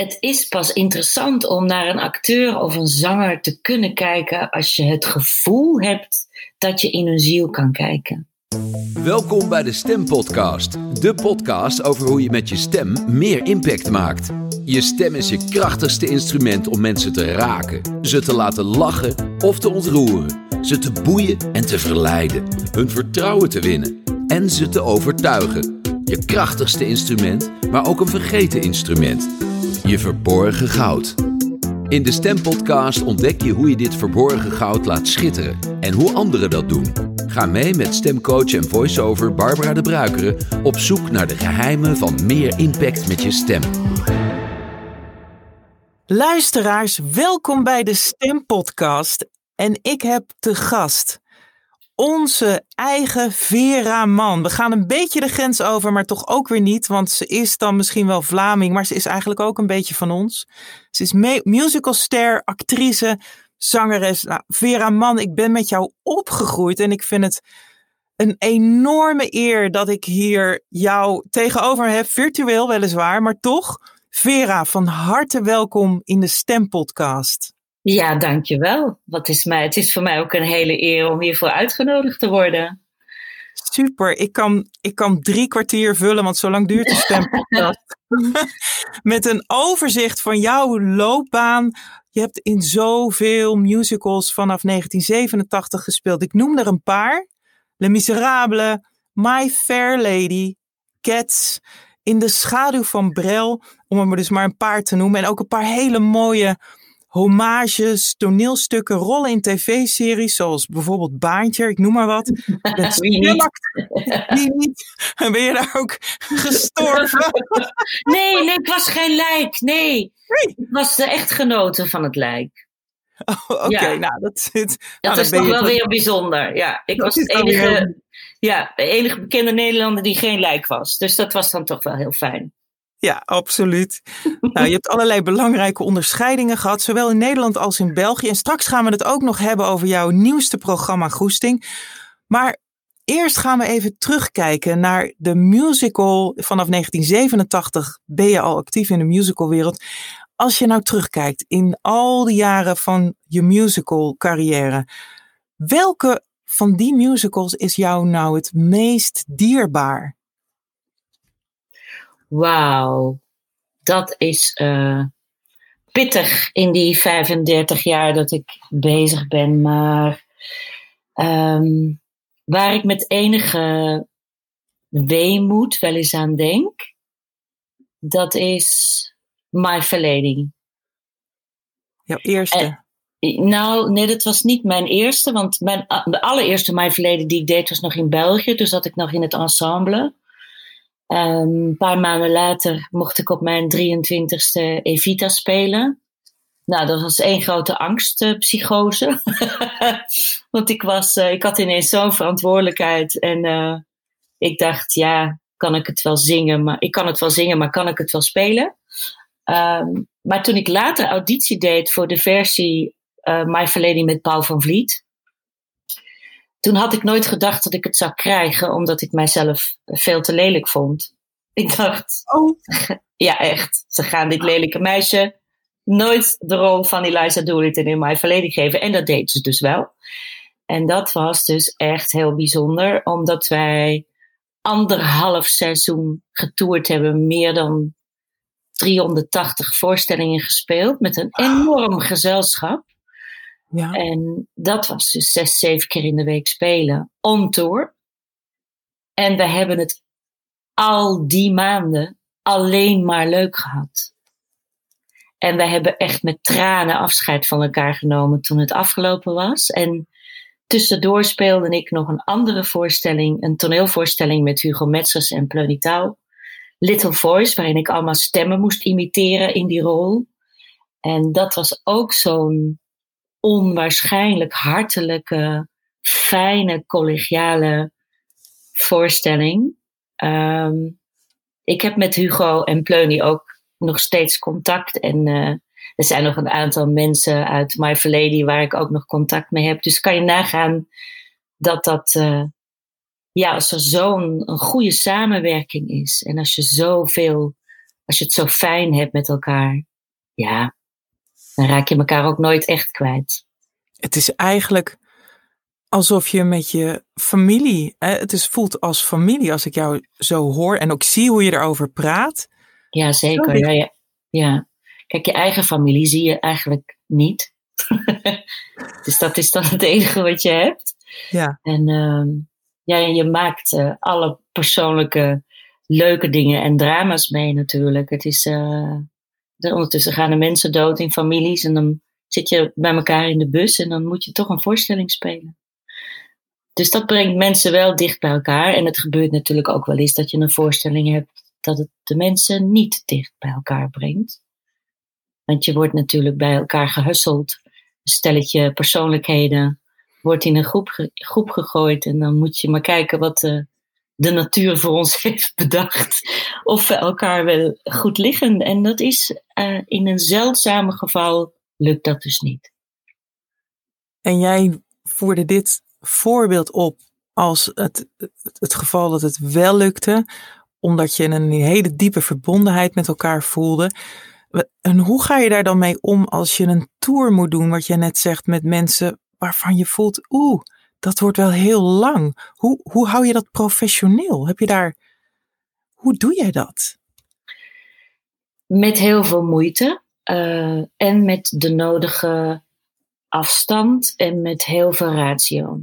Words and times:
het 0.00 0.16
is 0.20 0.48
pas 0.48 0.72
interessant 0.72 1.46
om 1.46 1.66
naar 1.66 1.88
een 1.88 1.98
acteur 1.98 2.58
of 2.58 2.76
een 2.76 2.86
zanger 2.86 3.40
te 3.40 3.60
kunnen 3.60 3.94
kijken 3.94 4.50
als 4.50 4.76
je 4.76 4.84
het 4.84 5.04
gevoel 5.04 5.80
hebt 5.80 6.28
dat 6.58 6.80
je 6.80 6.90
in 6.90 7.06
hun 7.06 7.18
ziel 7.18 7.50
kan 7.50 7.72
kijken. 7.72 8.28
Welkom 9.04 9.48
bij 9.48 9.62
de 9.62 9.72
Stempodcast, 9.72 10.76
de 11.00 11.14
podcast 11.14 11.82
over 11.82 12.06
hoe 12.08 12.22
je 12.22 12.30
met 12.30 12.48
je 12.48 12.56
stem 12.56 12.96
meer 13.08 13.46
impact 13.46 13.90
maakt. 13.90 14.30
Je 14.64 14.80
stem 14.80 15.14
is 15.14 15.28
je 15.28 15.48
krachtigste 15.50 16.06
instrument 16.06 16.68
om 16.68 16.80
mensen 16.80 17.12
te 17.12 17.32
raken, 17.32 17.98
ze 18.02 18.20
te 18.20 18.34
laten 18.34 18.64
lachen 18.64 19.14
of 19.38 19.58
te 19.58 19.70
ontroeren, 19.70 20.40
ze 20.62 20.78
te 20.78 20.92
boeien 21.02 21.36
en 21.52 21.66
te 21.66 21.78
verleiden, 21.78 22.44
hun 22.70 22.90
vertrouwen 22.90 23.48
te 23.48 23.60
winnen 23.60 24.02
en 24.26 24.50
ze 24.50 24.68
te 24.68 24.82
overtuigen. 24.82 25.80
Je 26.04 26.24
krachtigste 26.24 26.86
instrument, 26.86 27.50
maar 27.70 27.86
ook 27.86 28.00
een 28.00 28.08
vergeten 28.08 28.62
instrument. 28.62 29.49
Je 29.90 29.98
verborgen 29.98 30.68
goud. 30.68 31.14
In 31.88 32.02
de 32.02 32.12
Stempodcast 32.12 33.02
ontdek 33.02 33.42
je 33.42 33.52
hoe 33.52 33.68
je 33.68 33.76
dit 33.76 33.94
verborgen 33.94 34.52
goud 34.52 34.86
laat 34.86 35.08
schitteren 35.08 35.58
en 35.80 35.92
hoe 35.92 36.12
anderen 36.12 36.50
dat 36.50 36.68
doen. 36.68 36.92
Ga 37.26 37.46
mee 37.46 37.74
met 37.74 37.94
stemcoach 37.94 38.52
en 38.52 38.68
voiceover 38.68 39.34
Barbara 39.34 39.72
de 39.72 39.82
Bruikere 39.82 40.36
op 40.62 40.78
zoek 40.78 41.10
naar 41.10 41.26
de 41.26 41.36
geheimen 41.36 41.96
van 41.96 42.26
meer 42.26 42.58
impact 42.58 43.08
met 43.08 43.22
je 43.22 43.30
stem. 43.30 43.62
Luisteraars, 46.06 46.98
welkom 47.12 47.64
bij 47.64 47.82
de 47.82 47.94
Stempodcast. 47.94 49.26
En 49.54 49.78
ik 49.82 50.02
heb 50.02 50.30
te 50.38 50.54
gast 50.54 51.20
onze 52.00 52.64
eigen 52.74 53.32
Vera 53.32 54.06
Man. 54.06 54.42
We 54.42 54.50
gaan 54.50 54.72
een 54.72 54.86
beetje 54.86 55.20
de 55.20 55.28
grens 55.28 55.62
over, 55.62 55.92
maar 55.92 56.04
toch 56.04 56.26
ook 56.26 56.48
weer 56.48 56.60
niet. 56.60 56.86
Want 56.86 57.10
ze 57.10 57.26
is 57.26 57.56
dan 57.56 57.76
misschien 57.76 58.06
wel 58.06 58.22
Vlaming, 58.22 58.72
maar 58.72 58.86
ze 58.86 58.94
is 58.94 59.06
eigenlijk 59.06 59.40
ook 59.40 59.58
een 59.58 59.66
beetje 59.66 59.94
van 59.94 60.10
ons. 60.10 60.48
Ze 60.90 61.02
is 61.02 61.12
musicalster, 61.42 62.42
actrice, 62.44 63.20
zangeres. 63.56 64.22
Nou, 64.22 64.42
Vera 64.46 64.90
Man, 64.90 65.18
ik 65.18 65.34
ben 65.34 65.52
met 65.52 65.68
jou 65.68 65.92
opgegroeid 66.02 66.80
en 66.80 66.92
ik 66.92 67.02
vind 67.02 67.24
het 67.24 67.40
een 68.16 68.34
enorme 68.38 69.34
eer 69.34 69.70
dat 69.70 69.88
ik 69.88 70.04
hier 70.04 70.64
jou 70.68 71.24
tegenover 71.30 71.88
heb. 71.88 72.06
Virtueel 72.06 72.68
weliswaar, 72.68 73.22
maar 73.22 73.40
toch. 73.40 73.78
Vera, 74.08 74.64
van 74.64 74.86
harte 74.86 75.42
welkom 75.42 76.00
in 76.04 76.20
de 76.20 76.26
Stempodcast. 76.26 77.52
Ja, 77.82 78.16
dankjewel. 78.16 79.00
Wat 79.04 79.28
is 79.28 79.44
mij, 79.44 79.62
het 79.62 79.76
is 79.76 79.92
voor 79.92 80.02
mij 80.02 80.20
ook 80.20 80.32
een 80.32 80.42
hele 80.42 80.82
eer 80.82 81.10
om 81.10 81.22
hiervoor 81.22 81.50
uitgenodigd 81.50 82.18
te 82.18 82.28
worden. 82.28 82.84
Super, 83.52 84.16
ik 84.18 84.32
kan, 84.32 84.66
ik 84.80 84.94
kan 84.94 85.20
drie 85.20 85.48
kwartier 85.48 85.96
vullen, 85.96 86.24
want 86.24 86.36
zo 86.36 86.50
lang 86.50 86.68
duurt 86.68 86.86
de 86.86 86.94
stempodcast. 86.94 87.98
Met 89.02 89.26
een 89.26 89.44
overzicht 89.46 90.20
van 90.20 90.38
jouw 90.38 90.80
loopbaan. 90.80 91.70
Je 92.10 92.20
hebt 92.20 92.38
in 92.38 92.62
zoveel 92.62 93.56
musicals 93.56 94.34
vanaf 94.34 94.60
1987 94.60 95.84
gespeeld. 95.84 96.22
Ik 96.22 96.32
noem 96.32 96.58
er 96.58 96.66
een 96.66 96.82
paar. 96.82 97.26
Les 97.76 97.90
Miserables, 97.90 98.78
My 99.12 99.48
Fair 99.48 100.00
Lady, 100.00 100.54
Cats, 101.00 101.60
In 102.02 102.18
de 102.18 102.28
schaduw 102.28 102.82
van 102.82 103.12
Brel, 103.12 103.62
om 103.88 103.98
er 103.98 104.06
maar 104.06 104.16
dus 104.16 104.30
maar 104.30 104.44
een 104.44 104.56
paar 104.56 104.82
te 104.82 104.96
noemen. 104.96 105.22
En 105.22 105.28
ook 105.28 105.40
een 105.40 105.46
paar 105.46 105.64
hele 105.64 105.98
mooie 105.98 106.58
homages, 107.10 108.14
toneelstukken, 108.16 108.96
rollen 108.96 109.30
in 109.30 109.40
tv-series, 109.40 110.36
zoals 110.36 110.66
bijvoorbeeld 110.66 111.18
Baantje, 111.18 111.68
ik 111.68 111.78
noem 111.78 111.92
maar 111.92 112.06
wat. 112.06 112.28
Wie 112.98 113.18
niet? 113.18 113.48
Wie 114.28 114.54
niet? 114.54 114.84
En 115.14 115.32
ben 115.32 115.42
je 115.42 115.52
daar 115.52 115.70
ook 115.72 115.96
gestorven? 116.44 117.24
nee, 118.14 118.44
nee, 118.44 118.54
ik 118.54 118.68
was 118.68 118.90
geen 118.90 119.16
lijk, 119.16 119.60
nee. 119.60 120.12
Ik 120.56 120.66
was 120.70 120.96
de 120.96 121.04
echtgenote 121.04 121.88
van 121.88 122.02
het 122.02 122.16
lijk. 122.16 122.68
Oh, 123.24 123.64
Oké, 123.64 123.96
nou 123.96 124.20
dat 124.20 124.40
zit. 124.40 124.68
Dat 125.00 125.12
nou, 125.12 125.20
is 125.20 125.30
toch 125.30 125.46
wel 125.46 125.64
weer 125.64 125.86
bijzonder. 125.88 126.56
Ja, 126.56 126.82
ik 126.86 127.00
was 127.00 127.14
de 127.14 127.34
enige, 127.36 127.96
ja, 128.38 128.72
de 128.76 128.82
enige 128.82 129.20
bekende 129.20 129.52
Nederlander 129.52 130.02
die 130.02 130.16
geen 130.16 130.40
lijk 130.40 130.66
was. 130.66 130.98
Dus 130.98 131.16
dat 131.16 131.32
was 131.32 131.50
dan 131.50 131.64
toch 131.64 131.82
wel 131.82 131.96
heel 131.96 132.12
fijn. 132.12 132.52
Ja, 133.00 133.22
absoluut. 133.24 134.02
nou, 134.40 134.66
je 134.66 134.72
hebt 134.72 134.88
allerlei 134.88 135.22
belangrijke 135.22 135.82
onderscheidingen 135.82 136.56
gehad, 136.56 136.82
zowel 136.82 137.10
in 137.10 137.18
Nederland 137.18 137.56
als 137.56 137.80
in 137.80 137.94
België. 137.94 138.28
En 138.28 138.34
straks 138.34 138.66
gaan 138.66 138.84
we 138.84 138.90
het 138.90 139.04
ook 139.04 139.22
nog 139.22 139.38
hebben 139.38 139.66
over 139.66 139.86
jouw 139.86 140.10
nieuwste 140.10 140.58
programma 140.58 141.08
Goesting. 141.08 141.64
Maar 142.26 142.56
eerst 143.04 143.36
gaan 143.36 143.58
we 143.58 143.66
even 143.66 143.98
terugkijken 143.98 144.80
naar 144.80 145.12
de 145.16 145.34
musical. 145.34 146.32
Vanaf 146.36 146.66
1987 146.66 147.98
ben 148.04 148.28
je 148.28 148.40
al 148.40 148.56
actief 148.56 148.90
in 148.90 148.98
de 148.98 149.04
musicalwereld. 149.04 149.84
Als 150.36 150.58
je 150.58 150.66
nou 150.66 150.82
terugkijkt 150.82 151.44
in 151.48 151.78
al 151.80 152.24
die 152.24 152.36
jaren 152.36 152.76
van 152.76 153.14
je 153.28 153.42
musical 153.42 154.14
carrière, 154.18 154.88
welke 155.56 156.24
van 156.44 156.76
die 156.76 156.94
musicals 156.94 157.54
is 157.54 157.76
jou 157.76 158.06
nou 158.06 158.36
het 158.36 158.52
meest 158.52 159.24
dierbaar? 159.26 160.18
Wauw, 162.30 163.20
dat 163.82 164.14
is 164.18 164.58
uh, 164.62 165.04
pittig 165.92 166.50
in 166.52 166.72
die 166.72 166.98
35 166.98 167.82
jaar 167.82 168.14
dat 168.14 168.30
ik 168.30 168.58
bezig 168.68 169.28
ben. 169.28 169.60
Maar 169.60 170.24
um, 171.14 172.00
waar 172.44 172.74
ik 172.74 172.84
met 172.84 173.10
enige 173.10 174.06
weemoed 174.88 175.78
wel 175.78 175.94
eens 175.94 176.14
aan 176.14 176.36
denk, 176.36 176.94
dat 177.98 178.34
is 178.34 179.00
My 179.48 179.82
Verleding. 179.82 180.52
Jouw 182.04 182.18
eerste? 182.18 182.58
En, 182.58 183.48
nou, 183.48 183.92
nee, 183.92 184.06
dat 184.06 184.22
was 184.22 184.42
niet 184.42 184.64
mijn 184.64 184.86
eerste, 184.86 185.32
want 185.32 185.60
mijn, 185.60 185.84
de 186.04 186.20
allereerste 186.20 186.74
My 186.74 186.90
Verleden 186.90 187.28
die 187.28 187.40
ik 187.40 187.46
deed 187.46 187.68
was 187.68 187.80
nog 187.80 187.94
in 187.94 188.08
België. 188.08 188.54
Dus 188.54 188.68
zat 188.68 188.84
ik 188.84 188.94
nog 188.94 189.12
in 189.12 189.22
het 189.22 189.32
ensemble. 189.32 190.14
Um, 191.12 191.66
een 191.66 191.76
paar 191.76 191.98
maanden 191.98 192.30
later 192.30 192.88
mocht 192.90 193.18
ik 193.18 193.30
op 193.30 193.40
mijn 193.40 193.74
23ste 193.76 194.82
Evita 194.82 195.28
spelen. 195.28 196.02
Nou, 196.64 196.86
dat 196.86 197.00
was 197.00 197.18
één 197.18 197.42
grote 197.42 197.78
angstpsychose. 197.78 199.20
Want 200.50 200.70
ik, 200.70 200.82
was, 200.82 201.16
uh, 201.16 201.32
ik 201.32 201.42
had 201.42 201.58
ineens 201.58 201.88
zo'n 201.88 202.12
verantwoordelijkheid. 202.12 203.18
En 203.18 203.44
uh, 203.44 203.76
ik 204.38 204.58
dacht, 204.58 204.94
ja, 204.94 205.40
kan 205.56 205.74
ik 205.74 205.86
het 205.86 206.02
wel 206.02 206.16
zingen? 206.16 206.62
Maar, 206.62 206.76
ik 206.78 206.90
kan 206.90 207.06
het 207.06 207.18
wel 207.18 207.30
zingen, 207.30 207.58
maar 207.58 207.70
kan 207.70 207.88
ik 207.88 207.98
het 207.98 208.10
wel 208.10 208.22
spelen? 208.22 208.76
Um, 209.44 210.08
maar 210.20 210.42
toen 210.42 210.56
ik 210.56 210.68
later 210.68 211.06
auditie 211.06 211.58
deed 211.58 211.92
voor 211.92 212.06
de 212.06 212.16
versie 212.16 212.94
uh, 213.24 213.44
My 213.44 213.66
Verleden 213.66 214.04
met 214.04 214.20
Paul 214.20 214.42
van 214.42 214.62
Vliet 214.62 215.04
toen 216.60 216.74
had 216.74 216.92
ik 216.92 217.02
nooit 217.02 217.26
gedacht 217.26 217.64
dat 217.64 217.74
ik 217.74 217.84
het 217.84 217.96
zou 217.96 218.12
krijgen, 218.14 218.74
omdat 218.74 219.00
ik 219.00 219.12
mijzelf 219.12 219.76
veel 219.84 220.20
te 220.20 220.32
lelijk 220.32 220.68
vond. 220.68 221.14
Ik 221.52 221.76
dacht, 221.76 222.22
oh. 222.24 222.58
ja 223.16 223.38
echt, 223.38 223.84
ze 223.88 224.02
gaan 224.02 224.28
dit 224.28 224.42
lelijke 224.42 224.78
meisje 224.78 225.38
nooit 225.84 226.36
de 226.38 226.54
rol 226.54 226.84
van 226.84 227.04
Eliza 227.04 227.42
Doolittle 227.42 227.84
in 227.84 227.98
mijn 227.98 228.16
verleden 228.16 228.50
geven. 228.50 228.80
En 228.80 228.92
dat 228.92 229.06
deed 229.06 229.30
ze 229.30 229.40
dus 229.40 229.60
wel. 229.60 229.92
En 230.66 230.86
dat 230.86 231.12
was 231.12 231.44
dus 231.44 231.74
echt 231.76 232.12
heel 232.12 232.34
bijzonder, 232.34 233.00
omdat 233.04 233.46
wij 233.46 234.06
anderhalf 234.60 235.46
seizoen 235.46 236.22
getoerd 236.32 236.88
hebben, 236.88 237.26
meer 237.26 237.54
dan 237.54 237.94
380 238.72 239.76
voorstellingen 239.76 240.40
gespeeld, 240.40 241.00
met 241.00 241.16
een 241.16 241.28
enorm 241.30 242.00
gezelschap. 242.00 242.82
Ja. 243.72 243.92
En 243.92 244.48
dat 244.54 244.86
was 244.86 245.10
dus 245.10 245.32
zes, 245.32 245.58
zeven 245.58 245.88
keer 245.88 246.04
in 246.04 246.16
de 246.16 246.24
week 246.24 246.46
spelen. 246.46 247.10
On 247.20 247.50
tour. 247.50 247.94
En 249.14 249.36
we 249.36 249.46
hebben 249.46 249.78
het 249.78 250.02
al 250.74 251.28
die 251.28 251.52
maanden 251.52 252.18
alleen 252.42 253.04
maar 253.04 253.28
leuk 253.28 253.56
gehad. 253.56 254.12
En 255.38 255.56
we 255.56 255.66
hebben 255.66 255.96
echt 255.96 256.22
met 256.22 256.38
tranen 256.42 256.98
afscheid 256.98 257.46
van 257.46 257.62
elkaar 257.62 257.94
genomen 257.94 258.40
toen 258.40 258.58
het 258.58 258.72
afgelopen 258.72 259.34
was. 259.34 259.70
En 259.70 260.08
tussendoor 260.66 261.24
speelde 261.24 261.76
ik 261.76 261.90
nog 261.90 262.08
een 262.08 262.20
andere 262.20 262.64
voorstelling, 262.64 263.42
een 263.42 263.56
toneelvoorstelling 263.56 264.44
met 264.44 264.60
Hugo 264.60 264.86
Metzers 264.86 265.30
en 265.30 265.46
Pleunitaal. 265.46 266.18
Little 266.78 267.12
Voice, 267.12 267.54
waarin 267.54 267.76
ik 267.76 267.88
allemaal 267.88 268.14
stemmen 268.14 268.60
moest 268.60 268.84
imiteren 268.84 269.54
in 269.54 269.66
die 269.66 269.80
rol. 269.80 270.26
En 271.00 271.32
dat 271.32 271.54
was 271.54 271.80
ook 271.84 272.12
zo'n 272.12 272.80
onwaarschijnlijk 273.40 274.52
hartelijke, 274.52 275.68
fijne, 276.00 276.86
collegiale 276.86 277.92
voorstelling. 278.72 279.74
Um, 280.24 281.00
ik 281.64 281.80
heb 281.80 281.96
met 281.96 282.14
Hugo 282.14 282.62
en 282.62 282.82
Pleuny 282.82 283.20
ook 283.20 283.60
nog 283.78 284.00
steeds 284.00 284.38
contact. 284.38 285.00
En 285.00 285.26
uh, 285.26 285.48
er 285.94 286.04
zijn 286.04 286.24
nog 286.24 286.36
een 286.36 286.48
aantal 286.48 286.86
mensen 286.86 287.48
uit 287.48 287.76
My 287.78 287.96
Verleden 287.96 288.46
waar 288.46 288.62
ik 288.62 288.74
ook 288.74 288.90
nog 288.90 289.04
contact 289.04 289.50
mee 289.50 289.66
heb. 289.66 289.82
Dus 289.82 290.00
kan 290.00 290.14
je 290.14 290.20
nagaan 290.20 290.88
dat 291.56 291.84
dat, 291.84 292.14
uh, 292.14 292.44
ja, 293.32 293.54
als 293.54 293.72
er 293.72 293.80
zo'n 293.80 294.48
goede 294.48 294.92
samenwerking 294.92 295.88
is. 295.88 296.22
En 296.22 296.38
als 296.38 296.54
je 296.54 296.62
zoveel, 296.62 297.54
als 298.04 298.18
je 298.18 298.24
het 298.24 298.32
zo 298.32 298.46
fijn 298.46 298.94
hebt 298.94 299.12
met 299.12 299.28
elkaar. 299.28 299.84
ja, 300.34 300.74
dan 301.60 301.68
raak 301.68 301.88
je 301.88 301.96
elkaar 301.96 302.24
ook 302.24 302.38
nooit 302.38 302.64
echt 302.64 302.90
kwijt. 302.90 303.46
Het 303.96 304.16
is 304.16 304.34
eigenlijk 304.34 304.98
alsof 305.88 306.28
je 306.28 306.44
met 306.44 306.70
je 306.70 307.04
familie, 307.14 307.94
hè, 307.98 308.10
het 308.10 308.32
is, 308.32 308.46
voelt 308.46 308.80
als 308.80 309.02
familie 309.02 309.52
als 309.52 309.66
ik 309.66 309.74
jou 309.74 310.06
zo 310.12 310.52
hoor 310.52 310.76
en 310.76 310.92
ook 310.92 311.02
zie 311.02 311.30
hoe 311.30 311.44
je 311.44 311.52
erover 311.52 311.88
praat. 311.88 312.48
Ja, 312.90 313.12
zeker. 313.12 313.56
Ja, 313.56 313.70
ja, 313.70 313.92
ja. 314.30 314.68
Kijk, 315.06 315.26
je 315.26 315.32
eigen 315.32 315.64
familie 315.64 316.06
zie 316.06 316.24
je 316.24 316.40
eigenlijk 316.40 316.98
niet. 317.06 317.52
dus 319.04 319.18
dat 319.18 319.36
is 319.36 319.50
dan 319.50 319.64
het 319.64 319.82
enige 319.82 320.22
wat 320.22 320.42
je 320.42 320.50
hebt. 320.50 320.94
Ja. 321.30 321.58
En 321.62 321.88
uh, 321.88 322.24
ja, 322.84 322.96
je 322.96 323.24
maakt 323.24 323.72
uh, 323.72 323.94
alle 323.98 324.38
persoonlijke 324.52 325.42
leuke 325.86 326.28
dingen 326.28 326.62
en 326.62 326.76
drama's 326.76 327.28
mee 327.28 327.52
natuurlijk. 327.52 328.10
Het 328.10 328.24
is, 328.24 328.46
uh, 328.46 328.96
ondertussen 329.60 330.12
gaan 330.12 330.30
er 330.30 330.38
mensen 330.38 330.72
dood 330.72 330.98
in 330.98 331.12
families 331.12 331.64
en 331.64 331.74
dan 331.74 332.00
zit 332.26 332.48
je 332.48 332.72
bij 332.74 332.94
elkaar 332.94 333.28
in 333.28 333.38
de 333.38 333.48
bus 333.48 333.78
en 333.78 333.88
dan 333.88 334.06
moet 334.06 334.24
je 334.24 334.32
toch 334.32 334.48
een 334.48 334.60
voorstelling 334.60 335.10
spelen. 335.10 335.56
Dus 336.72 336.90
dat 336.90 337.06
brengt 337.06 337.36
mensen 337.36 337.72
wel 337.72 337.96
dicht 337.96 338.20
bij 338.20 338.30
elkaar. 338.30 338.74
En 338.74 338.84
het 338.84 338.98
gebeurt 338.98 339.32
natuurlijk 339.32 339.68
ook 339.68 339.86
wel 339.86 339.96
eens 339.96 340.14
dat 340.14 340.30
je 340.30 340.38
een 340.38 340.50
voorstelling 340.50 341.08
hebt 341.08 341.42
dat 341.60 341.78
het 341.78 341.88
de 342.02 342.16
mensen 342.16 342.72
niet 342.72 343.02
dicht 343.04 343.32
bij 343.38 343.50
elkaar 343.50 343.90
brengt. 343.90 344.42
Want 345.44 345.64
je 345.64 345.72
wordt 345.72 345.92
natuurlijk 345.92 346.36
bij 346.36 346.54
elkaar 346.54 346.88
gehusseld. 346.88 347.60
Stelletje 348.04 348.72
persoonlijkheden 348.72 349.80
wordt 350.22 350.44
in 350.44 350.56
een 350.56 350.64
groep, 350.64 351.08
groep 351.14 351.50
gegooid. 351.50 352.06
En 352.06 352.18
dan 352.18 352.38
moet 352.38 352.58
je 352.58 352.70
maar 352.70 352.80
kijken 352.80 353.18
wat 353.18 353.38
de, 353.38 353.66
de 354.20 354.30
natuur 354.30 354.78
voor 354.78 354.90
ons 354.90 355.16
heeft 355.22 355.52
bedacht. 355.54 356.20
Of 356.64 356.88
we 356.88 356.94
elkaar 356.94 357.44
wel 357.44 357.78
goed 357.82 358.18
liggen. 358.18 358.58
En 358.58 358.82
dat 358.82 359.00
is 359.00 359.40
uh, 359.54 359.80
in 359.84 360.06
een 360.06 360.18
zeldzame 360.18 360.92
geval 360.92 361.54
lukt 361.76 362.04
dat 362.04 362.22
dus 362.22 362.40
niet. 362.40 362.72
En 364.20 364.38
jij 364.38 364.80
voerde 365.02 365.44
dit 365.44 365.82
voorbeeld 366.00 366.72
op 366.72 367.00
als 367.32 367.70
het, 367.74 368.06
het 368.58 368.74
geval 368.74 369.10
dat 369.10 369.20
het 369.20 369.38
wel 369.38 369.76
lukte, 369.76 370.26
omdat 370.80 371.16
je 371.16 371.24
een 371.24 371.50
hele 371.50 371.96
diepe 371.96 372.20
verbondenheid 372.20 372.94
met 372.94 373.08
elkaar 373.08 373.42
voelde. 373.42 373.90
En 374.80 374.98
hoe 374.98 375.22
ga 375.22 375.38
je 375.38 375.48
daar 375.48 375.64
dan 375.64 375.78
mee 375.78 376.00
om 376.00 376.24
als 376.24 376.56
je 376.56 376.66
een 376.66 376.88
tour 376.98 377.32
moet 377.32 377.50
doen, 377.50 377.70
wat 377.70 377.86
je 377.86 377.96
net 377.96 378.18
zegt, 378.18 378.46
met 378.46 378.62
mensen 378.62 379.20
waarvan 379.38 379.76
je 379.76 379.86
voelt, 379.86 380.26
oeh, 380.28 380.60
dat 381.00 381.18
wordt 381.18 381.36
wel 381.36 381.50
heel 381.50 381.82
lang. 381.82 382.52
Hoe, 382.54 382.80
hoe 382.82 383.08
hou 383.08 383.26
je 383.26 383.32
dat 383.32 383.50
professioneel? 383.50 384.46
Heb 384.46 384.58
je 384.58 384.66
daar, 384.66 384.96
hoe 385.94 386.14
doe 386.14 386.34
jij 386.34 386.50
dat? 386.50 386.98
Met 388.66 388.98
heel 388.98 389.24
veel 389.24 389.42
moeite 389.42 390.02
uh, 390.30 390.84
en 390.96 391.24
met 391.24 391.54
de 391.56 391.74
nodige 391.74 392.62
afstand 393.28 394.14
en 394.16 394.42
met 394.42 394.64
heel 394.64 394.92
veel 394.92 395.12
ratio. 395.12 395.80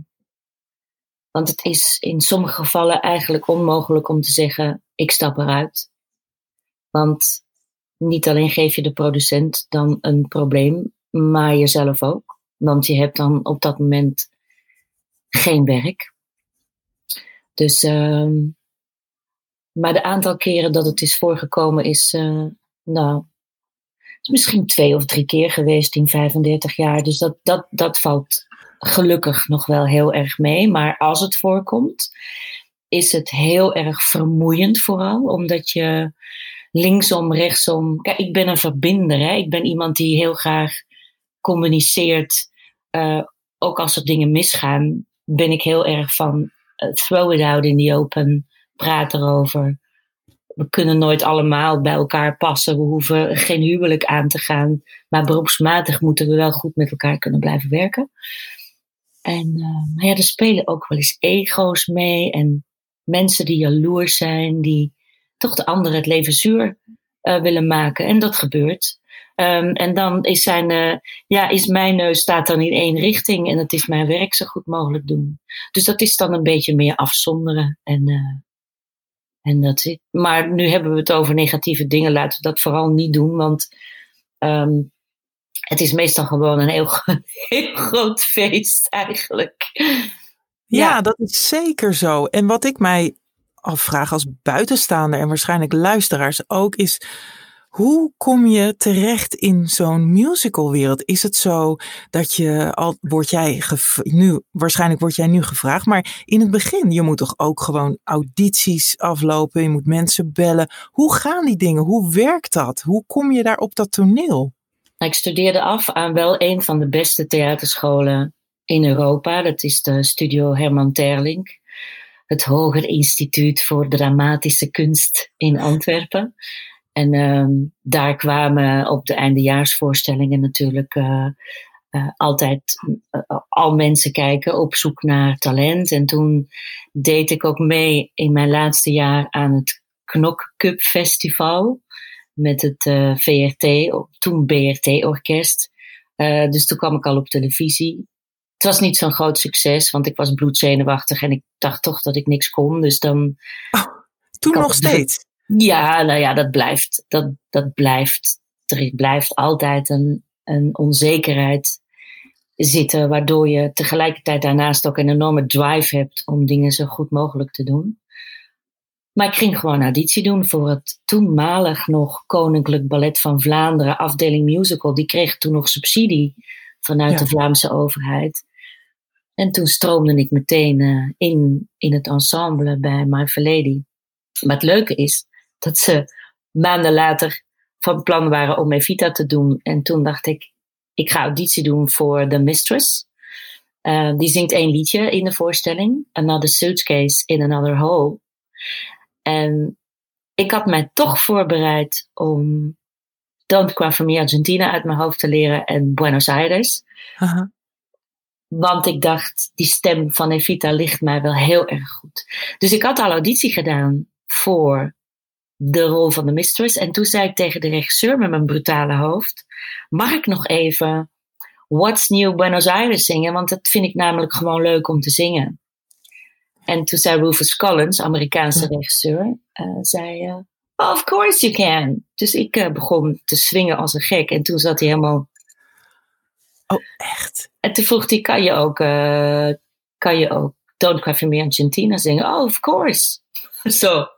Want 1.31 1.49
het 1.49 1.65
is 1.65 1.97
in 1.99 2.21
sommige 2.21 2.53
gevallen 2.53 3.01
eigenlijk 3.01 3.47
onmogelijk 3.47 4.09
om 4.09 4.21
te 4.21 4.31
zeggen: 4.31 4.83
ik 4.95 5.11
stap 5.11 5.37
eruit. 5.37 5.89
Want 6.89 7.45
niet 7.97 8.27
alleen 8.27 8.49
geef 8.49 8.75
je 8.75 8.81
de 8.81 8.93
producent 8.93 9.65
dan 9.69 9.97
een 10.01 10.27
probleem, 10.27 10.93
maar 11.09 11.55
jezelf 11.55 12.03
ook. 12.03 12.39
Want 12.57 12.85
je 12.85 12.95
hebt 12.95 13.17
dan 13.17 13.45
op 13.45 13.61
dat 13.61 13.79
moment 13.79 14.29
geen 15.29 15.63
werk. 15.63 16.13
Dus, 17.53 17.83
uh, 17.83 18.27
maar 19.71 19.93
de 19.93 20.03
aantal 20.03 20.37
keren 20.37 20.71
dat 20.71 20.85
het 20.85 21.01
is 21.01 21.17
voorgekomen 21.17 21.83
is, 21.83 22.13
uh, 22.13 22.45
nou, 22.83 23.23
is 24.21 24.29
misschien 24.29 24.65
twee 24.65 24.95
of 24.95 25.05
drie 25.05 25.25
keer 25.25 25.51
geweest 25.51 25.95
in 25.95 26.07
35 26.07 26.75
jaar. 26.75 27.03
Dus 27.03 27.17
dat, 27.17 27.37
dat, 27.43 27.67
dat 27.69 27.99
valt 27.99 28.45
gelukkig 28.79 29.47
nog 29.47 29.65
wel 29.65 29.87
heel 29.87 30.13
erg 30.13 30.37
mee. 30.37 30.69
Maar 30.69 30.97
als 30.97 31.19
het 31.19 31.37
voorkomt, 31.37 32.09
is 32.87 33.11
het 33.11 33.29
heel 33.29 33.75
erg 33.75 34.03
vermoeiend 34.03 34.79
vooral. 34.79 35.23
Omdat 35.23 35.69
je 35.69 36.11
linksom, 36.71 37.33
rechtsom. 37.33 38.01
Kijk, 38.01 38.17
ik 38.17 38.33
ben 38.33 38.47
een 38.47 38.57
verbinder. 38.57 39.19
Hè? 39.19 39.33
Ik 39.33 39.49
ben 39.49 39.65
iemand 39.65 39.95
die 39.95 40.17
heel 40.17 40.33
graag 40.33 40.73
communiceert. 41.41 42.49
Uh, 42.91 43.23
ook 43.57 43.79
als 43.79 43.95
er 43.95 44.05
dingen 44.05 44.31
misgaan, 44.31 45.05
ben 45.29 45.51
ik 45.51 45.61
heel 45.61 45.85
erg 45.85 46.15
van 46.15 46.51
uh, 46.83 46.91
throw 46.91 47.31
it 47.31 47.41
out 47.41 47.65
in 47.65 47.77
the 47.77 47.93
open. 47.93 48.47
Praat 48.75 49.13
erover. 49.13 49.79
We 50.47 50.69
kunnen 50.69 50.97
nooit 50.97 51.23
allemaal 51.23 51.81
bij 51.81 51.93
elkaar 51.93 52.37
passen. 52.37 52.75
We 52.75 52.81
hoeven 52.81 53.37
geen 53.37 53.61
huwelijk 53.61 54.05
aan 54.05 54.27
te 54.27 54.39
gaan. 54.39 54.81
Maar 55.09 55.23
beroepsmatig 55.23 56.01
moeten 56.01 56.27
we 56.27 56.35
wel 56.35 56.51
goed 56.51 56.75
met 56.75 56.91
elkaar 56.91 57.17
kunnen 57.17 57.39
blijven 57.39 57.69
werken. 57.69 58.11
En 59.21 59.53
uh, 59.55 59.95
maar 59.95 60.05
ja, 60.05 60.15
er 60.15 60.23
spelen 60.23 60.67
ook 60.67 60.87
wel 60.87 60.97
eens 60.97 61.17
ego's 61.19 61.87
mee 61.87 62.31
en 62.31 62.65
mensen 63.03 63.45
die 63.45 63.57
jaloers 63.57 64.17
zijn, 64.17 64.61
die 64.61 64.93
toch 65.37 65.55
de 65.55 65.65
ander 65.65 65.93
het 65.93 66.05
leven 66.05 66.33
zuur 66.33 66.79
uh, 67.21 67.41
willen 67.41 67.67
maken. 67.67 68.05
En 68.05 68.19
dat 68.19 68.35
gebeurt. 68.35 68.99
Um, 69.39 69.73
en 69.73 69.93
dan 69.93 70.23
is, 70.23 70.41
zijn, 70.41 70.71
uh, 70.71 70.95
ja, 71.27 71.49
is 71.49 71.67
mijn 71.67 71.95
neus 71.95 72.19
staat 72.19 72.47
dan 72.47 72.61
in 72.61 72.73
één 72.73 72.99
richting 72.99 73.49
en 73.49 73.57
het 73.57 73.73
is 73.73 73.87
mijn 73.87 74.07
werk 74.07 74.33
zo 74.33 74.45
goed 74.45 74.65
mogelijk 74.65 75.07
doen. 75.07 75.39
Dus 75.71 75.83
dat 75.83 76.01
is 76.01 76.15
dan 76.15 76.33
een 76.33 76.43
beetje 76.43 76.75
meer 76.75 76.95
afzonderen. 76.95 77.79
En, 77.83 78.03
en 79.41 79.61
dat 79.61 79.79
zit. 79.79 79.99
Maar 80.09 80.53
nu 80.53 80.67
hebben 80.67 80.91
we 80.91 80.97
het 80.97 81.11
over 81.11 81.33
negatieve 81.33 81.87
dingen. 81.87 82.11
Laten 82.11 82.41
we 82.41 82.49
dat 82.49 82.59
vooral 82.59 82.87
niet 82.87 83.13
doen, 83.13 83.35
want 83.35 83.67
um, 84.39 84.91
het 85.59 85.81
is 85.81 85.91
meestal 85.91 86.25
gewoon 86.25 86.59
een 86.59 86.69
heel, 86.69 86.89
heel 87.49 87.75
groot 87.75 88.21
feest 88.21 88.87
eigenlijk. 88.87 89.69
Ja, 89.73 90.09
ja, 90.65 91.01
dat 91.01 91.19
is 91.19 91.47
zeker 91.47 91.93
zo. 91.93 92.25
En 92.25 92.47
wat 92.47 92.65
ik 92.65 92.79
mij 92.79 93.15
afvraag 93.55 94.13
als 94.13 94.25
buitenstaander 94.41 95.19
en 95.19 95.27
waarschijnlijk 95.27 95.73
luisteraars 95.73 96.49
ook 96.49 96.75
is. 96.75 97.01
Hoe 97.77 98.11
kom 98.17 98.47
je 98.47 98.75
terecht 98.77 99.35
in 99.35 99.67
zo'n 99.67 100.11
musicalwereld? 100.11 101.03
Is 101.05 101.23
het 101.23 101.35
zo 101.35 101.75
dat 102.09 102.33
je 102.33 102.73
al, 102.73 102.97
word 103.01 103.29
jij 103.29 103.61
nu, 104.03 104.41
waarschijnlijk 104.51 104.99
word 104.99 105.15
jij 105.15 105.27
nu 105.27 105.43
gevraagd, 105.43 105.85
maar 105.85 106.23
in 106.25 106.39
het 106.39 106.51
begin, 106.51 106.91
je 106.91 107.01
moet 107.01 107.17
toch 107.17 107.33
ook 107.35 107.61
gewoon 107.61 107.97
audities 108.03 108.97
aflopen, 108.97 109.61
je 109.61 109.69
moet 109.69 109.85
mensen 109.85 110.31
bellen. 110.33 110.69
Hoe 110.91 111.13
gaan 111.13 111.45
die 111.45 111.55
dingen? 111.55 111.83
Hoe 111.83 112.13
werkt 112.13 112.53
dat? 112.53 112.81
Hoe 112.81 113.03
kom 113.07 113.31
je 113.31 113.43
daar 113.43 113.57
op 113.57 113.75
dat 113.75 113.91
toneel? 113.91 114.53
Nou, 114.97 115.11
ik 115.11 115.13
studeerde 115.13 115.61
af 115.61 115.89
aan 115.89 116.13
wel 116.13 116.41
een 116.41 116.61
van 116.61 116.79
de 116.79 116.89
beste 116.89 117.27
theaterscholen 117.27 118.33
in 118.65 118.85
Europa. 118.85 119.41
Dat 119.41 119.63
is 119.63 119.81
de 119.81 120.03
Studio 120.03 120.55
Herman 120.55 120.91
Terling. 120.91 121.59
Het 122.25 122.43
Hoger 122.43 122.87
Instituut 122.87 123.63
voor 123.63 123.89
Dramatische 123.89 124.69
Kunst 124.71 125.31
in 125.37 125.59
Antwerpen. 125.59 126.35
En 126.97 127.13
um, 127.13 127.73
daar 127.81 128.15
kwamen 128.15 128.89
op 128.89 129.05
de 129.05 129.13
eindejaarsvoorstellingen 129.13 130.39
natuurlijk 130.39 130.95
uh, 130.95 131.27
uh, 131.91 132.09
altijd 132.15 132.61
uh, 133.11 133.39
al 133.47 133.75
mensen 133.75 134.11
kijken 134.11 134.59
op 134.59 134.75
zoek 134.75 135.03
naar 135.03 135.37
talent. 135.37 135.91
En 135.91 136.05
toen 136.05 136.47
deed 136.91 137.29
ik 137.29 137.43
ook 137.45 137.57
mee 137.57 138.11
in 138.13 138.31
mijn 138.31 138.49
laatste 138.49 138.91
jaar 138.91 139.27
aan 139.29 139.53
het 139.53 139.81
Knok 140.03 140.53
Cup 140.57 140.79
Festival 140.79 141.81
met 142.33 142.61
het 142.61 142.85
eh, 142.85 143.15
VRT, 143.15 143.91
toen 144.17 144.45
BRT-orkest. 144.45 145.69
Eh, 146.15 146.49
dus 146.49 146.65
toen 146.65 146.77
kwam 146.77 146.95
ik 146.95 147.05
al 147.05 147.17
op 147.17 147.27
televisie. 147.27 148.07
Het 148.53 148.63
was 148.63 148.79
niet 148.79 148.97
zo'n 148.97 149.13
groot 149.13 149.37
succes, 149.37 149.91
want 149.91 150.07
ik 150.07 150.15
was 150.15 150.33
bloedzenuwachtig 150.33 151.21
en 151.21 151.31
ik 151.31 151.43
dacht 151.57 151.83
toch 151.83 152.01
dat 152.01 152.15
ik 152.15 152.27
niks 152.27 152.49
kon. 152.49 152.81
Dus 152.81 152.99
dan. 152.99 153.35
Oh, 153.71 153.85
toen 154.39 154.53
nog 154.53 154.73
steeds? 154.73 155.25
Ja, 155.47 156.01
nou 156.01 156.19
ja, 156.19 156.33
dat 156.33 156.51
blijft. 156.51 157.05
Dat, 157.07 157.31
dat 157.49 157.73
blijft. 157.73 158.39
Er 158.65 158.91
blijft 158.95 159.35
altijd 159.35 159.89
een, 159.89 160.23
een 160.43 160.77
onzekerheid 160.77 161.81
zitten, 162.55 163.09
waardoor 163.09 163.49
je 163.49 163.71
tegelijkertijd 163.73 164.41
daarnaast 164.41 164.87
ook 164.87 164.97
een 164.97 165.09
enorme 165.09 165.45
drive 165.45 165.97
hebt 165.97 166.21
om 166.25 166.45
dingen 166.45 166.71
zo 166.71 166.85
goed 166.85 167.09
mogelijk 167.09 167.51
te 167.51 167.63
doen. 167.63 167.99
Maar 169.11 169.27
ik 169.27 169.35
ging 169.35 169.59
gewoon 169.59 169.81
auditie 169.81 170.23
doen 170.23 170.45
voor 170.45 170.69
het 170.69 170.99
toenmalig 171.05 171.87
nog 171.87 172.23
Koninklijk 172.25 172.87
Ballet 172.87 173.19
van 173.19 173.41
Vlaanderen, 173.41 173.97
afdeling 173.97 174.45
musical. 174.45 174.93
Die 174.93 175.05
kreeg 175.05 175.37
toen 175.37 175.53
nog 175.53 175.67
subsidie 175.67 176.35
vanuit 176.79 177.19
de 177.19 177.27
Vlaamse 177.27 177.71
overheid. 177.71 178.45
En 179.33 179.51
toen 179.51 179.65
stroomde 179.65 180.15
ik 180.15 180.31
meteen 180.31 180.79
uh, 180.79 181.11
in, 181.17 181.69
in 181.77 181.93
het 181.93 182.07
ensemble 182.07 182.79
bij 182.79 183.05
My 183.05 183.27
Fair 183.27 183.47
Lady. 183.47 183.81
Maar 184.45 184.55
het 184.55 184.65
leuke 184.65 184.95
is 184.95 185.26
dat 185.59 185.77
ze 185.77 186.13
maanden 186.51 186.93
later 186.93 187.43
van 187.79 188.03
plan 188.03 188.29
waren 188.29 188.57
om 188.57 188.71
Evita 188.71 189.11
te 189.11 189.25
doen. 189.25 189.59
En 189.63 189.83
toen 189.83 190.03
dacht 190.03 190.25
ik, 190.25 190.51
ik 190.93 191.11
ga 191.11 191.19
auditie 191.19 191.63
doen 191.63 191.89
voor 191.89 192.27
The 192.27 192.39
Mistress. 192.39 193.05
Uh, 193.81 194.17
die 194.17 194.29
zingt 194.29 194.51
één 194.51 194.69
liedje 194.69 195.09
in 195.09 195.23
de 195.23 195.31
voorstelling. 195.31 196.07
Another 196.11 196.49
Suitcase 196.49 197.23
in 197.25 197.41
Another 197.41 197.77
Hole. 197.77 198.19
En 199.21 199.77
ik 200.33 200.51
had 200.51 200.65
mij 200.65 200.89
toch 200.93 201.21
voorbereid 201.21 202.09
om 202.13 202.75
Don't 203.45 203.73
Cry 203.73 203.91
For 203.91 204.05
Me 204.05 204.19
Argentina 204.19 204.71
uit 204.71 204.83
mijn 204.83 204.97
hoofd 204.97 205.19
te 205.19 205.27
leren 205.27 205.65
en 205.65 205.93
Buenos 205.93 206.29
Aires. 206.29 206.83
Want 208.47 208.85
ik 208.85 209.01
dacht, 209.01 209.51
die 209.55 209.65
stem 209.65 210.13
van 210.13 210.31
Evita 210.31 210.71
ligt 210.71 211.01
mij 211.01 211.21
wel 211.21 211.35
heel 211.35 211.67
erg 211.67 211.89
goed. 211.89 212.25
Dus 212.57 212.73
ik 212.73 212.83
had 212.83 212.99
al 212.99 213.11
auditie 213.11 213.51
gedaan 213.51 214.07
voor 214.25 214.95
de 215.57 215.81
rol 215.81 216.11
van 216.11 216.25
de 216.25 216.31
mistress. 216.31 216.77
En 216.77 216.91
toen 216.91 217.05
zei 217.05 217.27
ik 217.27 217.35
tegen 217.35 217.61
de 217.61 217.69
regisseur 217.69 218.17
met 218.17 218.29
mijn 218.29 218.45
brutale 218.45 218.95
hoofd: 218.95 219.45
Mag 219.89 220.11
ik 220.11 220.25
nog 220.25 220.47
even 220.47 221.11
What's 221.67 222.07
New 222.07 222.35
Buenos 222.35 222.67
Aires 222.67 223.05
zingen? 223.05 223.33
Want 223.33 223.49
dat 223.49 223.67
vind 223.67 223.85
ik 223.85 223.93
namelijk 223.93 224.33
gewoon 224.33 224.61
leuk 224.61 224.87
om 224.87 224.99
te 224.99 225.09
zingen. 225.09 225.59
En 226.65 226.83
toen 226.83 226.99
zei 226.99 227.19
Rufus 227.19 227.55
Collins, 227.55 228.01
Amerikaanse 228.01 228.67
regisseur, 228.67 229.37
uh, 229.61 229.77
zei: 229.81 230.27
uh, 230.27 230.37
Of 230.75 231.03
course 231.03 231.49
you 231.49 231.53
can. 231.53 232.05
Dus 232.15 232.33
ik 232.33 232.55
uh, 232.55 232.71
begon 232.71 233.21
te 233.25 233.35
swingen 233.35 233.77
als 233.77 233.93
een 233.93 234.01
gek. 234.01 234.29
En 234.29 234.43
toen 234.43 234.57
zat 234.57 234.79
hij 234.79 234.89
helemaal. 234.89 235.29
Oh, 236.67 236.83
echt? 236.97 237.49
En 237.59 237.73
toen 237.73 237.83
vroeg 237.83 238.09
hij: 238.09 238.21
Kan 238.21 238.43
je 238.43 238.51
ook, 238.51 238.75
kan 239.97 240.19
je 240.19 240.29
ook 240.29 240.53
Don't 240.77 240.99
Cry 241.01 241.13
For 241.13 241.27
Me 241.27 241.43
Argentina 241.43 241.97
zingen? 241.97 242.25
Oh, 242.25 242.43
of 242.43 242.59
course. 242.59 243.19
Zo. 243.63 243.69
so, 243.69 244.16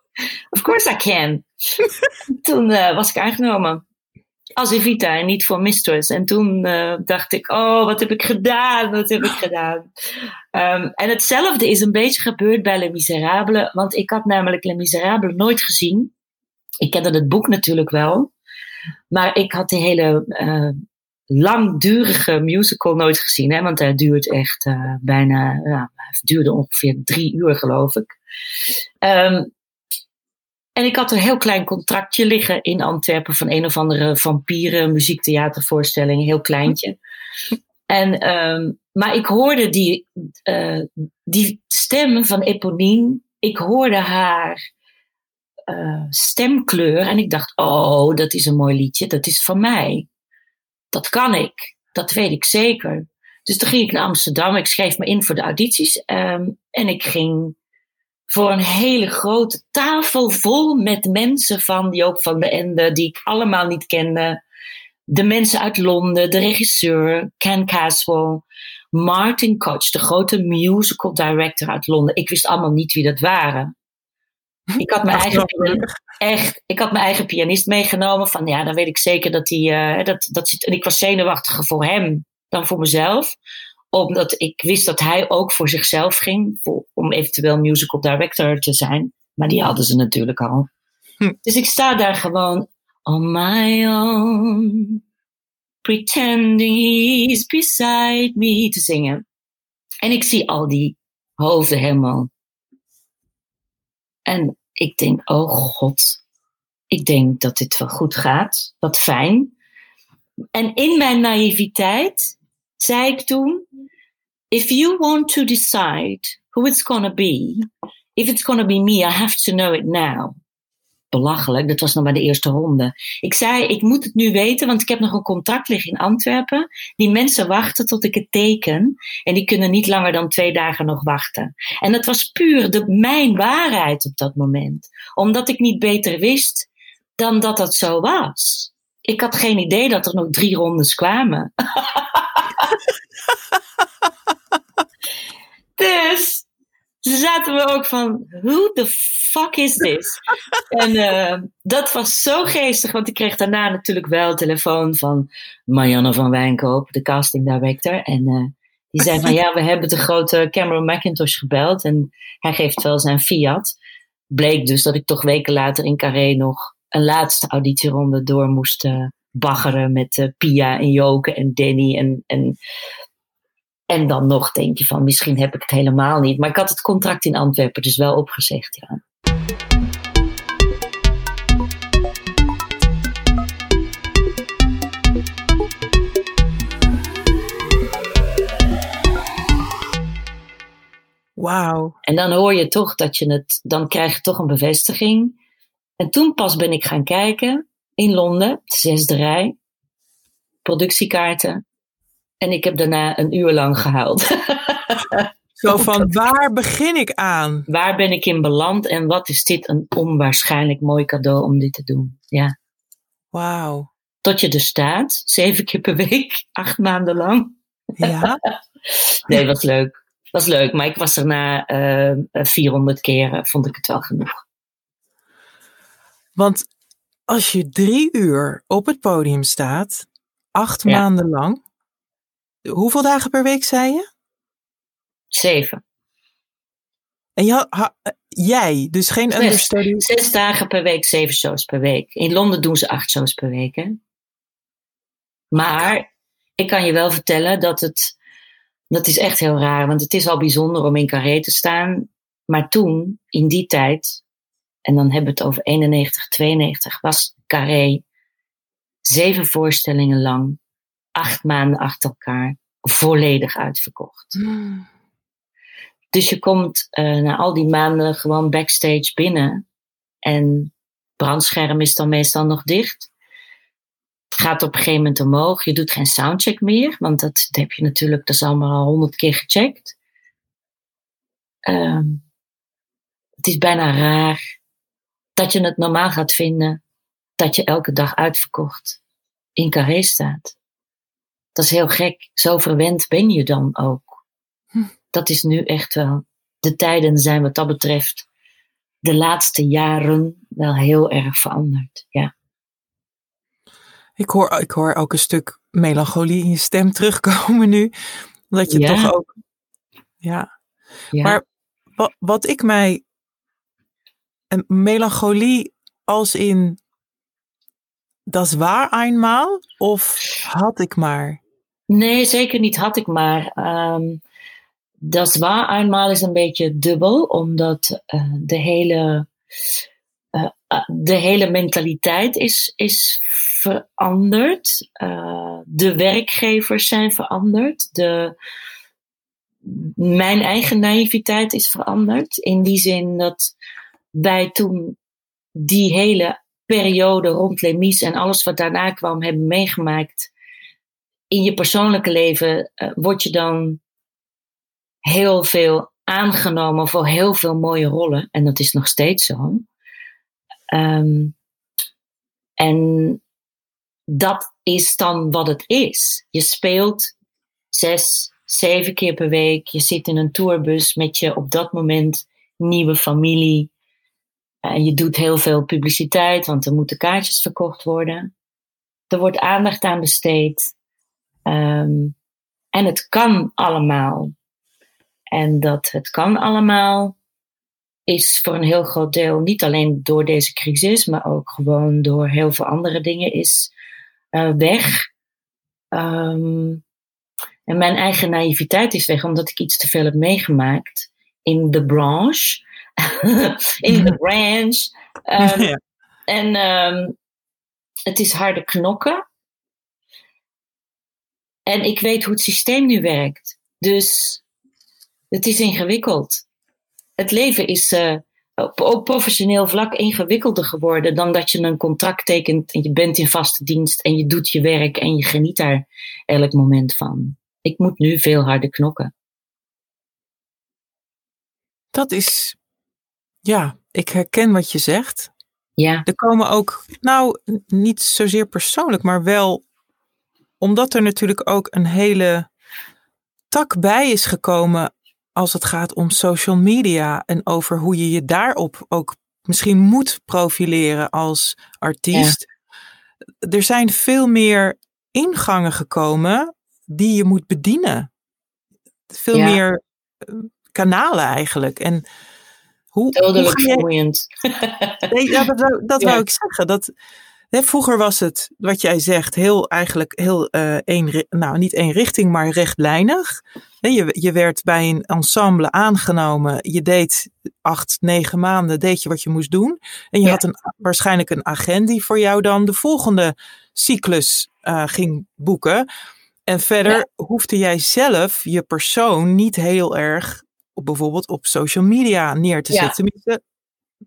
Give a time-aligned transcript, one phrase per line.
[0.50, 1.44] of course I can.
[2.48, 3.88] toen uh, was ik aangenomen.
[4.54, 6.10] Als Evita en niet voor Mistress.
[6.10, 8.92] En toen uh, dacht ik, oh, wat heb ik gedaan?
[8.92, 9.92] Wat heb ik gedaan?
[10.52, 13.74] Um, en hetzelfde is een beetje gebeurd bij Les Miserables.
[13.74, 16.16] Want ik had namelijk Les Miserables nooit gezien.
[16.78, 18.34] Ik kende het boek natuurlijk wel.
[19.08, 20.70] Maar ik had die hele uh,
[21.26, 23.52] langdurige musical nooit gezien.
[23.52, 24.70] Hè, want hij duurt echt
[25.02, 25.62] bijna,
[25.96, 28.18] het duurde ongeveer drie uur geloof ik.
[29.00, 29.54] Um,
[30.74, 34.92] en ik had een heel klein contractje liggen in Antwerpen van een of andere vampieren
[34.92, 36.98] muziektheatervoorstelling, heel kleintje.
[37.86, 40.08] En, um, maar ik hoorde die,
[40.50, 40.82] uh,
[41.24, 44.74] die stem van Eponine, ik hoorde haar
[45.66, 50.08] uh, stemkleur en ik dacht, oh, dat is een mooi liedje, dat is van mij.
[50.90, 53.08] Dat kan ik, dat weet ik zeker.
[53.44, 56.88] Dus toen ging ik naar Amsterdam, ik schreef me in voor de audities um, en
[56.88, 57.56] ik ging
[58.32, 63.22] voor een hele grote tafel vol met mensen van Joop van de Ende, die ik
[63.24, 64.44] allemaal niet kende.
[65.04, 68.42] De mensen uit Londen, de regisseur, Ken Caswell,
[68.90, 72.16] Martin Koch, de grote musical director uit Londen.
[72.16, 73.78] Ik wist allemaal niet wie dat waren.
[74.78, 75.46] Ik had mijn, eigen,
[76.18, 78.28] echt, ik had mijn eigen pianist meegenomen.
[78.28, 79.98] Van ja, dan weet ik zeker dat hij.
[79.98, 83.36] Uh, dat, dat, en ik was zenuwachtiger voor hem dan voor mezelf
[83.90, 88.74] omdat ik wist dat hij ook voor zichzelf ging, voor, om eventueel musical director te
[88.74, 89.14] zijn.
[89.34, 90.70] Maar die hadden ze natuurlijk al.
[91.18, 91.34] Hm.
[91.42, 92.68] Dus ik sta daar gewoon
[93.04, 95.04] on my own,
[95.82, 99.28] pretending he's beside me te zingen.
[100.00, 100.98] En ik zie al die
[101.34, 102.30] hoofden helemaal.
[104.22, 106.02] En ik denk, oh god,
[106.88, 108.76] ik denk dat dit wel goed gaat.
[108.80, 109.58] Wat fijn.
[110.52, 112.39] En in mijn naïviteit
[112.84, 113.68] zei ik toen,
[114.48, 116.20] if you want to decide
[116.50, 117.68] who it's gonna be,
[118.14, 120.36] if it's gonna be me, I have to know it now.
[121.10, 122.94] Belachelijk, dat was nog bij de eerste ronde.
[123.20, 125.98] Ik zei, ik moet het nu weten, want ik heb nog een contract liggen in
[125.98, 126.68] Antwerpen.
[126.96, 128.96] Die mensen wachten tot ik het teken.
[129.24, 131.54] En die kunnen niet langer dan twee dagen nog wachten.
[131.80, 134.90] En dat was puur de, mijn waarheid op dat moment.
[135.14, 136.70] Omdat ik niet beter wist
[137.16, 138.72] dan dat dat zo was.
[139.02, 141.54] Ik had geen idee dat er nog drie rondes kwamen.
[145.76, 146.46] Dus
[147.00, 148.86] zaten we ook van, who the
[149.32, 150.20] fuck is this?
[150.68, 155.30] en uh, dat was zo geestig, want ik kreeg daarna natuurlijk wel telefoon van
[155.66, 158.02] Marianne van Wijnkoop, de casting director.
[158.02, 158.46] En uh,
[158.92, 163.00] die zei van, ja, we hebben de grote Cameron McIntosh gebeld en hij geeft wel
[163.00, 163.78] zijn fiat.
[164.28, 168.86] Bleek dus dat ik toch weken later in Carré nog een laatste auditieronde door moest
[168.86, 172.58] uh, baggeren met uh, Pia en Joke en Danny en, en
[173.90, 176.38] en dan nog denk je van, misschien heb ik het helemaal niet.
[176.38, 179.04] Maar ik had het contract in Antwerpen dus wel opgezegd, ja.
[191.34, 191.98] Wauw.
[192.02, 195.48] En dan hoor je toch dat je het, dan krijg je toch een bevestiging.
[195.96, 197.70] En toen pas ben ik gaan kijken
[198.00, 199.58] in Londen, de zesde rij,
[200.62, 201.66] productiekaarten.
[202.38, 204.22] En ik heb daarna een uur lang gehuild.
[205.54, 207.64] Zo van, waar begin ik aan?
[207.66, 211.74] Waar ben ik in beland en wat is dit een onwaarschijnlijk mooi cadeau om dit
[211.74, 212.20] te doen.
[212.26, 212.60] Ja.
[213.30, 213.94] Wauw.
[214.22, 217.56] Tot je er staat, zeven keer per week, acht maanden lang.
[217.86, 218.40] Ja.
[219.28, 220.08] nee, was leuk.
[220.32, 224.02] Was leuk, maar ik was er na uh, eh, 400 keer, vond ik het wel
[224.02, 224.48] genoeg.
[226.34, 226.66] Want
[227.30, 230.08] als je drie uur op het podium staat,
[230.52, 231.68] acht maanden lang,
[232.70, 234.12] Hoeveel dagen per week zei je?
[235.28, 235.86] Zeven.
[237.34, 237.96] En je, ha,
[238.28, 239.94] jij, dus geen zes, understudy?
[239.98, 242.14] Zes dagen per week, zeven shows per week.
[242.14, 243.76] In Londen doen ze acht shows per week.
[243.76, 243.92] Hè?
[245.48, 246.16] Maar
[246.56, 248.18] ik kan je wel vertellen dat het.
[248.88, 252.10] Dat is echt heel raar, want het is al bijzonder om in Carré te staan.
[252.46, 254.24] Maar toen, in die tijd,
[254.82, 258.04] en dan hebben we het over 91, 92, was Carré
[259.02, 260.60] zeven voorstellingen lang,
[261.12, 264.34] acht maanden achter elkaar, volledig uitverkocht.
[264.34, 264.88] Hmm.
[266.10, 269.68] Dus je komt uh, na al die maanden gewoon backstage binnen.
[270.20, 270.74] En
[271.16, 273.12] brandscherm is dan meestal nog dicht.
[274.30, 275.64] Het gaat op een gegeven moment omhoog.
[275.64, 279.16] Je doet geen soundcheck meer, want dat, heb je natuurlijk, dat is allemaal al honderd
[279.16, 279.98] keer gecheckt.
[281.70, 282.02] Uh,
[283.36, 284.59] het is bijna raar
[285.40, 286.84] dat je het normaal gaat vinden
[287.36, 289.02] dat je elke dag uitverkocht
[289.54, 290.58] in Carré staat.
[291.52, 292.30] Dat is heel gek.
[292.34, 294.26] Zo verwend ben je dan ook.
[294.68, 294.84] Hm.
[295.10, 296.26] Dat is nu echt wel.
[296.60, 298.28] De tijden zijn wat dat betreft
[299.00, 302.06] de laatste jaren wel heel erg veranderd.
[302.10, 302.36] Ja.
[304.14, 307.92] Ik hoor, ik hoor ook een stuk melancholie in je stem terugkomen nu.
[308.50, 309.36] Dat je toch ook.
[310.16, 310.60] Ja.
[311.12, 311.24] ja.
[311.24, 311.46] Maar
[311.84, 313.04] wat, wat ik mij.
[314.50, 316.80] Een melancholie als in.
[318.24, 319.62] Dat waar eenmaal?
[319.78, 321.42] Of had ik maar?
[321.86, 323.58] Nee, zeker niet had ik maar.
[323.94, 324.22] Um,
[324.94, 329.28] dat waar eenmaal is een beetje dubbel, omdat uh, de hele.
[330.32, 330.50] Uh,
[330.88, 333.22] de hele mentaliteit is, is
[333.62, 334.90] veranderd.
[335.66, 337.90] De werkgevers zijn veranderd.
[337.92, 338.42] De,
[339.96, 342.38] mijn eigen naïviteit is veranderd.
[342.38, 343.56] In die zin dat
[344.10, 344.98] wij toen
[345.52, 350.32] die hele periode rond Lemies en alles wat daarna kwam hebben meegemaakt.
[351.28, 353.80] In je persoonlijke leven uh, word je dan
[355.00, 358.28] heel veel aangenomen voor heel veel mooie rollen.
[358.32, 359.60] En dat is nog steeds zo.
[360.74, 361.38] Um,
[362.54, 363.22] en
[364.06, 366.26] dat is dan wat het is.
[366.30, 367.16] Je speelt
[367.70, 369.68] zes, zeven keer per week.
[369.68, 373.72] Je zit in een tourbus met je op dat moment nieuwe familie.
[374.60, 378.36] En je doet heel veel publiciteit, want er moeten kaartjes verkocht worden.
[379.08, 380.76] Er wordt aandacht aan besteed.
[381.44, 382.16] Um,
[382.70, 384.32] en het kan allemaal.
[385.24, 387.18] En dat het kan allemaal
[388.04, 392.30] is voor een heel groot deel niet alleen door deze crisis, maar ook gewoon door
[392.30, 393.74] heel veel andere dingen is
[394.32, 395.08] uh, weg.
[395.90, 396.84] Um,
[397.64, 401.12] en mijn eigen naïviteit is weg, omdat ik iets te veel heb meegemaakt
[401.44, 402.66] in de branche,
[403.92, 404.98] in de branche.
[405.24, 405.82] Um, ja.
[406.26, 407.18] En um,
[408.04, 409.30] het is harde knokken.
[411.64, 413.60] En ik weet hoe het systeem nu werkt.
[413.78, 414.42] Dus
[415.30, 416.48] het is ingewikkeld.
[417.16, 418.16] Het leven is uh,
[418.56, 423.28] op, professioneel vlak ingewikkelder geworden dan dat je een contract tekent en je bent in
[423.28, 425.88] vaste dienst en je doet je werk en je geniet daar
[426.26, 427.38] elk moment van.
[427.62, 429.14] Ik moet nu veel harder knokken.
[431.90, 432.56] Dat is,
[433.40, 435.32] ja, ik herken wat je zegt.
[435.74, 436.02] Ja.
[436.04, 439.64] Er komen ook, nou, niet zozeer persoonlijk, maar wel
[440.58, 442.50] omdat er natuurlijk ook een hele
[443.48, 444.94] tak bij is gekomen
[445.32, 450.22] als het gaat om social media en over hoe je je daarop ook misschien moet
[450.26, 452.46] profileren als artiest.
[453.40, 454.78] Er zijn veel meer
[455.12, 458.14] ingangen gekomen die je moet bedienen.
[459.08, 459.84] Veel meer
[460.18, 460.36] eh,
[460.72, 461.80] kanalen eigenlijk.
[461.80, 462.06] En
[462.90, 464.28] hoe, Dodelijk vermoeiend.
[465.10, 466.68] Nee, ja, dat, dat wou ik zeggen.
[466.68, 466.92] Dat,
[467.50, 471.92] hè, vroeger was het, wat jij zegt, heel eigenlijk heel uh, een, nou niet één
[471.92, 473.42] richting, maar rechtlijnig.
[473.80, 476.58] Je, je werd bij een ensemble aangenomen.
[476.62, 477.30] Je deed
[477.62, 479.80] acht, negen maanden, deed je wat je moest doen.
[480.10, 480.32] En je ja.
[480.32, 483.36] had een, waarschijnlijk een agent die voor jou dan de volgende
[483.74, 485.92] cyclus uh, ging boeken.
[486.44, 487.08] En verder ja.
[487.16, 490.44] hoefde jij zelf je persoon niet heel erg
[490.80, 492.94] op, bijvoorbeeld op social media neer te zetten.
[492.94, 493.42] Tenminste,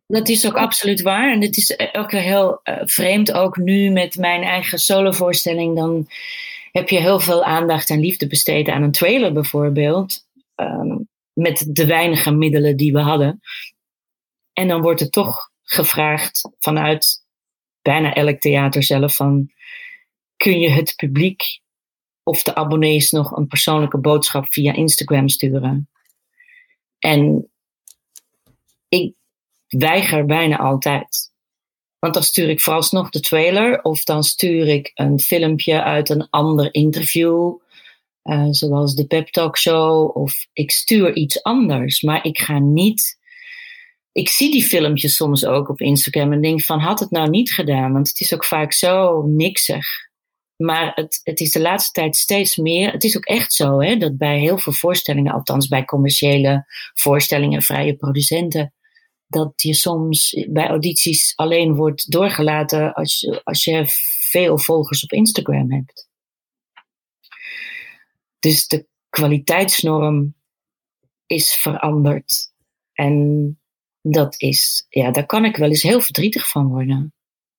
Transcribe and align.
dat 0.07 0.29
is 0.29 0.47
ook 0.47 0.57
absoluut 0.57 1.03
waar. 1.03 1.33
En 1.33 1.43
het 1.43 1.57
is 1.57 1.79
ook 1.93 2.13
heel 2.13 2.61
uh, 2.65 2.77
vreemd, 2.85 3.33
ook 3.33 3.57
nu 3.57 3.91
met 3.91 4.17
mijn 4.17 4.43
eigen 4.43 4.79
solovoorstelling. 4.79 5.77
Dan 5.77 6.07
heb 6.73 6.89
je 6.89 6.99
heel 6.99 7.21
veel 7.21 7.45
aandacht 7.45 7.91
en 7.91 8.01
liefde 8.01 8.27
besteed 8.27 8.69
aan 8.69 8.83
een 8.83 8.93
trailer 8.93 9.33
bijvoorbeeld. 9.33 10.27
Um, 10.57 11.09
met 11.33 11.67
de 11.69 11.87
weinige 11.87 12.31
middelen 12.31 12.77
die 12.77 12.93
we 12.93 13.01
hadden. 13.01 13.41
En 14.53 14.69
dan 14.69 14.81
wordt 14.81 15.01
er 15.01 15.11
toch 15.11 15.51
gevraagd 15.63 16.51
vanuit 16.59 17.25
bijna 17.83 18.15
elk 18.15 18.41
theater 18.41 18.83
zelf 18.83 19.17
van... 19.17 19.51
Kun 20.37 20.61
je 20.61 20.71
het 20.71 20.95
publiek 20.97 21.61
of 22.23 22.43
de 22.43 22.55
abonnees 22.55 23.11
nog 23.11 23.37
een 23.37 23.47
persoonlijke 23.47 23.99
boodschap 23.99 24.53
via 24.53 24.73
Instagram 24.73 25.29
sturen? 25.29 25.89
En 27.03 27.51
ik 28.89 29.15
weiger 29.69 30.27
bijna 30.27 30.59
altijd. 30.59 31.31
Want 31.99 32.15
dan 32.15 32.23
stuur 32.23 32.49
ik 32.49 32.61
vooralsnog 32.61 33.11
de 33.11 33.21
trailer 33.21 33.83
of 33.83 34.05
dan 34.05 34.23
stuur 34.23 34.69
ik 34.69 34.91
een 34.95 35.21
filmpje 35.21 35.83
uit 35.83 36.09
een 36.09 36.27
ander 36.31 36.75
interview, 36.75 37.57
uh, 38.25 38.47
zoals 38.51 38.95
de 38.95 39.07
Pep 39.07 39.29
Talk 39.29 39.59
Show, 39.59 40.17
of 40.17 40.47
ik 40.53 40.71
stuur 40.71 41.15
iets 41.15 41.43
anders. 41.43 42.03
Maar 42.03 42.25
ik 42.25 42.39
ga 42.39 42.59
niet. 42.59 43.19
Ik 44.13 44.29
zie 44.29 44.51
die 44.51 44.65
filmpjes 44.65 45.17
soms 45.17 45.45
ook 45.45 45.69
op 45.69 45.81
Instagram 45.81 46.33
en 46.33 46.43
denk 46.43 46.63
van 46.63 46.79
had 46.79 47.01
het 47.01 47.11
nou 47.11 47.31
niet 47.31 47.53
gedaan, 47.53 47.93
want 47.93 48.09
het 48.09 48.21
is 48.21 48.35
ook 48.35 48.45
vaak 48.45 48.73
zo 48.73 49.23
niksig. 49.23 49.87
Maar 50.63 50.93
het, 50.95 51.21
het 51.23 51.41
is 51.41 51.51
de 51.51 51.61
laatste 51.61 51.93
tijd 51.93 52.17
steeds 52.17 52.57
meer. 52.57 52.93
Het 52.93 53.05
is 53.05 53.17
ook 53.17 53.25
echt 53.25 53.53
zo 53.53 53.81
hè, 53.81 53.97
dat 53.97 54.17
bij 54.17 54.39
heel 54.39 54.59
veel 54.59 54.73
voorstellingen, 54.73 55.33
althans 55.33 55.69
bij 55.69 55.85
commerciële 55.85 56.65
voorstellingen, 56.95 57.63
vrije 57.63 57.97
producenten, 57.97 58.75
dat 59.27 59.53
je 59.57 59.75
soms 59.75 60.47
bij 60.51 60.69
audities 60.69 61.33
alleen 61.37 61.75
wordt 61.75 62.11
doorgelaten 62.11 62.93
als 62.93 63.21
je, 63.21 63.41
als 63.45 63.65
je 63.65 63.85
veel 64.31 64.59
volgers 64.59 65.03
op 65.03 65.13
Instagram 65.13 65.73
hebt. 65.73 66.09
Dus 68.39 68.67
de 68.67 68.87
kwaliteitsnorm 69.09 70.35
is 71.27 71.55
veranderd. 71.55 72.53
En 72.93 73.61
dat 74.01 74.41
is, 74.41 74.87
ja, 74.89 75.11
daar 75.11 75.27
kan 75.27 75.45
ik 75.45 75.57
wel 75.57 75.69
eens 75.69 75.83
heel 75.83 76.01
verdrietig 76.01 76.49
van 76.49 76.69
worden. 76.69 77.15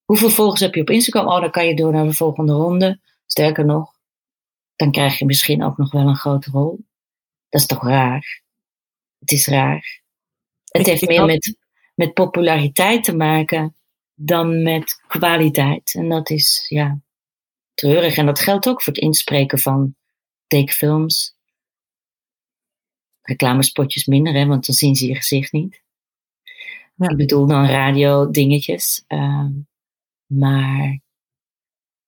Hoeveel 0.05 0.29
volgers 0.29 0.61
heb 0.61 0.75
je 0.75 0.81
op 0.81 0.89
Instagram? 0.89 1.27
Oh, 1.27 1.41
dan 1.41 1.51
kan 1.51 1.67
je 1.67 1.75
door 1.75 1.91
naar 1.91 2.05
de 2.05 2.13
volgende 2.13 2.53
ronde. 2.53 2.99
Sterker 3.25 3.65
nog, 3.65 3.93
dan 4.75 4.91
krijg 4.91 5.19
je 5.19 5.25
misschien 5.25 5.63
ook 5.63 5.77
nog 5.77 5.91
wel 5.91 6.07
een 6.07 6.15
grote 6.15 6.49
rol. 6.51 6.85
Dat 7.49 7.61
is 7.61 7.67
toch 7.67 7.83
raar? 7.83 8.41
Het 9.19 9.31
is 9.31 9.47
raar. 9.47 10.01
Het 10.63 10.85
heeft 10.85 11.07
meer 11.07 11.25
met, 11.25 11.57
met 11.95 12.13
populariteit 12.13 13.03
te 13.03 13.15
maken 13.15 13.75
dan 14.13 14.63
met 14.63 15.03
kwaliteit. 15.07 15.93
En 15.93 16.09
dat 16.09 16.29
is, 16.29 16.65
ja, 16.67 16.99
treurig. 17.73 18.17
En 18.17 18.25
dat 18.25 18.39
geldt 18.39 18.67
ook 18.67 18.81
voor 18.81 18.93
het 18.93 19.01
inspreken 19.01 19.59
van 19.59 19.95
tekenfilms. 20.47 21.35
Reclamespotjes 23.21 24.05
minder, 24.05 24.33
hè, 24.33 24.45
want 24.45 24.65
dan 24.65 24.75
zien 24.75 24.95
ze 24.95 25.07
je 25.07 25.15
gezicht 25.15 25.51
niet. 25.51 25.81
Ja. 26.95 27.09
Ik 27.09 27.17
bedoel 27.17 27.47
dan 27.47 27.65
radio 27.65 28.31
dingetjes. 28.31 29.03
Uh, 29.07 29.47
maar 30.25 30.99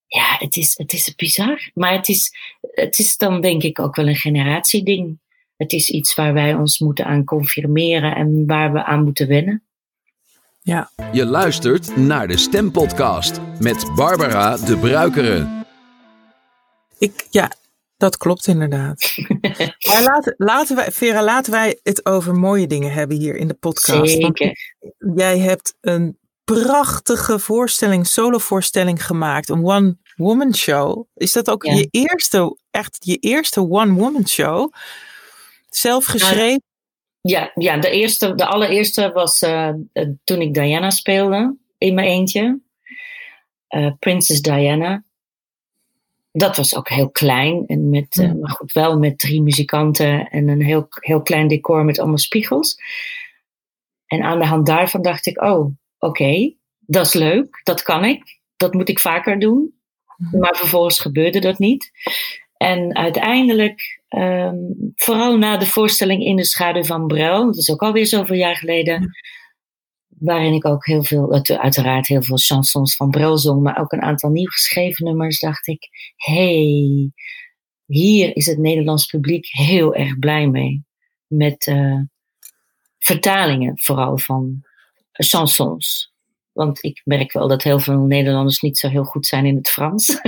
ja, 0.08 0.36
het 0.38 0.56
is, 0.56 0.78
het 0.78 0.94
is 0.94 1.16
bizar. 1.16 1.72
Maar 1.74 1.94
het 1.94 2.08
is, 2.08 2.32
het 2.62 3.00
is 3.00 3.18
dan 3.18 3.42
denk 3.42 3.64
ik 3.64 3.80
ook 3.80 3.96
wel 3.96 4.08
een 4.08 4.16
generatieding. 4.16 5.20
Het 5.58 5.74
is 5.74 5.90
iets 5.90 6.16
waar 6.16 6.34
wij 6.34 6.54
ons 6.54 6.80
moeten 6.80 7.06
aan 7.06 7.24
confirmeren 7.24 8.16
en 8.16 8.46
waar 8.46 8.74
we 8.74 8.84
aan 8.84 9.04
moeten 9.04 9.28
wennen. 9.28 9.64
Ja. 10.62 10.92
Je 11.12 11.26
luistert 11.26 11.96
naar 11.96 12.28
de 12.28 12.38
Stempodcast 12.38 13.42
met 13.60 13.92
Barbara 13.96 14.58
de 14.58 14.78
Bruikere. 14.78 15.64
Ik, 16.98 17.28
ja, 17.30 17.52
dat 17.98 18.18
klopt 18.18 18.48
inderdaad. 18.48 19.14
maar 19.90 20.04
laten, 20.04 20.34
laten 20.38 20.76
wij, 20.76 20.92
Vera, 20.92 21.24
laten 21.24 21.52
wij 21.52 21.80
het 21.84 22.06
over 22.06 22.34
mooie 22.34 22.68
dingen 22.68 22.92
hebben 22.92 23.18
hier 23.18 23.36
in 23.36 23.48
de 23.48 23.54
podcast. 23.54 24.12
Zeker. 24.12 24.76
jij 25.16 25.40
hebt 25.40 25.78
een 25.82 26.18
prachtige 26.46 27.40
voorstelling, 27.40 28.08
solovoorstelling 28.08 29.06
gemaakt. 29.06 29.50
Een 29.50 29.66
one-woman 29.66 30.56
show. 30.56 31.08
Is 31.14 31.34
dat 31.34 31.50
ook 31.50 31.64
je 31.66 31.88
eerste, 31.92 32.58
echt 32.72 32.98
je 33.00 33.16
eerste 33.16 33.62
one-woman 33.70 34.28
show? 34.28 34.74
Zelf 35.70 36.06
geschreven? 36.06 36.64
Ja, 37.22 37.52
ja 37.56 37.78
de, 37.78 37.90
eerste, 37.90 38.36
de 38.36 38.46
allereerste 38.46 39.12
was 39.12 39.42
uh, 39.42 39.70
toen 40.24 40.42
ik 40.42 40.54
Diana 40.54 40.90
speelde. 40.90 41.56
In 41.78 41.94
mijn 41.94 42.08
eentje. 42.08 42.60
Uh, 43.70 43.92
Princess 44.00 44.42
Diana. 44.42 45.04
Dat 46.32 46.58
was 46.58 46.76
ook 46.76 46.90
heel 46.90 47.10
klein. 47.10 47.64
En 47.68 47.90
met, 47.90 48.16
uh, 48.16 48.32
maar 48.34 48.52
goed, 48.52 48.72
wel 48.72 49.00
met 49.00 49.20
drie 49.20 49.42
muzikanten. 49.42 50.28
En 50.28 50.48
een 50.48 50.62
heel, 50.62 50.88
heel 50.90 51.22
klein 51.22 51.48
decor 51.48 51.86
met 51.86 52.00
allemaal 52.00 52.18
spiegels. 52.18 52.78
En 54.06 54.22
aan 54.22 54.40
de 54.40 54.46
hand 54.46 54.66
daarvan 54.66 55.02
dacht 55.02 55.26
ik, 55.26 55.42
oh, 55.42 55.76
oké, 56.06 56.54
dat 56.80 57.06
is 57.06 57.14
leuk, 57.14 57.62
dat 57.64 57.82
kan 57.82 58.06
ik, 58.06 58.42
dat 58.56 58.74
moet 58.74 58.90
ik 58.90 59.00
vaker 59.00 59.40
doen. 59.40 59.74
Mhm. 60.18 60.40
Maar 60.40 60.56
vervolgens 60.56 61.00
gebeurde 61.00 61.40
dat 61.40 61.60
niet. 61.60 61.92
En 62.58 62.96
uiteindelijk, 62.96 64.02
um, 64.10 64.94
vooral 64.96 65.38
na 65.38 65.58
de 65.58 65.66
voorstelling 65.66 66.24
In 66.24 66.36
de 66.36 66.44
Schaduw 66.46 66.84
van 66.84 67.08
Brel, 67.08 67.46
dat 67.46 67.58
is 67.58 67.72
ook 67.72 67.82
alweer 67.82 68.06
zoveel 68.06 68.36
jaar 68.36 68.56
geleden, 68.56 69.16
waarin 70.08 70.54
ik 70.54 70.66
ook 70.66 70.86
heel 70.86 71.04
veel, 71.04 71.44
uiteraard 71.58 72.08
heel 72.08 72.24
veel 72.24 72.38
chansons 72.38 72.96
van 72.96 73.10
Brel 73.10 73.38
zong, 73.38 73.62
maar 73.62 73.80
ook 73.80 73.92
een 73.92 74.02
aantal 74.02 74.30
nieuw 74.30 74.50
geschreven 74.50 75.06
nummers, 75.06 75.40
dacht 75.40 75.68
ik, 75.68 75.88
hey, 76.16 77.12
hier 77.86 78.36
is 78.36 78.46
het 78.46 78.58
Nederlands 78.58 79.06
publiek 79.06 79.48
heel 79.50 79.96
erg 79.96 80.20
blij 80.20 80.48
mee. 80.48 80.84
Met 81.28 81.68
uh, 81.68 82.02
vertalingen 82.98 83.80
vooral 83.80 84.18
van 84.18 84.65
chansons. 85.24 86.14
Want 86.56 86.84
ik 86.84 87.02
merk 87.04 87.32
wel 87.32 87.48
dat 87.48 87.64
heel 87.64 87.80
veel 87.80 88.00
Nederlanders 88.00 88.60
niet 88.60 88.78
zo 88.78 88.88
heel 88.88 89.04
goed 89.04 89.26
zijn 89.26 89.46
in 89.46 89.56
het 89.56 89.70
Frans. 89.70 90.20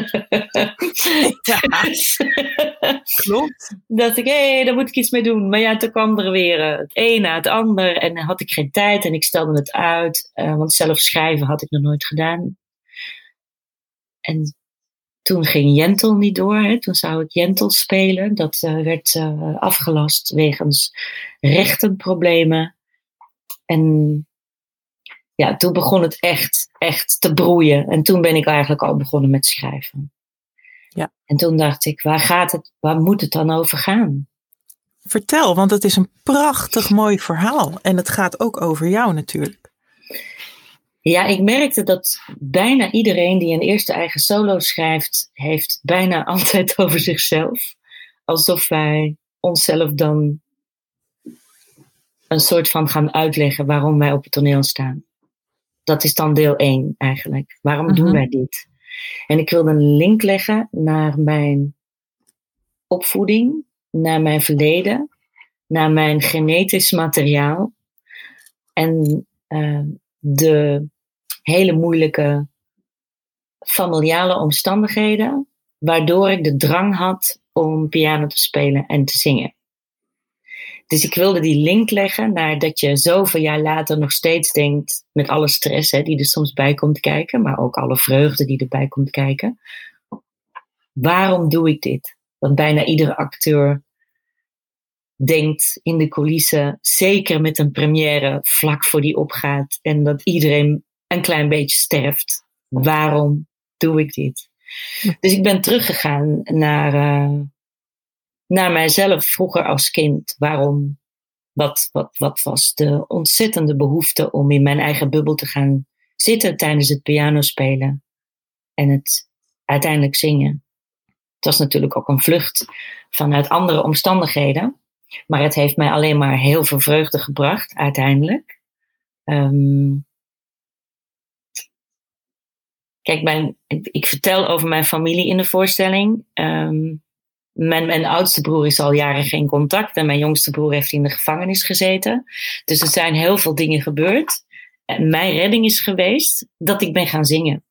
ja, 1.42 1.60
klopt. 3.24 3.76
Dat 3.88 4.18
ik, 4.18 4.26
hé, 4.26 4.54
hey, 4.54 4.64
daar 4.64 4.74
moet 4.74 4.90
ik 4.90 4.96
iets 4.96 5.10
mee 5.10 5.24
doen. 5.24 5.50
Maar 5.50 5.60
ja, 5.60 5.78
toen 5.78 5.92
kwam 5.92 6.20
er 6.20 6.32
weer 6.32 6.72
uh, 6.72 6.78
het 6.78 6.92
een 6.94 7.22
na 7.22 7.36
het 7.36 7.48
ander. 7.48 7.98
En 7.98 8.14
dan 8.14 8.24
had 8.24 8.42
ik 8.42 8.52
geen 8.52 8.72
tijd 8.72 9.06
en 9.06 9.14
ik 9.14 9.24
stelde 9.24 9.52
het 9.52 9.72
uit. 9.72 10.32
Uh, 10.36 10.56
want 10.56 10.74
zelf 10.74 11.00
schrijven 11.00 11.48
had 11.48 11.62
ik 11.62 11.70
nog 11.70 11.82
nooit 11.82 12.06
gedaan. 12.06 12.58
En 14.22 14.56
toen 15.22 15.46
ging 15.46 15.76
Jentel 15.76 16.16
niet 16.16 16.36
door. 16.36 16.58
Hè. 16.58 16.80
Toen 16.80 16.96
zou 16.96 17.24
ik 17.24 17.32
Jentel 17.32 17.72
spelen. 17.72 18.36
Dat 18.36 18.62
uh, 18.66 18.84
werd 18.84 19.16
afgelast 19.60 20.32
wegens 20.32 20.92
rechtenproblemen. 21.40 22.76
En 23.66 24.26
ja, 25.38 25.58
toen 25.58 25.74
begon 25.74 26.02
het 26.02 26.20
echt, 26.20 26.70
echt 26.78 27.22
te 27.22 27.34
broeien. 27.34 27.88
En 27.88 28.04
toen 28.04 28.22
ben 28.22 28.36
ik 28.36 28.46
eigenlijk 28.46 28.82
al 28.82 28.96
begonnen 28.96 29.30
met 29.30 29.46
schrijven. 29.46 30.12
Ja. 30.90 31.12
En 31.26 31.38
toen 31.38 31.58
dacht 31.58 31.86
ik, 31.86 32.02
waar 32.02 32.20
gaat 32.20 32.52
het, 32.52 32.72
waar 32.80 33.00
moet 33.00 33.22
het 33.22 33.32
dan 33.32 33.52
over 33.52 33.78
gaan? 33.78 34.28
Vertel, 35.04 35.56
want 35.56 35.72
het 35.72 35.84
is 35.84 35.96
een 35.96 36.10
prachtig 36.24 36.90
mooi 36.90 37.20
verhaal. 37.20 37.80
En 37.82 37.98
het 37.98 38.10
gaat 38.10 38.40
ook 38.40 38.62
over 38.62 38.88
jou 38.88 39.14
natuurlijk. 39.14 39.72
Ja, 41.02 41.26
ik 41.26 41.42
merkte 41.42 41.84
dat 41.84 42.20
bijna 42.38 42.92
iedereen 42.92 43.40
die 43.40 43.54
een 43.54 43.62
eerste 43.62 43.94
eigen 43.94 44.20
solo 44.20 44.60
schrijft, 44.60 45.30
heeft 45.34 45.80
bijna 45.84 46.24
altijd 46.34 46.78
over 46.78 47.00
zichzelf. 47.00 47.76
Alsof 48.26 48.68
wij 48.68 49.16
onszelf 49.40 49.92
dan 49.92 50.42
een 52.28 52.40
soort 52.40 52.70
van 52.70 52.90
gaan 52.90 53.14
uitleggen 53.14 53.66
waarom 53.66 54.00
wij 54.00 54.12
op 54.12 54.24
het 54.24 54.32
toneel 54.32 54.64
staan 54.64 55.06
dat 55.88 56.04
is 56.04 56.14
dan 56.14 56.34
deel 56.34 56.56
1 56.56 56.96
eigenlijk. 56.98 57.58
Waarom 57.62 57.96
doen 57.96 58.06
mhm. 58.06 58.14
wij 58.14 58.28
dit? 58.28 58.68
En 59.28 59.40
ik 59.40 59.50
wilde 59.50 59.70
een 59.70 59.96
link 59.96 60.22
leggen 60.22 60.68
naar 60.72 61.20
mijn 61.20 61.76
opvoeding, 62.88 63.66
naar 63.90 64.22
mijn 64.22 64.42
verleden, 64.42 65.10
naar 65.68 65.92
mijn 65.92 66.22
genetisch 66.22 66.92
materiaal 66.92 67.74
en 68.74 69.26
uh, 69.48 69.82
de 70.20 70.88
hele 71.42 71.74
moeilijke 71.74 72.48
familiale 73.60 74.40
omstandigheden, 74.40 75.48
waardoor 75.78 76.32
ik 76.32 76.44
de 76.44 76.56
drang 76.56 76.96
had 76.96 77.40
om 77.52 77.90
piano 77.90 78.28
te 78.28 78.38
spelen 78.38 78.86
en 78.86 79.06
te 79.06 79.18
zingen. 79.18 79.56
Dus 80.88 81.04
ik 81.04 81.14
wilde 81.14 81.40
die 81.40 81.64
link 81.64 81.90
leggen 81.90 82.34
naar 82.34 82.60
dat 82.60 82.80
je 82.80 82.98
zoveel 82.98 83.42
jaar 83.42 83.62
later 83.62 83.98
nog 83.98 84.12
steeds 84.12 84.52
denkt, 84.52 85.06
met 85.12 85.28
alle 85.28 85.48
stress 85.48 85.92
hè, 85.92 86.02
die 86.02 86.20
er 86.20 86.26
soms 86.26 86.54
bij 86.54 86.74
komt 86.74 87.00
kijken, 87.00 87.42
maar 87.42 87.58
ook 87.58 87.76
alle 87.76 87.98
vreugde 87.98 88.46
die 88.46 88.60
erbij 88.60 88.88
komt 88.88 89.10
kijken. 89.10 89.60
Waarom 90.94 91.50
doe 91.50 91.70
ik 91.70 91.82
dit? 91.82 92.18
Want 92.38 92.56
bijna 92.56 92.86
iedere 92.86 93.18
acteur 93.18 93.84
denkt 95.16 95.80
in 95.84 95.98
de 95.98 96.08
coulissen, 96.08 96.78
zeker 96.82 97.42
met 97.42 97.58
een 97.58 97.72
première 97.72 98.40
vlak 98.42 98.86
voor 98.86 99.02
die 99.02 99.16
opgaat 99.16 99.80
en 99.82 100.04
dat 100.04 100.22
iedereen 100.24 100.86
een 101.08 101.22
klein 101.22 101.50
beetje 101.50 101.78
sterft. 101.78 102.46
Waarom 102.68 103.48
doe 103.78 104.00
ik 104.00 104.14
dit? 104.14 104.50
Dus 105.20 105.34
ik 105.34 105.44
ben 105.44 105.62
teruggegaan 105.62 106.40
naar, 106.44 106.94
uh, 106.94 107.42
naar 108.48 108.72
mijzelf 108.72 109.26
vroeger 109.26 109.66
als 109.66 109.90
kind. 109.90 110.36
Waarom? 110.38 111.00
Wat, 111.52 111.90
wat, 111.92 112.18
wat 112.18 112.42
was 112.42 112.74
de 112.74 113.08
ontzettende 113.08 113.76
behoefte 113.76 114.32
om 114.32 114.52
in 114.52 114.64
mijn 114.64 114.80
eigen 114.80 115.10
bubbel 115.10 115.36
te 115.36 115.46
gaan 115.46 115.86
zitten 116.16 116.58
tijdens 116.58 116.90
het 116.90 117.02
pianospelen 117.02 118.04
en 118.74 118.90
het 118.90 119.30
uiteindelijk 119.66 120.16
zingen? 120.16 120.64
Het 121.36 121.46
was 121.46 121.60
natuurlijk 121.60 121.98
ook 121.98 122.08
een 122.08 122.22
vlucht 122.22 122.66
vanuit 123.10 123.50
andere 123.50 123.84
omstandigheden, 123.84 124.82
maar 125.28 125.42
het 125.42 125.56
heeft 125.56 125.78
mij 125.78 125.92
alleen 125.92 126.18
maar 126.18 126.38
heel 126.38 126.64
veel 126.64 126.80
vreugde 126.80 127.20
gebracht 127.20 127.76
uiteindelijk. 127.76 128.62
Um, 129.24 130.06
kijk, 133.02 133.24
mijn, 133.24 133.58
ik 133.68 134.06
vertel 134.06 134.48
over 134.48 134.68
mijn 134.68 134.86
familie 134.86 135.28
in 135.28 135.38
de 135.38 135.46
voorstelling. 135.46 136.26
Um, 136.34 137.04
mijn, 137.58 137.86
mijn 137.86 138.06
oudste 138.06 138.42
broer 138.42 138.66
is 138.66 138.80
al 138.80 138.92
jaren 138.92 139.24
geen 139.24 139.48
contact 139.48 139.96
en 139.96 140.06
mijn 140.06 140.20
jongste 140.20 140.52
broer 140.52 140.74
heeft 140.74 140.92
in 140.92 141.04
de 141.04 141.10
gevangenis 141.10 141.64
gezeten. 141.64 142.24
Dus 142.66 142.82
er 142.82 142.88
zijn 142.88 143.14
heel 143.14 143.38
veel 143.38 143.56
dingen 143.56 143.82
gebeurd. 143.82 144.46
En 144.86 145.10
mijn 145.10 145.32
redding 145.32 145.66
is 145.66 145.80
geweest 145.80 146.48
dat 146.58 146.82
ik 146.82 146.94
ben 146.94 147.08
gaan 147.08 147.26
zingen. 147.26 147.64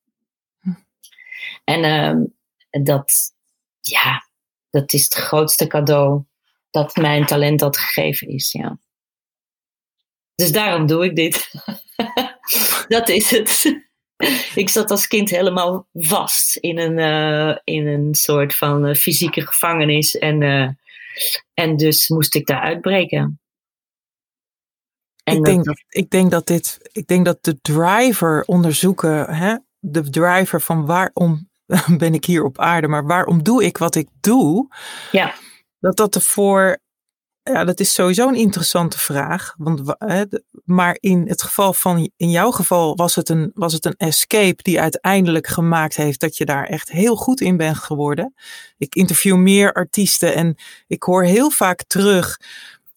En 1.64 1.84
uh, 1.84 2.24
dat, 2.84 3.12
ja, 3.80 4.28
dat 4.70 4.92
is 4.92 5.04
het 5.04 5.14
grootste 5.14 5.66
cadeau 5.66 6.22
dat 6.70 6.96
mijn 6.96 7.26
talent 7.26 7.58
dat 7.58 7.78
gegeven 7.78 8.28
is. 8.28 8.52
Ja. 8.52 8.78
Dus 10.34 10.52
daarom 10.52 10.86
doe 10.86 11.04
ik 11.04 11.16
dit. 11.16 11.50
dat 12.88 13.08
is 13.08 13.30
het. 13.30 13.84
ik 14.62 14.68
zat 14.68 14.90
als 14.90 15.06
kind 15.06 15.30
helemaal 15.30 15.88
vast 15.92 16.56
in 16.56 16.78
een, 16.78 16.98
uh, 16.98 17.56
in 17.64 17.86
een 17.86 18.14
soort 18.14 18.54
van 18.54 18.86
uh, 18.88 18.94
fysieke 18.94 19.46
gevangenis. 19.46 20.18
En, 20.18 20.40
uh, 20.40 20.68
en 21.54 21.76
dus 21.76 22.08
moest 22.08 22.34
ik 22.34 22.46
daar 22.46 22.60
uitbreken. 22.60 23.40
En 25.24 25.36
ik, 25.36 25.44
denk 25.44 25.64
dat, 25.64 25.84
ik, 25.88 26.10
denk 26.10 26.30
dat 26.30 26.46
dit, 26.46 26.78
ik 26.92 27.06
denk 27.06 27.24
dat 27.24 27.44
de 27.44 27.60
driver 27.60 28.42
onderzoeken, 28.44 29.34
hè, 29.34 29.56
de 29.78 30.10
driver 30.10 30.60
van 30.60 30.86
waarom 30.86 31.48
ben 31.98 32.14
ik 32.14 32.24
hier 32.24 32.44
op 32.44 32.58
aarde, 32.58 32.88
maar 32.88 33.06
waarom 33.06 33.42
doe 33.42 33.64
ik 33.64 33.78
wat 33.78 33.94
ik 33.94 34.08
doe? 34.20 34.74
Ja. 35.12 35.34
Dat 35.78 35.96
dat 35.96 36.14
ervoor 36.14 36.78
ja, 37.52 37.64
dat 37.64 37.80
is 37.80 37.94
sowieso 37.94 38.28
een 38.28 38.34
interessante 38.34 38.98
vraag. 38.98 39.54
Want, 39.58 39.82
maar 40.64 40.96
in 41.00 41.28
het 41.28 41.42
geval 41.42 41.72
van, 41.72 42.10
in 42.16 42.30
jouw 42.30 42.50
geval 42.50 42.96
was 42.96 43.14
het, 43.14 43.28
een, 43.28 43.50
was 43.54 43.72
het 43.72 43.84
een 43.84 43.96
escape 43.96 44.62
die 44.62 44.80
uiteindelijk 44.80 45.46
gemaakt 45.46 45.96
heeft 45.96 46.20
dat 46.20 46.36
je 46.36 46.44
daar 46.44 46.64
echt 46.64 46.90
heel 46.90 47.16
goed 47.16 47.40
in 47.40 47.56
bent 47.56 47.76
geworden. 47.76 48.34
Ik 48.78 48.94
interview 48.94 49.36
meer 49.36 49.72
artiesten 49.72 50.34
en 50.34 50.56
ik 50.86 51.02
hoor 51.02 51.24
heel 51.24 51.50
vaak 51.50 51.82
terug 51.82 52.38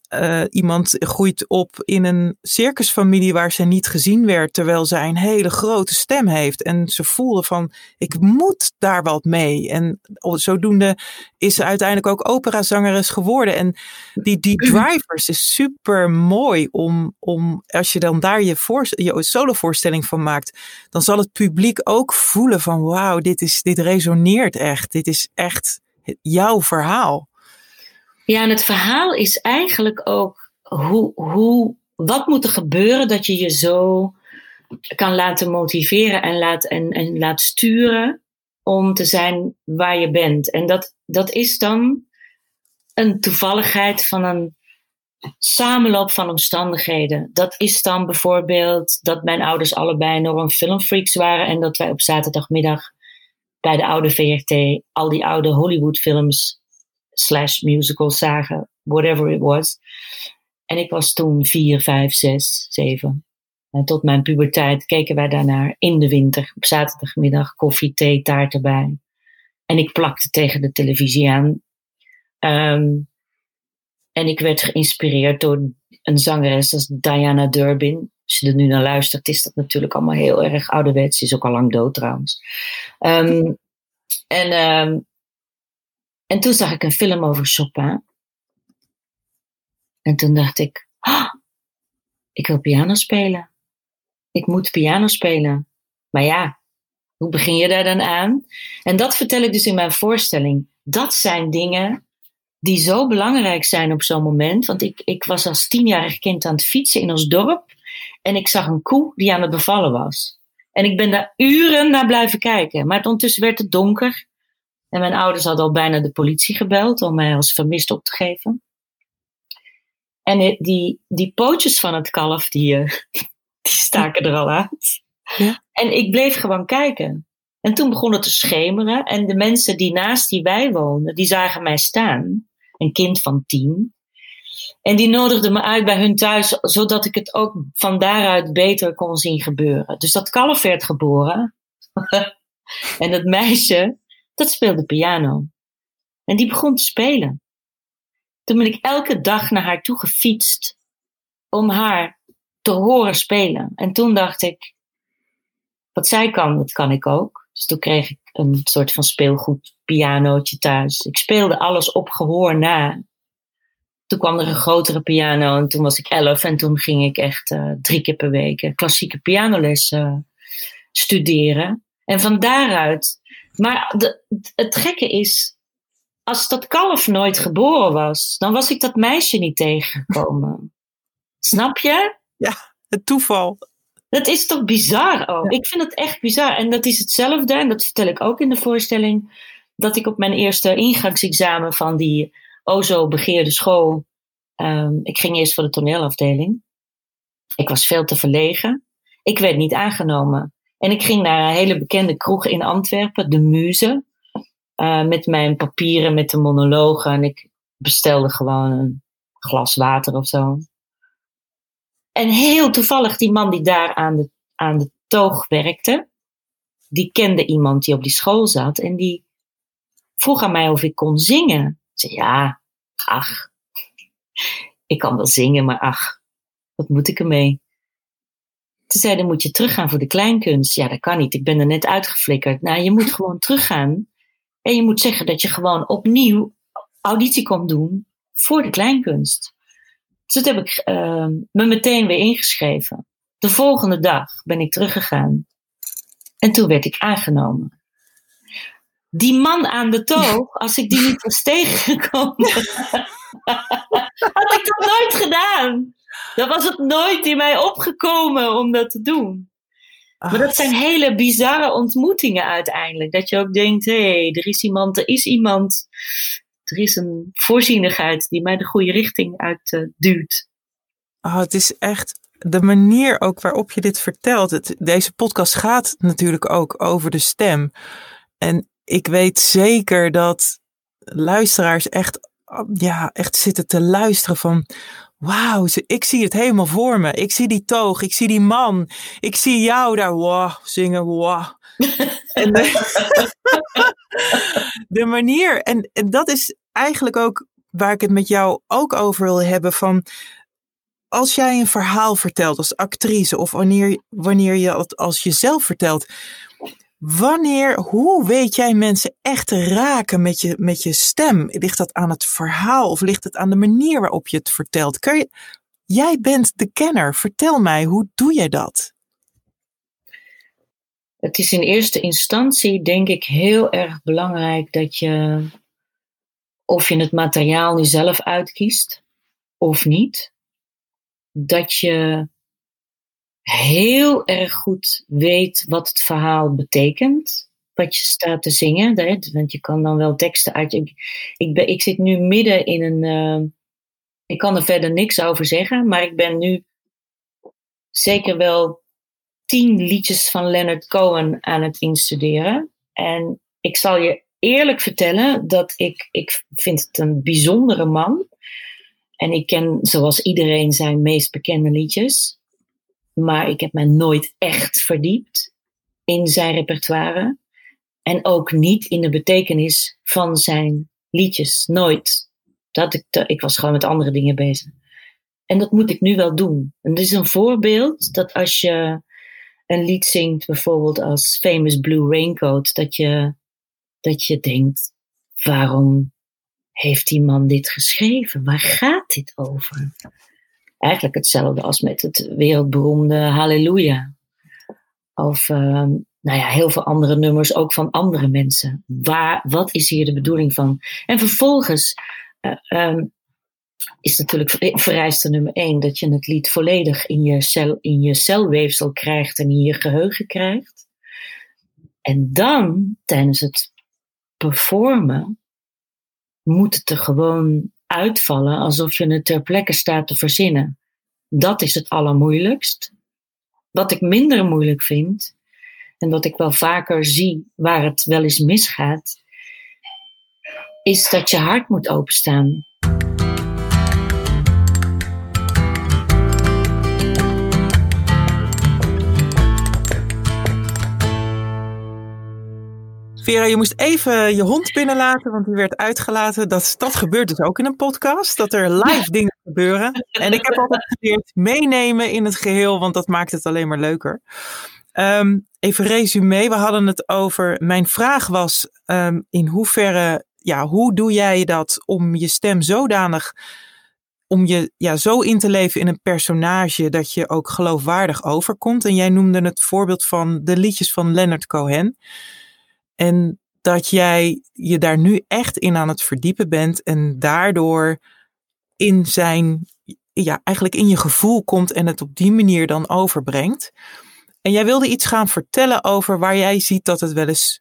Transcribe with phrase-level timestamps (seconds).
[0.10, 5.18] uh, iemand groeit op in een circusfamilie waar ze niet gezien werd, terwijl zij een
[5.18, 6.64] hele grote stem heeft.
[6.64, 9.70] En ze voelde van, ik moet daar wat mee.
[9.70, 10.98] En zodoende
[11.38, 13.56] is ze uiteindelijk ook operazangeres geworden.
[13.56, 13.76] En
[14.14, 19.24] die, die drivers is super mooi om, om als je dan daar je, voor, je
[19.24, 24.56] solovoorstelling van maakt, dan zal het publiek ook voelen van, wauw, dit, is, dit resoneert
[24.56, 24.92] echt.
[24.92, 25.82] Dit is echt
[26.22, 27.29] jouw verhaal.
[28.30, 33.38] Ja, en het verhaal is eigenlijk ook hoe, hoe, wat moet er gebeuren dat je
[33.38, 34.12] je zo
[34.96, 38.22] kan laten motiveren en laat, en, en laat sturen
[38.64, 40.52] om te zijn waar je bent.
[40.52, 42.04] En dat, dat is dan
[42.94, 44.56] een toevalligheid van een
[45.38, 47.30] samenloop van omstandigheden.
[47.34, 52.02] Dat is dan bijvoorbeeld dat mijn ouders allebei enorm filmfreaks waren en dat wij op
[52.02, 52.82] zaterdagmiddag
[53.60, 56.59] bij de oude VRT al die oude Hollywoodfilms
[57.20, 59.80] slash musical zagen, whatever it was.
[60.66, 63.26] En ik was toen vier, vijf, zes, zeven.
[63.72, 68.54] En tot mijn puberteit keken wij daarnaar in de winter, op zaterdagmiddag, koffie, thee, taart
[68.54, 68.98] erbij.
[69.66, 71.62] En ik plakte tegen de televisie aan.
[72.40, 73.08] Um,
[74.12, 75.70] en ik werd geïnspireerd door
[76.04, 78.12] een zangeres als Diana Durbin.
[78.26, 81.18] Als je er nu naar luistert, is dat natuurlijk allemaal heel erg ouderwets.
[81.18, 82.42] Ze is ook al lang dood trouwens.
[83.00, 83.58] Um,
[84.28, 85.06] en um,
[86.32, 88.04] en toen zag ik een film over Chopin.
[90.02, 91.34] En toen dacht ik, ah,
[92.32, 93.52] ik wil piano spelen.
[94.32, 95.68] Ik moet piano spelen.
[96.10, 96.60] Maar ja,
[97.18, 98.46] hoe begin je daar dan aan?
[98.84, 100.68] En dat vertel ik dus in mijn voorstelling.
[100.84, 102.08] Dat zijn dingen
[102.60, 104.66] die zo belangrijk zijn op zo'n moment.
[104.66, 107.74] Want ik, ik was als tienjarig kind aan het fietsen in ons dorp.
[108.22, 110.40] En ik zag een koe die aan het bevallen was.
[110.72, 112.88] En ik ben daar uren naar blijven kijken.
[112.88, 114.28] Maar ondertussen werd het donker.
[114.90, 118.12] En mijn ouders hadden al bijna de politie gebeld om mij als vermist op te
[118.16, 118.64] geven.
[120.24, 122.92] En die, die pootjes van het kalf, die, eh,
[123.62, 125.04] die staken er al uit.
[125.38, 125.64] Ja.
[125.72, 127.28] En ik bleef gewoon kijken.
[127.62, 129.04] En toen begon het te schemeren.
[129.04, 132.48] En de mensen die naast die wij woonden, die zagen mij staan.
[132.78, 133.94] Een kind van tien.
[134.82, 138.96] En die nodigden me uit bij hun thuis, zodat ik het ook van daaruit beter
[138.96, 139.98] kon zien gebeuren.
[139.98, 141.56] Dus dat kalf werd geboren.
[143.00, 143.98] en dat meisje,
[144.40, 145.46] dat speelde piano.
[146.26, 147.42] En die begon te spelen.
[148.44, 150.78] Toen ben ik elke dag naar haar toe gefietst
[151.50, 152.20] om haar
[152.62, 153.72] te horen spelen.
[153.76, 154.74] En toen dacht ik,
[155.94, 157.48] wat zij kan, dat kan ik ook.
[157.54, 161.00] Dus toen kreeg ik een soort van speelgoed pianootje thuis.
[161.00, 163.02] Ik speelde alles op gehoor na.
[164.06, 167.18] Toen kwam er een grotere piano en toen was ik elf en toen ging ik
[167.18, 170.16] echt uh, drie keer per week klassieke pianoles uh,
[170.92, 171.84] studeren.
[172.06, 173.20] En van daaruit
[173.60, 174.22] maar de,
[174.56, 175.58] het gekke is,
[176.24, 180.74] als dat kalf nooit geboren was, dan was ik dat meisje niet tegengekomen.
[181.40, 182.16] Snap je?
[182.36, 183.58] Ja, het toeval.
[184.10, 185.52] Dat is toch bizar ook?
[185.52, 186.56] Ik vind het echt bizar.
[186.56, 190.18] En dat is hetzelfde, en dat vertel ik ook in de voorstelling, dat ik op
[190.18, 194.06] mijn eerste ingangsexamen van die o zo begeerde school,
[194.56, 196.64] um, ik ging eerst voor de toneelafdeling.
[197.56, 198.86] Ik was veel te verlegen.
[199.24, 200.54] Ik werd niet aangenomen.
[200.80, 204.04] En ik ging naar een hele bekende kroeg in Antwerpen, de Muze.
[204.76, 207.12] Uh, met mijn papieren, met de monologen.
[207.12, 210.58] En ik bestelde gewoon een glas water of zo.
[212.12, 216.10] En heel toevallig, die man die daar aan de, aan de toog werkte,
[216.88, 218.80] die kende iemand die op die school zat.
[218.80, 219.26] En die
[220.16, 221.68] vroeg aan mij of ik kon zingen.
[221.68, 222.62] Ik zei, ja,
[223.06, 223.50] ach,
[224.86, 226.22] ik kan wel zingen, maar ach,
[226.76, 227.62] wat moet ik ermee?
[228.90, 230.76] Toen zei dan moet je teruggaan voor de kleinkunst.
[230.76, 231.34] Ja, dat kan niet.
[231.34, 232.62] Ik ben er net uitgeflikkerd.
[232.62, 234.08] Nou, je moet gewoon teruggaan.
[234.62, 236.54] En je moet zeggen dat je gewoon opnieuw
[237.02, 239.54] auditie komt doen voor de kleinkunst.
[240.26, 243.08] Dus dat heb ik uh, me meteen weer ingeschreven.
[243.38, 245.46] De volgende dag ben ik teruggegaan.
[246.38, 247.82] En toen werd ik aangenomen.
[249.10, 252.52] Die man aan de toog, als ik die niet was tegengekomen,
[254.34, 255.94] had ik dat nooit gedaan.
[256.36, 259.50] Dan was het nooit in mij opgekomen om dat te doen.
[260.20, 263.12] Maar dat zijn hele bizarre ontmoetingen uiteindelijk.
[263.12, 265.88] Dat je ook denkt, hé, hey, er is iemand, er is iemand.
[266.64, 270.48] Er is een voorzienigheid die mij de goede richting uitduwt.
[271.22, 274.52] Uh, oh, het is echt de manier ook waarop je dit vertelt.
[274.52, 277.72] Het, deze podcast gaat natuurlijk ook over de stem.
[278.38, 280.60] En ik weet zeker dat
[281.00, 282.20] luisteraars echt,
[282.74, 284.66] ja, echt zitten te luisteren van
[285.20, 287.12] Wauw, ik zie het helemaal voor me.
[287.12, 288.90] Ik zie die toog, ik zie die man.
[289.20, 291.04] Ik zie jou daar wow, zingen.
[291.04, 291.46] Wow.
[292.34, 292.72] en de,
[294.88, 299.26] de manier, en, en dat is eigenlijk ook waar ik het met jou ook over
[299.26, 299.74] wil hebben.
[299.74, 300.06] Van
[301.08, 306.06] als jij een verhaal vertelt als actrice of wanneer, wanneer je het als jezelf vertelt,
[307.00, 311.48] Wanneer, hoe weet jij mensen echt te raken met je, met je stem?
[311.52, 315.00] Ligt dat aan het verhaal of ligt het aan de manier waarop je het vertelt?
[315.00, 315.30] Kun je,
[315.86, 317.16] jij bent de kenner.
[317.16, 318.94] Vertel mij, hoe doe jij dat?
[321.20, 325.46] Het is in eerste instantie, denk ik, heel erg belangrijk dat je,
[326.66, 329.04] of je het materiaal nu zelf uitkiest
[329.58, 330.34] of niet,
[331.32, 332.28] dat je
[333.50, 337.50] heel erg goed weet wat het verhaal betekent.
[337.74, 338.96] Wat je staat te zingen.
[339.34, 340.74] Want je kan dan wel teksten uit.
[340.74, 340.94] Ik,
[341.38, 343.04] ik, ben, ik zit nu midden in een.
[343.04, 343.48] Uh,
[344.26, 345.88] ik kan er verder niks over zeggen.
[345.88, 346.64] Maar ik ben nu
[347.90, 348.82] zeker wel
[349.46, 352.72] tien liedjes van Leonard Cohen aan het instuderen.
[352.94, 358.28] En ik zal je eerlijk vertellen dat ik, ik vind het een bijzondere man.
[359.16, 362.39] En ik ken zoals iedereen zijn meest bekende liedjes.
[363.14, 365.54] Maar ik heb me nooit echt verdiept
[366.04, 367.38] in zijn repertoire.
[368.02, 371.66] En ook niet in de betekenis van zijn liedjes.
[371.66, 372.30] Nooit.
[372.72, 374.72] Dat ik, ik was gewoon met andere dingen bezig.
[375.46, 376.74] En dat moet ik nu wel doen.
[376.82, 379.02] En dit is een voorbeeld dat als je
[379.66, 383.34] een lied zingt, bijvoorbeeld als Famous Blue Raincoat, dat je,
[384.00, 384.92] dat je denkt:
[385.44, 386.14] waarom
[386.72, 388.44] heeft die man dit geschreven?
[388.44, 389.92] Waar gaat dit over?
[390.80, 394.14] Eigenlijk hetzelfde als met het wereldberoemde Halleluja.
[395.14, 395.90] Of ehm,
[396.22, 398.84] nou ja, heel veel andere nummers, ook van andere mensen.
[398.88, 400.80] Waar, wat is hier de bedoeling van?
[401.06, 401.94] En vervolgens
[402.42, 403.14] uh, um,
[404.02, 408.14] is natuurlijk vereiste nummer één dat je het lied volledig in je, cel, in je
[408.14, 410.88] celweefsel krijgt en in je geheugen krijgt.
[412.02, 413.72] En dan, tijdens het
[414.38, 415.40] performen,
[416.44, 420.78] moet het er gewoon uitvallen alsof je het ter plekke staat te verzinnen.
[421.28, 422.94] Dat is het allermoeilijkst.
[423.72, 425.38] Wat ik minder moeilijk vind,
[425.98, 429.24] en wat ik wel vaker zie waar het wel eens misgaat,
[430.84, 432.66] is dat je hart moet openstaan.
[443.30, 446.50] Vera, je moest even je hond binnenlaten, want die werd uitgelaten.
[446.50, 450.06] Dat, dat gebeurt dus ook in een podcast, dat er live dingen gebeuren.
[450.12, 453.78] En ik heb altijd geleerd meenemen in het geheel, want dat maakt het alleen maar
[453.78, 454.22] leuker.
[454.94, 460.94] Um, even resume, we hadden het over, mijn vraag was um, in hoeverre, ja, hoe
[460.94, 463.34] doe jij dat om je stem zodanig,
[464.28, 468.86] om je ja, zo in te leven in een personage dat je ook geloofwaardig overkomt.
[468.86, 471.98] En jij noemde het voorbeeld van de liedjes van Leonard Cohen.
[473.00, 478.00] En dat jij je daar nu echt in aan het verdiepen bent en daardoor
[478.76, 479.68] in zijn,
[480.14, 483.72] ja, eigenlijk in je gevoel komt en het op die manier dan overbrengt.
[484.42, 487.60] En jij wilde iets gaan vertellen over waar jij ziet dat het wel eens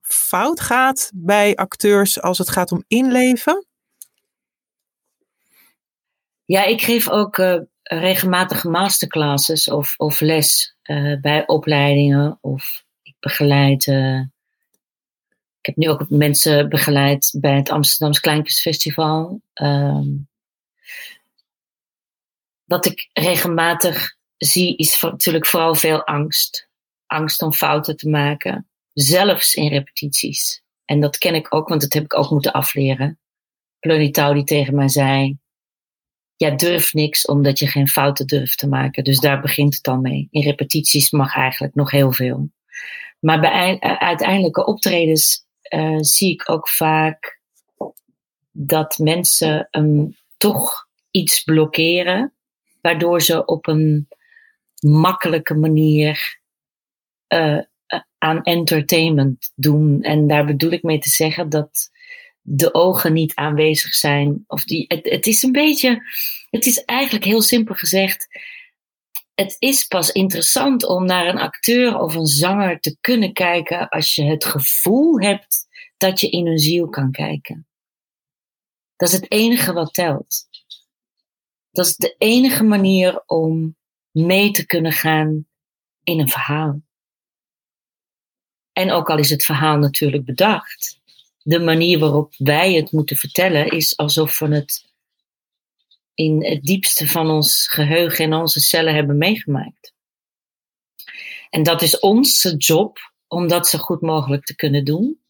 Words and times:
fout 0.00 0.60
gaat 0.60 1.10
bij 1.14 1.54
acteurs 1.56 2.22
als 2.22 2.38
het 2.38 2.50
gaat 2.50 2.72
om 2.72 2.84
inleven. 2.88 3.66
Ja, 6.44 6.64
ik 6.64 6.82
geef 6.82 7.08
ook 7.08 7.38
uh, 7.38 7.60
regelmatig 7.82 8.64
masterclasses 8.64 9.68
of, 9.68 9.94
of 9.96 10.20
les 10.20 10.76
uh, 10.82 11.20
bij 11.20 11.46
opleidingen 11.46 12.38
of 12.40 12.84
ik 13.02 13.14
begeleid 13.20 13.86
uh, 13.86 14.20
ik 15.60 15.66
heb 15.66 15.76
nu 15.76 15.88
ook 15.88 16.08
mensen 16.08 16.68
begeleid 16.68 17.36
bij 17.40 17.56
het 17.56 17.70
Amsterdamse 17.70 18.20
Kleinkunstfestival. 18.20 19.42
Um, 19.54 20.28
wat 22.64 22.86
ik 22.86 23.10
regelmatig 23.12 24.16
zie 24.36 24.76
is 24.76 25.00
natuurlijk 25.00 25.46
vooral 25.46 25.74
veel 25.74 26.04
angst. 26.04 26.68
Angst 27.06 27.42
om 27.42 27.52
fouten 27.52 27.96
te 27.96 28.08
maken. 28.08 28.68
Zelfs 28.92 29.54
in 29.54 29.68
repetities. 29.68 30.62
En 30.84 31.00
dat 31.00 31.18
ken 31.18 31.34
ik 31.34 31.54
ook, 31.54 31.68
want 31.68 31.80
dat 31.80 31.92
heb 31.92 32.04
ik 32.04 32.18
ook 32.18 32.30
moeten 32.30 32.52
afleren. 32.52 33.18
Pleunitouw 33.78 34.32
die 34.32 34.44
tegen 34.44 34.74
mij 34.74 34.88
zei, 34.88 35.38
ja, 36.36 36.50
durf 36.50 36.92
niks 36.92 37.26
omdat 37.26 37.58
je 37.58 37.66
geen 37.66 37.88
fouten 37.88 38.26
durft 38.26 38.58
te 38.58 38.68
maken. 38.68 39.04
Dus 39.04 39.18
daar 39.18 39.40
begint 39.40 39.74
het 39.74 39.82
dan 39.82 40.00
mee. 40.00 40.28
In 40.30 40.42
repetities 40.42 41.10
mag 41.10 41.36
eigenlijk 41.36 41.74
nog 41.74 41.90
heel 41.90 42.12
veel. 42.12 42.50
Maar 43.18 43.40
bij 43.40 43.80
uiteindelijke 43.80 44.66
optredens 44.66 45.48
uh, 45.74 45.96
zie 46.00 46.32
ik 46.32 46.50
ook 46.50 46.68
vaak 46.68 47.40
dat 48.50 48.98
mensen 48.98 49.68
toch 50.36 50.88
iets 51.10 51.42
blokkeren, 51.42 52.34
waardoor 52.80 53.22
ze 53.22 53.44
op 53.44 53.66
een 53.66 54.08
makkelijke 54.80 55.54
manier 55.54 56.40
uh, 57.34 57.58
aan 58.18 58.42
entertainment 58.42 59.52
doen. 59.54 60.02
En 60.02 60.26
daar 60.26 60.44
bedoel 60.44 60.70
ik 60.70 60.82
mee 60.82 60.98
te 60.98 61.08
zeggen 61.08 61.48
dat 61.48 61.90
de 62.42 62.74
ogen 62.74 63.12
niet 63.12 63.34
aanwezig 63.34 63.94
zijn. 63.94 64.44
Of 64.46 64.64
die, 64.64 64.84
het 64.88 65.26
is 65.26 65.42
een 65.42 65.52
beetje, 65.52 66.02
het 66.50 66.66
is 66.66 66.84
eigenlijk 66.84 67.24
heel 67.24 67.42
simpel 67.42 67.74
gezegd. 67.74 68.26
Het 69.40 69.56
is 69.58 69.84
pas 69.84 70.10
interessant 70.10 70.86
om 70.86 71.04
naar 71.04 71.26
een 71.26 71.38
acteur 71.38 71.98
of 71.98 72.14
een 72.14 72.26
zanger 72.26 72.80
te 72.80 72.96
kunnen 73.00 73.32
kijken 73.32 73.88
als 73.88 74.14
je 74.14 74.24
het 74.24 74.44
gevoel 74.44 75.20
hebt 75.20 75.68
dat 75.96 76.20
je 76.20 76.30
in 76.30 76.46
hun 76.46 76.58
ziel 76.58 76.88
kan 76.88 77.10
kijken. 77.10 77.66
Dat 78.96 79.08
is 79.08 79.14
het 79.14 79.30
enige 79.30 79.72
wat 79.72 79.94
telt. 79.94 80.48
Dat 81.70 81.86
is 81.86 81.96
de 81.96 82.14
enige 82.18 82.64
manier 82.64 83.22
om 83.26 83.76
mee 84.10 84.50
te 84.50 84.66
kunnen 84.66 84.92
gaan 84.92 85.46
in 86.02 86.20
een 86.20 86.28
verhaal. 86.28 86.80
En 88.72 88.90
ook 88.90 89.10
al 89.10 89.18
is 89.18 89.30
het 89.30 89.44
verhaal 89.44 89.78
natuurlijk 89.78 90.24
bedacht, 90.24 91.00
de 91.42 91.60
manier 91.60 91.98
waarop 91.98 92.34
wij 92.36 92.74
het 92.74 92.92
moeten 92.92 93.16
vertellen 93.16 93.66
is 93.66 93.96
alsof 93.96 94.38
we 94.38 94.54
het 94.54 94.89
in 96.20 96.44
het 96.44 96.62
diepste 96.62 97.08
van 97.08 97.30
ons 97.30 97.68
geheugen 97.68 98.24
en 98.24 98.34
onze 98.34 98.60
cellen 98.60 98.94
hebben 98.94 99.18
meegemaakt. 99.18 99.94
En 101.50 101.62
dat 101.62 101.82
is 101.82 101.98
onze 101.98 102.56
job 102.56 102.98
om 103.26 103.48
dat 103.48 103.68
zo 103.68 103.78
goed 103.78 104.00
mogelijk 104.00 104.44
te 104.44 104.54
kunnen 104.54 104.84
doen. 104.84 105.20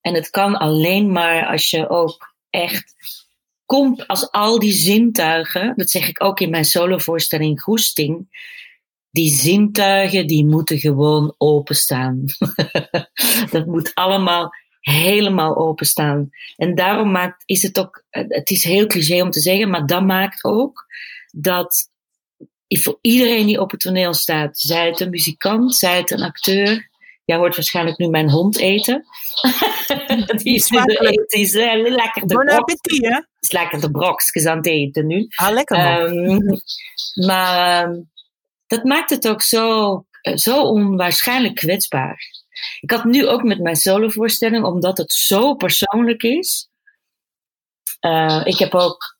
En 0.00 0.14
het 0.14 0.30
kan 0.30 0.56
alleen 0.56 1.12
maar 1.12 1.46
als 1.46 1.70
je 1.70 1.88
ook 1.88 2.34
echt 2.50 2.94
komt 3.64 4.06
als 4.06 4.30
al 4.30 4.58
die 4.58 4.72
zintuigen, 4.72 5.72
dat 5.76 5.90
zeg 5.90 6.08
ik 6.08 6.24
ook 6.24 6.40
in 6.40 6.50
mijn 6.50 6.64
solovoorstelling 6.64 7.60
Goesting, 7.60 8.28
die 9.10 9.30
zintuigen 9.30 10.26
die 10.26 10.46
moeten 10.46 10.78
gewoon 10.78 11.34
openstaan. 11.38 12.24
dat 13.50 13.66
moet 13.66 13.94
allemaal 13.94 14.50
helemaal 14.80 15.56
openstaan. 15.56 16.28
En 16.56 16.74
daarom 16.74 17.10
maakt, 17.10 17.42
is 17.46 17.62
het 17.62 17.78
ook, 17.78 18.04
het 18.10 18.50
is 18.50 18.64
heel 18.64 18.86
cliché 18.86 19.22
om 19.22 19.30
te 19.30 19.40
zeggen, 19.40 19.70
maar 19.70 19.86
dat 19.86 20.02
maakt 20.02 20.44
ook 20.44 20.86
dat 21.30 21.90
voor 22.68 22.98
iedereen 23.00 23.46
die 23.46 23.60
op 23.60 23.70
het 23.70 23.80
toneel 23.80 24.14
staat, 24.14 24.58
zij 24.58 24.86
het 24.86 25.00
een 25.00 25.10
muzikant, 25.10 25.74
zij 25.74 25.96
het 25.96 26.10
een 26.10 26.22
acteur, 26.22 26.88
Jij 27.28 27.36
hoort 27.36 27.56
waarschijnlijk 27.56 27.98
nu 27.98 28.08
mijn 28.08 28.30
hond 28.30 28.58
eten. 28.58 29.04
die 30.42 30.54
is, 30.54 30.66
die 30.66 31.40
is 31.40 31.54
uh, 31.54 31.88
lekker 31.88 32.26
de 32.26 32.34
bon 32.34 32.48
appétit, 32.48 33.04
hè? 33.04 33.20
is 33.40 33.52
lekker 33.52 33.80
de 33.80 33.90
brokjes 33.90 34.46
aan 34.46 34.56
het 34.56 34.66
eten 34.66 35.06
nu. 35.06 35.26
Ah, 35.34 35.50
lekker 35.50 36.02
um, 36.02 36.60
Maar 37.26 37.84
um, 37.88 38.10
dat 38.66 38.84
maakt 38.84 39.10
het 39.10 39.28
ook 39.28 39.42
zo, 39.42 40.04
zo 40.34 40.62
onwaarschijnlijk 40.62 41.54
kwetsbaar. 41.54 42.18
Ik 42.80 42.90
had 42.90 43.04
nu 43.04 43.28
ook 43.28 43.42
met 43.42 43.60
mijn 43.60 43.76
solovoorstelling, 43.76 44.64
omdat 44.64 44.98
het 44.98 45.12
zo 45.12 45.54
persoonlijk 45.54 46.22
is. 46.22 46.68
Uh, 48.00 48.40
ik 48.44 48.58
heb 48.58 48.74
ook 48.74 49.18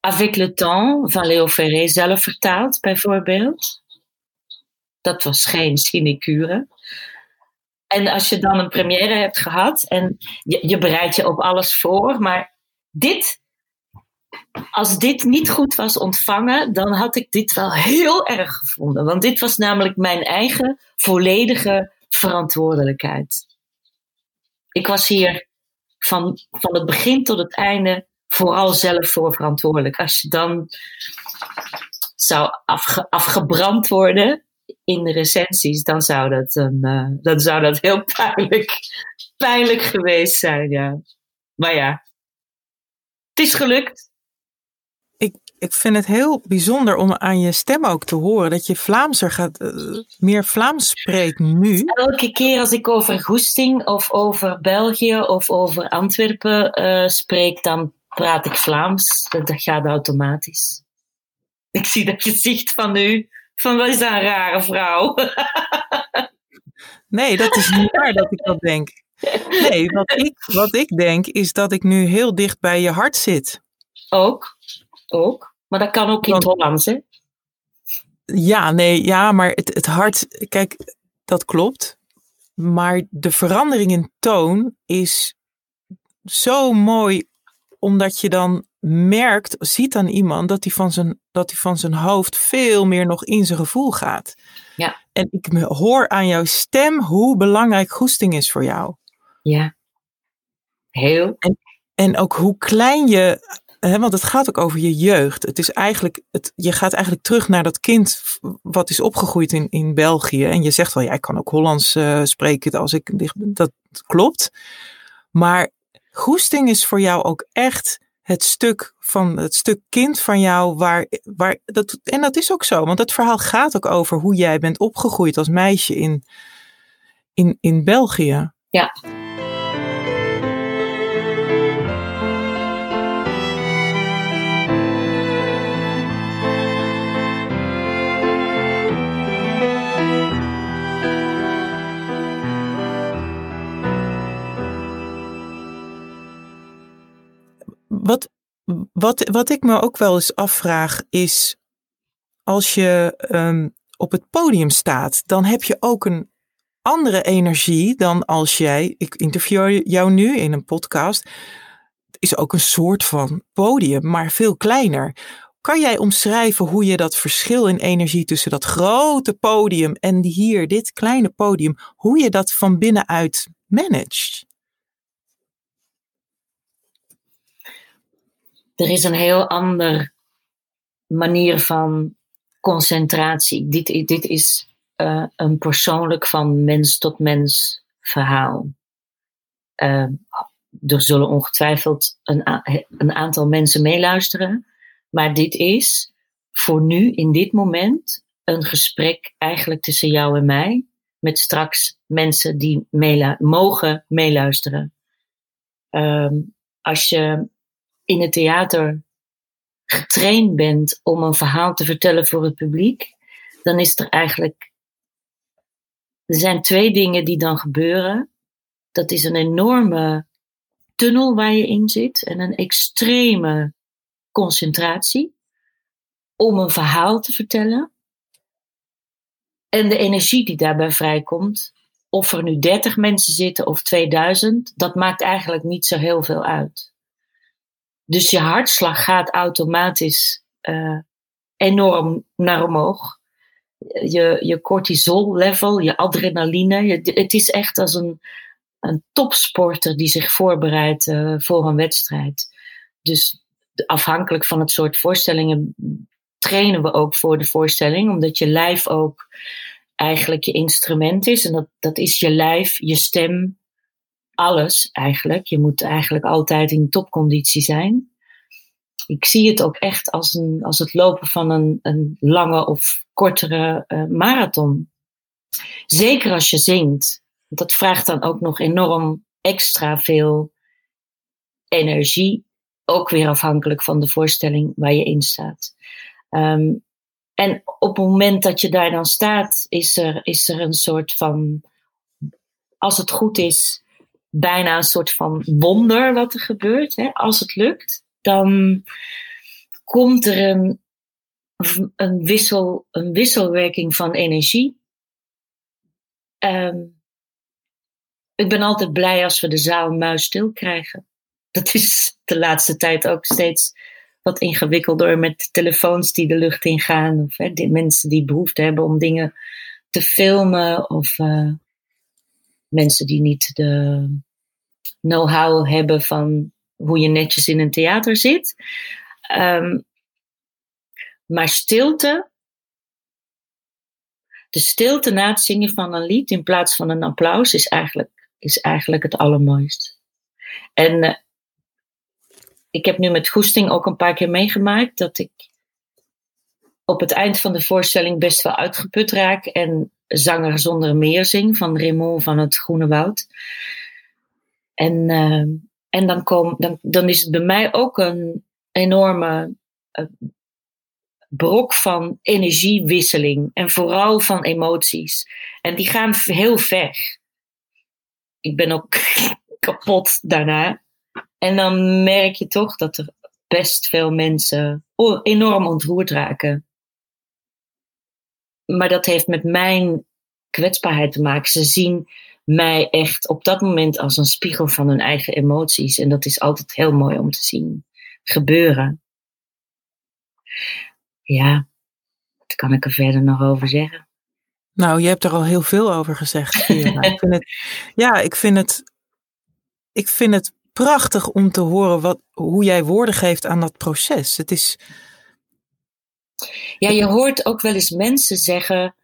Avec 0.00 0.36
le 0.36 0.54
temps 0.54 1.12
van 1.12 1.26
Leo 1.26 1.46
Ferré 1.46 1.88
zelf 1.88 2.22
vertaald, 2.22 2.80
bijvoorbeeld. 2.80 3.82
Dat 5.00 5.22
was 5.22 5.44
geen 5.44 5.76
sinecure. 5.76 6.68
En 7.86 8.08
als 8.08 8.28
je 8.28 8.38
dan 8.38 8.58
een 8.58 8.68
première 8.68 9.14
hebt 9.14 9.38
gehad 9.38 9.82
en 9.82 10.16
je, 10.42 10.68
je 10.68 10.78
bereidt 10.78 11.16
je 11.16 11.28
op 11.28 11.40
alles 11.40 11.76
voor, 11.80 12.20
maar 12.20 12.54
dit, 12.90 13.40
als 14.70 14.98
dit 14.98 15.24
niet 15.24 15.50
goed 15.50 15.74
was 15.74 15.98
ontvangen, 15.98 16.72
dan 16.72 16.92
had 16.92 17.16
ik 17.16 17.30
dit 17.30 17.52
wel 17.52 17.72
heel 17.72 18.26
erg 18.26 18.54
gevonden. 18.54 19.04
Want 19.04 19.22
dit 19.22 19.40
was 19.40 19.56
namelijk 19.56 19.96
mijn 19.96 20.22
eigen 20.22 20.78
volledige 20.96 21.92
verantwoordelijkheid. 22.08 23.46
Ik 24.68 24.86
was 24.86 25.08
hier 25.08 25.48
van, 25.98 26.38
van 26.50 26.74
het 26.74 26.86
begin 26.86 27.24
tot 27.24 27.38
het 27.38 27.56
einde 27.56 28.06
vooral 28.26 28.72
zelf 28.72 29.10
voor 29.10 29.34
verantwoordelijk. 29.34 29.96
Als 29.96 30.20
je 30.20 30.28
dan 30.28 30.68
zou 32.14 32.50
afge, 32.64 33.06
afgebrand 33.10 33.88
worden, 33.88 34.48
in 34.84 35.04
de 35.04 35.12
recensies, 35.12 35.82
dan 35.82 36.00
zou 36.02 36.28
dat, 36.28 36.56
een, 36.56 36.78
uh, 37.22 37.36
zou 37.36 37.60
dat 37.60 37.80
heel 37.80 38.04
pijnlijk, 38.04 38.78
pijnlijk 39.36 39.82
geweest 39.82 40.38
zijn. 40.38 40.70
Ja. 40.70 41.00
Maar 41.54 41.74
ja, 41.74 41.90
het 43.34 43.46
is 43.46 43.54
gelukt. 43.54 44.07
Ik, 45.58 45.72
vind 45.72 45.96
het 45.96 46.06
heel 46.06 46.42
bijzonder 46.44 46.96
om 46.96 47.12
aan 47.12 47.40
je 47.40 47.52
stem 47.52 47.84
ook 47.84 48.04
te 48.04 48.14
horen 48.14 48.50
dat 48.50 48.66
je 48.66 48.76
Vlaamser 48.76 49.30
gaat, 49.30 49.60
uh, 49.60 49.98
meer 50.18 50.44
Vlaams 50.44 50.88
spreekt 50.88 51.38
nu. 51.38 51.82
Elke 51.84 52.32
keer 52.32 52.60
als 52.60 52.72
ik 52.72 52.88
over 52.88 53.20
Goesting 53.20 53.86
of 53.86 54.12
over 54.12 54.60
België 54.60 55.20
of 55.20 55.50
over 55.50 55.88
Antwerpen 55.88 56.80
uh, 56.82 57.08
spreek, 57.08 57.62
dan 57.62 57.92
praat 58.08 58.46
ik 58.46 58.54
Vlaams. 58.54 59.28
Dat, 59.28 59.46
dat 59.46 59.62
gaat 59.62 59.84
automatisch. 59.84 60.82
Ik 61.70 61.86
zie 61.86 62.04
dat 62.04 62.22
gezicht 62.22 62.72
van 62.72 62.96
u 62.96 63.28
van 63.60 63.76
wat 63.76 63.88
is 63.88 63.98
dat 63.98 64.10
een 64.10 64.20
rare 64.20 64.62
vrouw? 64.62 65.14
nee, 67.18 67.36
dat 67.36 67.56
is 67.56 67.70
niet 67.70 67.90
waar 67.90 68.12
dat 68.12 68.32
ik 68.32 68.44
dat 68.44 68.60
denk. 68.60 68.88
Nee, 69.48 69.86
wat 69.90 70.12
ik, 70.12 70.44
wat 70.44 70.74
ik 70.74 70.88
denk 70.88 71.26
is 71.26 71.52
dat 71.52 71.72
ik 71.72 71.82
nu 71.82 72.04
heel 72.04 72.34
dicht 72.34 72.60
bij 72.60 72.80
je 72.80 72.90
hart 72.90 73.16
zit. 73.16 73.62
Ook, 74.08 74.56
ook. 75.06 75.47
Maar 75.68 75.78
dat 75.78 75.90
kan 75.90 76.10
ook 76.10 76.26
in 76.26 76.34
het 76.34 76.44
Hollands, 76.44 76.84
hè? 76.84 76.98
Ja, 78.24 78.70
nee, 78.70 79.04
ja, 79.04 79.32
maar 79.32 79.50
het, 79.50 79.74
het 79.74 79.86
hart, 79.86 80.46
kijk, 80.48 80.94
dat 81.24 81.44
klopt. 81.44 81.98
Maar 82.54 83.02
de 83.10 83.30
verandering 83.30 83.90
in 83.90 84.12
toon 84.18 84.74
is 84.86 85.34
zo 86.24 86.72
mooi, 86.72 87.28
omdat 87.78 88.20
je 88.20 88.28
dan 88.28 88.66
merkt, 88.80 89.56
ziet 89.58 89.96
aan 89.96 90.06
iemand 90.06 90.48
dat 90.48 90.64
hij 90.64 90.72
van 90.72 90.92
zijn, 90.92 91.20
dat 91.30 91.50
hij 91.50 91.58
van 91.58 91.76
zijn 91.76 91.94
hoofd 91.94 92.36
veel 92.36 92.86
meer 92.86 93.06
nog 93.06 93.24
in 93.24 93.46
zijn 93.46 93.58
gevoel 93.58 93.90
gaat. 93.90 94.34
Ja. 94.76 94.96
En 95.12 95.28
ik 95.30 95.46
hoor 95.62 96.08
aan 96.08 96.26
jouw 96.26 96.44
stem 96.44 97.02
hoe 97.02 97.36
belangrijk 97.36 97.90
goesting 97.90 98.34
is 98.34 98.52
voor 98.52 98.64
jou. 98.64 98.94
Ja. 99.42 99.76
Heel. 100.90 101.36
En, 101.38 101.58
en 101.94 102.16
ook 102.16 102.32
hoe 102.32 102.58
klein 102.58 103.06
je, 103.06 103.40
hè, 103.80 103.98
want 103.98 104.12
het 104.12 104.22
gaat 104.22 104.48
ook 104.48 104.58
over 104.58 104.78
je 104.78 104.94
jeugd. 104.94 105.42
Het 105.42 105.58
is 105.58 105.70
eigenlijk, 105.70 106.20
het, 106.30 106.52
je 106.54 106.72
gaat 106.72 106.92
eigenlijk 106.92 107.24
terug 107.24 107.48
naar 107.48 107.62
dat 107.62 107.80
kind 107.80 108.22
wat 108.62 108.90
is 108.90 109.00
opgegroeid 109.00 109.52
in, 109.52 109.68
in 109.68 109.94
België. 109.94 110.44
En 110.44 110.62
je 110.62 110.70
zegt 110.70 110.92
wel, 110.92 111.04
ja, 111.04 111.12
ik 111.12 111.20
kan 111.20 111.38
ook 111.38 111.48
Hollands 111.48 111.96
uh, 111.96 112.20
spreken 112.24 112.72
als 112.72 112.92
ik 112.92 113.10
dat 113.36 113.72
klopt. 114.06 114.50
Maar 115.30 115.70
goesting 116.10 116.68
is 116.68 116.86
voor 116.86 117.00
jou 117.00 117.22
ook 117.22 117.46
echt 117.52 117.98
het 118.22 118.42
stuk 118.42 118.94
van 118.98 119.36
het 119.36 119.54
stuk 119.54 119.80
kind 119.88 120.20
van 120.20 120.40
jou 120.40 120.74
waar, 120.76 121.06
waar 121.22 121.58
dat, 121.64 121.98
en 122.02 122.20
dat 122.20 122.36
is 122.36 122.52
ook 122.52 122.64
zo, 122.64 122.84
want 122.84 122.98
het 122.98 123.12
verhaal 123.12 123.38
gaat 123.38 123.76
ook 123.76 123.86
over 123.86 124.18
hoe 124.18 124.34
jij 124.34 124.58
bent 124.58 124.78
opgegroeid 124.78 125.36
als 125.36 125.48
meisje 125.48 125.94
in, 125.94 126.22
in, 127.34 127.58
in 127.60 127.84
België. 127.84 128.52
Ja. 128.70 128.92
Wat, 148.08 148.30
wat, 148.92 149.28
wat 149.30 149.50
ik 149.50 149.62
me 149.62 149.80
ook 149.80 149.96
wel 149.96 150.14
eens 150.14 150.34
afvraag 150.34 151.02
is, 151.10 151.56
als 152.42 152.74
je 152.74 153.14
um, 153.30 153.74
op 153.96 154.12
het 154.12 154.30
podium 154.30 154.70
staat, 154.70 155.22
dan 155.26 155.44
heb 155.44 155.62
je 155.62 155.76
ook 155.80 156.04
een 156.04 156.30
andere 156.82 157.22
energie 157.22 157.96
dan 157.96 158.24
als 158.24 158.58
jij, 158.58 158.94
ik 158.98 159.14
interview 159.14 159.80
jou 159.86 160.10
nu 160.10 160.36
in 160.36 160.52
een 160.52 160.64
podcast, 160.64 161.30
is 162.18 162.36
ook 162.36 162.52
een 162.52 162.60
soort 162.60 163.04
van 163.04 163.42
podium, 163.52 164.10
maar 164.10 164.30
veel 164.30 164.56
kleiner. 164.56 165.16
Kan 165.60 165.80
jij 165.80 165.98
omschrijven 165.98 166.66
hoe 166.66 166.84
je 166.84 166.96
dat 166.96 167.16
verschil 167.16 167.66
in 167.66 167.76
energie 167.76 168.24
tussen 168.24 168.50
dat 168.50 168.64
grote 168.64 169.34
podium 169.34 169.92
en 169.92 170.24
hier, 170.24 170.68
dit 170.68 170.92
kleine 170.92 171.28
podium, 171.28 171.76
hoe 171.96 172.18
je 172.18 172.30
dat 172.30 172.52
van 172.52 172.78
binnenuit 172.78 173.48
managt? 173.66 174.47
Er 178.78 178.90
is 178.90 179.04
een 179.04 179.14
heel 179.14 179.48
andere 179.48 180.12
manier 181.06 181.60
van 181.60 182.16
concentratie. 182.60 183.68
Dit, 183.68 183.86
dit 183.86 184.24
is 184.24 184.74
uh, 184.96 185.24
een 185.36 185.58
persoonlijk 185.58 186.26
van 186.26 186.64
mens 186.64 186.98
tot 186.98 187.18
mens 187.18 187.82
verhaal. 188.00 188.66
Uh, 189.82 190.06
er 190.86 191.02
zullen 191.02 191.28
ongetwijfeld 191.28 192.18
een, 192.22 192.42
een 192.88 193.12
aantal 193.12 193.46
mensen 193.46 193.82
meeluisteren, 193.82 194.66
maar 195.08 195.34
dit 195.34 195.54
is 195.54 196.12
voor 196.50 196.82
nu, 196.82 197.12
in 197.12 197.32
dit 197.32 197.52
moment, 197.52 198.24
een 198.44 198.62
gesprek 198.62 199.34
eigenlijk 199.38 199.82
tussen 199.82 200.08
jou 200.08 200.38
en 200.38 200.44
mij, 200.44 200.84
met 201.18 201.38
straks 201.38 201.98
mensen 202.06 202.58
die 202.58 202.86
mogen 203.38 204.04
meeluisteren. 204.08 204.92
Um, 205.90 206.54
als 206.80 207.08
je 207.08 207.48
in 208.08 208.20
het 208.20 208.32
theater 208.32 209.02
getraind 209.84 210.56
bent 210.56 211.00
om 211.02 211.22
een 211.22 211.34
verhaal 211.34 211.74
te 211.74 211.84
vertellen 211.84 212.26
voor 212.26 212.44
het 212.44 212.54
publiek, 212.54 213.14
dan 213.62 213.78
is 213.78 213.98
er 213.98 214.08
eigenlijk. 214.08 214.72
Er 216.26 216.38
zijn 216.38 216.62
twee 216.62 216.92
dingen 216.92 217.24
die 217.24 217.38
dan 217.38 217.58
gebeuren. 217.58 218.30
Dat 218.92 219.10
is 219.10 219.24
een 219.24 219.36
enorme 219.36 220.26
tunnel 220.94 221.34
waar 221.34 221.52
je 221.52 221.66
in 221.66 221.88
zit 221.88 222.24
en 222.24 222.40
een 222.40 222.54
extreme 222.54 223.72
concentratie 224.30 225.34
om 226.36 226.58
een 226.58 226.70
verhaal 226.70 227.20
te 227.20 227.32
vertellen. 227.32 227.92
En 229.68 229.88
de 229.88 229.98
energie 229.98 230.44
die 230.44 230.56
daarbij 230.56 230.90
vrijkomt, 230.90 231.72
of 232.08 232.32
er 232.32 232.42
nu 232.42 232.58
30 232.58 232.96
mensen 232.96 233.32
zitten 233.32 233.66
of 233.66 233.82
2000, 233.82 234.72
dat 234.76 234.94
maakt 234.94 235.20
eigenlijk 235.20 235.62
niet 235.62 235.86
zo 235.86 235.96
heel 235.96 236.22
veel 236.22 236.44
uit. 236.44 236.96
Dus 238.08 238.30
je 238.30 238.38
hartslag 238.38 239.04
gaat 239.04 239.34
automatisch 239.34 240.42
uh, 240.62 240.98
enorm 241.56 242.24
naar 242.36 242.64
omhoog. 242.64 243.18
Je, 244.02 244.38
je 244.40 244.60
cortisol 244.60 245.36
level, 245.36 245.78
je 245.78 245.96
adrenaline. 245.96 247.00
Het 247.04 247.32
is 247.32 247.50
echt 247.50 247.78
als 247.78 247.94
een, 247.94 248.20
een 248.80 249.02
topsporter 249.12 249.96
die 249.96 250.08
zich 250.08 250.32
voorbereidt 250.32 251.06
uh, 251.06 251.34
voor 251.38 251.66
een 251.66 251.76
wedstrijd. 251.76 252.48
Dus 253.02 253.42
afhankelijk 253.86 254.44
van 254.44 254.60
het 254.60 254.70
soort 254.70 254.98
voorstellingen 254.98 255.74
trainen 256.38 256.82
we 256.82 256.92
ook 256.92 257.14
voor 257.14 257.38
de 257.38 257.46
voorstelling, 257.46 258.10
omdat 258.10 258.38
je 258.38 258.46
lijf 258.46 258.88
ook 258.88 259.26
eigenlijk 259.94 260.44
je 260.44 260.52
instrument 260.52 261.26
is. 261.26 261.44
En 261.44 261.52
dat, 261.52 261.68
dat 261.78 261.98
is 261.98 262.20
je 262.20 262.30
lijf, 262.30 262.78
je 262.80 262.96
stem, 262.96 263.57
alles 264.38 264.88
eigenlijk. 264.92 265.46
Je 265.46 265.58
moet 265.58 265.82
eigenlijk 265.82 266.24
altijd 266.24 266.70
in 266.70 266.88
topconditie 266.88 267.62
zijn. 267.62 268.10
Ik 269.06 269.24
zie 269.24 269.48
het 269.48 269.62
ook 269.62 269.76
echt 269.76 270.10
als, 270.10 270.34
een, 270.34 270.64
als 270.64 270.78
het 270.78 270.94
lopen 270.94 271.26
van 271.26 271.50
een, 271.50 271.78
een 271.82 272.16
lange 272.20 272.66
of 272.66 273.04
kortere 273.12 273.84
uh, 273.88 274.04
marathon. 274.04 274.90
Zeker 275.86 276.32
als 276.32 276.50
je 276.50 276.58
zingt. 276.58 277.22
Dat 277.48 277.72
vraagt 277.72 278.06
dan 278.06 278.22
ook 278.22 278.40
nog 278.40 278.60
enorm 278.60 279.24
extra 279.40 279.98
veel 279.98 280.52
energie. 281.68 282.44
Ook 282.84 283.10
weer 283.10 283.28
afhankelijk 283.28 283.82
van 283.82 284.00
de 284.00 284.08
voorstelling 284.08 284.72
waar 284.76 284.92
je 284.92 285.04
in 285.04 285.22
staat. 285.22 285.74
Um, 286.30 286.84
en 287.34 287.62
op 287.78 287.96
het 287.96 288.06
moment 288.06 288.42
dat 288.42 288.60
je 288.60 288.68
daar 288.68 288.90
dan 288.90 289.04
staat, 289.04 289.66
is 289.68 289.96
er, 289.96 290.20
is 290.26 290.48
er 290.48 290.60
een 290.60 290.72
soort 290.72 291.14
van, 291.14 291.62
als 292.78 292.96
het 292.96 293.10
goed 293.10 293.38
is, 293.38 293.82
bijna 294.30 294.76
een 294.76 294.82
soort 294.82 295.12
van 295.12 295.42
wonder 295.58 296.14
wat 296.14 296.34
er 296.34 296.40
gebeurt. 296.40 296.96
Hè? 296.96 297.12
Als 297.12 297.40
het 297.40 297.54
lukt, 297.54 298.04
dan 298.20 298.82
komt 299.84 300.26
er 300.26 300.48
een, 300.48 300.82
een, 301.96 302.24
wissel, 302.24 302.86
een 302.90 303.12
wisselwerking 303.12 303.96
van 303.96 304.12
energie. 304.12 304.80
Um, 306.38 306.96
ik 308.34 308.48
ben 308.48 308.62
altijd 308.62 308.92
blij 308.92 309.24
als 309.24 309.40
we 309.40 309.48
de 309.48 309.56
zaal 309.56 309.90
muisstil 309.90 310.52
krijgen. 310.52 311.06
Dat 311.50 311.74
is 311.74 312.18
de 312.24 312.38
laatste 312.38 312.76
tijd 312.76 313.08
ook 313.08 313.24
steeds 313.24 313.72
wat 314.22 314.38
ingewikkelder 314.38 315.18
met 315.18 315.48
telefoons 315.52 316.12
die 316.12 316.28
de 316.28 316.36
lucht 316.36 316.64
ingaan. 316.64 317.20
Of 317.20 317.36
hè, 317.36 317.66
mensen 317.66 318.08
die 318.08 318.24
behoefte 318.24 318.62
hebben 318.62 318.84
om 318.84 318.98
dingen 318.98 319.34
te 319.90 320.02
filmen. 320.02 320.90
Of 320.90 321.18
uh, 321.18 321.52
mensen 322.68 323.06
die 323.06 323.20
niet 323.20 323.50
de 323.54 324.20
know-how 325.00 325.68
hebben 325.68 326.02
van 326.02 326.52
hoe 326.76 326.98
je 326.98 327.08
netjes 327.08 327.48
in 327.48 327.60
een 327.60 327.70
theater 327.70 328.16
zit. 328.16 328.54
Um, 329.36 329.84
maar 331.26 331.48
stilte. 331.48 332.30
De 334.50 334.58
stilte 334.58 335.10
na 335.10 335.28
het 335.28 335.40
zingen 335.40 335.70
van 335.70 335.94
een 335.94 336.06
lied 336.06 336.30
in 336.30 336.42
plaats 336.42 336.76
van 336.76 336.90
een 336.90 337.02
applaus 337.02 337.54
is 337.54 337.66
eigenlijk, 337.66 338.28
is 338.38 338.58
eigenlijk 338.58 339.02
het 339.02 339.16
allermooist. 339.16 340.00
En 340.74 341.04
uh, 341.04 341.14
ik 342.70 342.84
heb 342.84 342.98
nu 342.98 343.10
met 343.10 343.28
Goesting 343.28 343.70
ook 343.70 343.86
een 343.86 343.96
paar 343.96 344.14
keer 344.14 344.30
meegemaakt 344.30 344.98
dat 344.98 345.18
ik 345.18 345.30
op 346.84 347.00
het 347.00 347.12
eind 347.12 347.40
van 347.40 347.52
de 347.52 347.60
voorstelling 347.60 348.18
best 348.18 348.42
wel 348.42 348.56
uitgeput 348.56 349.10
raak 349.10 349.46
en 349.46 349.92
Zanger 350.08 350.58
zonder 350.58 350.96
meer 350.96 351.24
zing 351.24 351.56
van 351.56 351.78
Raymond 351.78 352.22
van 352.22 352.38
het 352.38 352.56
Groene 352.56 352.86
Woud. 352.86 353.26
En, 354.74 354.94
uh, 355.08 355.44
en 355.88 356.06
dan, 356.06 356.22
kom, 356.22 356.54
dan, 356.58 356.78
dan 356.82 357.08
is 357.08 357.22
het 357.22 357.30
bij 357.30 357.40
mij 357.40 357.72
ook 357.72 357.98
een 357.98 358.44
enorme 358.72 359.54
uh, 359.92 360.06
brok 361.28 361.74
van 361.74 362.18
energiewisseling 362.22 363.50
en 363.52 363.70
vooral 363.70 364.20
van 364.20 364.44
emoties. 364.44 365.28
En 365.60 365.76
die 365.76 365.88
gaan 365.88 366.14
heel 366.24 366.58
ver. 366.58 367.18
Ik 368.40 368.56
ben 368.56 368.72
ook 368.72 368.94
kapot 369.60 370.18
daarna. 370.22 370.82
En 371.38 371.56
dan 371.56 372.02
merk 372.02 372.34
je 372.34 372.46
toch 372.46 372.76
dat 372.76 372.96
er 372.96 373.08
best 373.48 373.86
veel 373.88 374.10
mensen 374.10 374.84
enorm 375.22 375.66
ontroerd 375.66 376.10
raken. 376.10 376.67
Maar 378.76 378.88
dat 378.88 379.06
heeft 379.06 379.26
met 379.26 379.44
mijn 379.44 380.04
kwetsbaarheid 380.50 381.12
te 381.12 381.22
maken. 381.22 381.50
Ze 381.50 381.64
zien 381.64 382.08
mij 382.44 382.88
echt 382.90 383.28
op 383.28 383.44
dat 383.44 383.60
moment 383.60 383.98
als 383.98 384.16
een 384.16 384.24
spiegel 384.24 384.68
van 384.68 384.88
hun 384.88 385.00
eigen 385.00 385.34
emoties. 385.34 385.98
En 385.98 386.08
dat 386.08 386.24
is 386.24 386.40
altijd 386.40 386.74
heel 386.74 386.92
mooi 386.92 387.18
om 387.18 387.30
te 387.30 387.42
zien 387.42 387.84
gebeuren. 388.22 389.02
Ja, 391.22 391.66
wat 392.38 392.54
kan 392.54 392.72
ik 392.72 392.84
er 392.84 392.90
verder 392.90 393.22
nog 393.22 393.42
over 393.42 393.68
zeggen? 393.68 394.08
Nou, 394.72 395.00
je 395.00 395.08
hebt 395.08 395.24
er 395.24 395.30
al 395.30 395.44
heel 395.44 395.62
veel 395.62 395.92
over 395.92 396.16
gezegd. 396.16 396.54
ik 396.68 397.18
vind 397.18 397.34
het, 397.34 397.46
ja, 397.94 398.20
ik 398.20 398.36
vind 398.36 398.56
het, 398.56 398.82
ik 399.92 400.08
vind 400.08 400.34
het 400.34 400.52
prachtig 400.72 401.28
om 401.28 401.50
te 401.50 401.60
horen 401.60 402.00
wat, 402.00 402.20
hoe 402.30 402.64
jij 402.64 402.84
woorden 402.84 403.14
geeft 403.14 403.46
aan 403.46 403.60
dat 403.60 403.76
proces. 403.76 404.36
Het 404.36 404.50
is. 404.50 404.78
Ja, 406.78 406.88
je 406.88 407.04
hoort 407.04 407.46
ook 407.46 407.60
wel 407.60 407.74
eens 407.74 407.90
mensen 407.90 408.36
zeggen. 408.36 408.94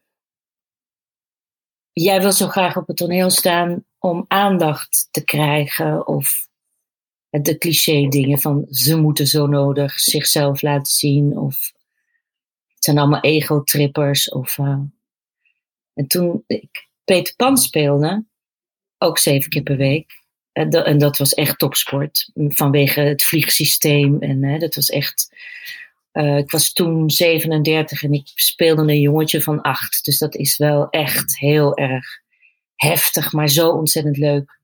Jij 1.92 2.20
wil 2.20 2.32
zo 2.32 2.48
graag 2.48 2.76
op 2.76 2.86
het 2.86 2.96
toneel 2.96 3.30
staan 3.30 3.84
om 3.98 4.24
aandacht 4.28 5.08
te 5.10 5.24
krijgen. 5.24 6.06
Of 6.06 6.48
de 7.30 7.58
cliché 7.58 8.08
dingen 8.08 8.38
van 8.38 8.66
ze 8.70 8.96
moeten 8.96 9.26
zo 9.26 9.46
nodig 9.46 10.00
zichzelf 10.00 10.62
laten 10.62 10.92
zien. 10.92 11.38
Of 11.38 11.72
het 12.74 12.84
zijn 12.84 12.98
allemaal 12.98 13.20
ego-trippers. 13.20 14.28
Of, 14.28 14.58
uh, 14.58 14.80
en 15.94 16.06
toen 16.06 16.44
ik 16.46 16.88
Peter 17.04 17.34
Pan 17.36 17.56
speelde, 17.56 18.24
ook 18.98 19.18
zeven 19.18 19.50
keer 19.50 19.62
per 19.62 19.76
week 19.76 20.24
en 20.54 20.98
dat, 20.98 21.18
was 21.18 21.34
echt 21.34 21.58
topsport. 21.58 22.30
Vanwege 22.34 23.00
het 23.00 23.24
vliegsysteem. 23.24 24.20
En 24.20 24.58
dat 24.58 24.74
was 24.74 24.88
echt. 24.88 25.28
Uh, 26.14 26.36
ik 26.36 26.50
was 26.50 26.72
toen 26.72 27.10
37 27.10 28.02
en 28.02 28.12
ik 28.12 28.30
speelde 28.34 28.82
een 28.82 29.00
jongetje 29.00 29.40
van 29.40 29.60
8. 29.60 30.04
Dus 30.04 30.18
dat 30.18 30.34
is 30.34 30.56
wel 30.56 30.90
echt 30.90 31.38
heel 31.38 31.76
erg 31.76 32.06
heftig, 32.76 33.32
maar 33.32 33.48
zo 33.48 33.68
ontzettend 33.68 34.16
leuk. 34.16 34.58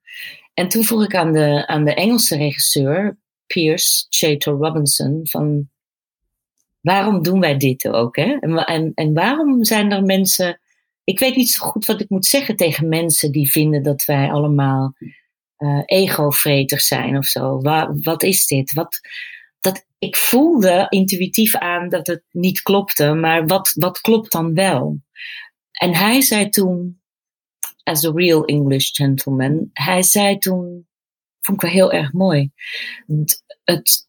En 0.55 0.69
toen 0.69 0.85
vroeg 0.85 1.05
ik 1.05 1.15
aan 1.15 1.33
de, 1.33 1.67
aan 1.67 1.85
de 1.85 1.95
Engelse 1.95 2.37
regisseur, 2.37 3.19
Pierce 3.47 4.07
Chater 4.09 4.53
Robinson, 4.53 5.21
van 5.23 5.69
waarom 6.81 7.23
doen 7.23 7.41
wij 7.41 7.57
dit 7.57 7.89
ook? 7.89 8.17
Hè? 8.17 8.37
En, 8.41 8.93
en, 8.95 9.15
waarom 9.15 9.65
zijn 9.65 9.93
er 9.93 10.03
mensen. 10.03 10.61
Ik 11.05 11.19
weet 11.19 11.37
niet 11.37 11.51
zo 11.51 11.67
goed 11.67 11.87
wat 11.87 12.01
ik 12.01 12.09
moet 12.09 12.27
zeggen 12.27 12.57
tegen 12.57 12.89
mensen 12.89 13.33
die 13.33 13.51
vinden 13.51 13.83
dat 13.83 14.05
wij 14.05 14.31
allemaal 14.31 14.95
uh, 15.59 15.83
ego-vreters 15.85 16.87
zijn 16.87 17.17
of 17.17 17.27
zo. 17.27 17.61
Wat, 17.61 17.89
wat 18.03 18.23
is 18.23 18.47
dit? 18.47 18.73
Wat, 18.73 19.01
ik 20.01 20.17
voelde 20.17 20.87
intuïtief 20.89 21.57
aan 21.57 21.89
dat 21.89 22.07
het 22.07 22.23
niet 22.31 22.63
klopte, 22.63 23.13
maar 23.13 23.47
wat, 23.47 23.73
wat 23.75 24.01
klopt 24.01 24.33
dan 24.33 24.55
wel? 24.55 25.01
En 25.73 25.95
hij 25.95 26.21
zei 26.21 26.49
toen, 26.49 27.01
as 27.83 28.05
a 28.05 28.11
real 28.15 28.45
English 28.45 28.91
gentleman, 28.93 29.71
hij 29.73 30.03
zei 30.03 30.39
toen, 30.39 30.89
vond 31.41 31.63
ik 31.63 31.63
wel 31.63 31.71
heel 31.71 31.93
erg 31.93 32.13
mooi, 32.13 32.51
het, 33.65 34.09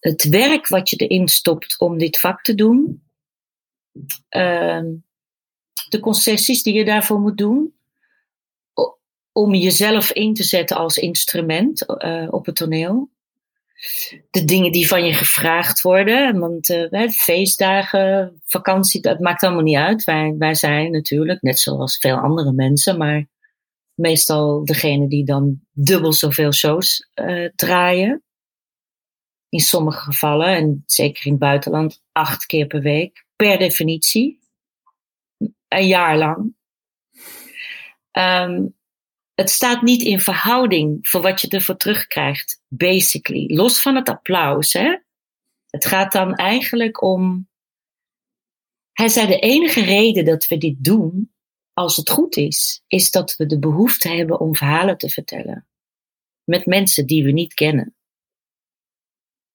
het, 0.00 0.28
werk 0.28 0.68
wat 0.68 0.90
je 0.90 0.96
erin 0.96 1.28
stopt 1.28 1.78
om 1.78 1.98
dit 1.98 2.18
vak 2.18 2.42
te 2.42 2.54
doen, 2.54 3.02
uh, 4.30 4.82
de 5.88 6.00
concessies 6.00 6.62
die 6.62 6.74
je 6.74 6.84
daarvoor 6.84 7.20
moet 7.20 7.38
doen, 7.38 7.74
om 9.32 9.54
jezelf 9.54 10.12
in 10.12 10.34
te 10.34 10.42
zetten 10.42 10.76
als 10.76 10.96
instrument 10.96 11.84
uh, 12.04 12.28
op 12.30 12.46
het 12.46 12.56
toneel. 12.56 13.10
De 14.30 14.44
dingen 14.44 14.72
die 14.72 14.88
van 14.88 15.04
je 15.04 15.12
gevraagd 15.12 15.80
worden, 15.80 16.38
want 16.38 16.68
uh, 16.68 17.08
feestdagen, 17.08 18.40
vakantie, 18.44 19.00
dat 19.00 19.18
maakt 19.18 19.42
allemaal 19.42 19.62
niet 19.62 19.76
uit. 19.76 20.04
Wij, 20.04 20.34
wij 20.38 20.54
zijn 20.54 20.90
natuurlijk, 20.90 21.42
net 21.42 21.58
zoals 21.58 21.98
veel 21.98 22.16
andere 22.16 22.52
mensen, 22.52 22.98
maar 22.98 23.26
meestal 23.94 24.64
degene 24.64 25.08
die 25.08 25.24
dan 25.24 25.60
dubbel 25.72 26.12
zoveel 26.12 26.52
shows 26.52 27.10
uh, 27.14 27.48
draaien. 27.54 28.22
in 29.48 29.60
sommige 29.60 30.00
gevallen, 30.00 30.46
en 30.46 30.82
zeker 30.86 31.26
in 31.26 31.30
het 31.30 31.40
buitenland, 31.40 32.02
acht 32.12 32.46
keer 32.46 32.66
per 32.66 32.80
week, 32.80 33.26
per 33.36 33.58
definitie. 33.58 34.40
Een 35.68 35.86
jaar 35.86 36.18
lang. 36.18 36.56
Um, 38.12 38.76
het 39.34 39.50
staat 39.50 39.82
niet 39.82 40.02
in 40.02 40.20
verhouding 40.20 41.08
voor 41.08 41.20
wat 41.20 41.40
je 41.40 41.48
ervoor 41.48 41.76
terugkrijgt, 41.76 42.57
basically. 42.68 43.54
Los 43.56 43.82
van 43.82 43.96
het 43.96 44.08
applaus, 44.08 44.72
hè. 44.72 44.96
Het 45.66 45.86
gaat 45.86 46.12
dan 46.12 46.34
eigenlijk 46.34 47.02
om. 47.02 47.48
Hij 48.92 49.08
zei: 49.08 49.26
de 49.26 49.38
enige 49.38 49.80
reden 49.80 50.24
dat 50.24 50.46
we 50.46 50.58
dit 50.58 50.84
doen, 50.84 51.32
als 51.72 51.96
het 51.96 52.10
goed 52.10 52.36
is, 52.36 52.82
is 52.86 53.10
dat 53.10 53.36
we 53.36 53.46
de 53.46 53.58
behoefte 53.58 54.08
hebben 54.08 54.40
om 54.40 54.56
verhalen 54.56 54.98
te 54.98 55.08
vertellen. 55.08 55.68
Met 56.44 56.66
mensen 56.66 57.06
die 57.06 57.24
we 57.24 57.30
niet 57.30 57.54
kennen. 57.54 57.96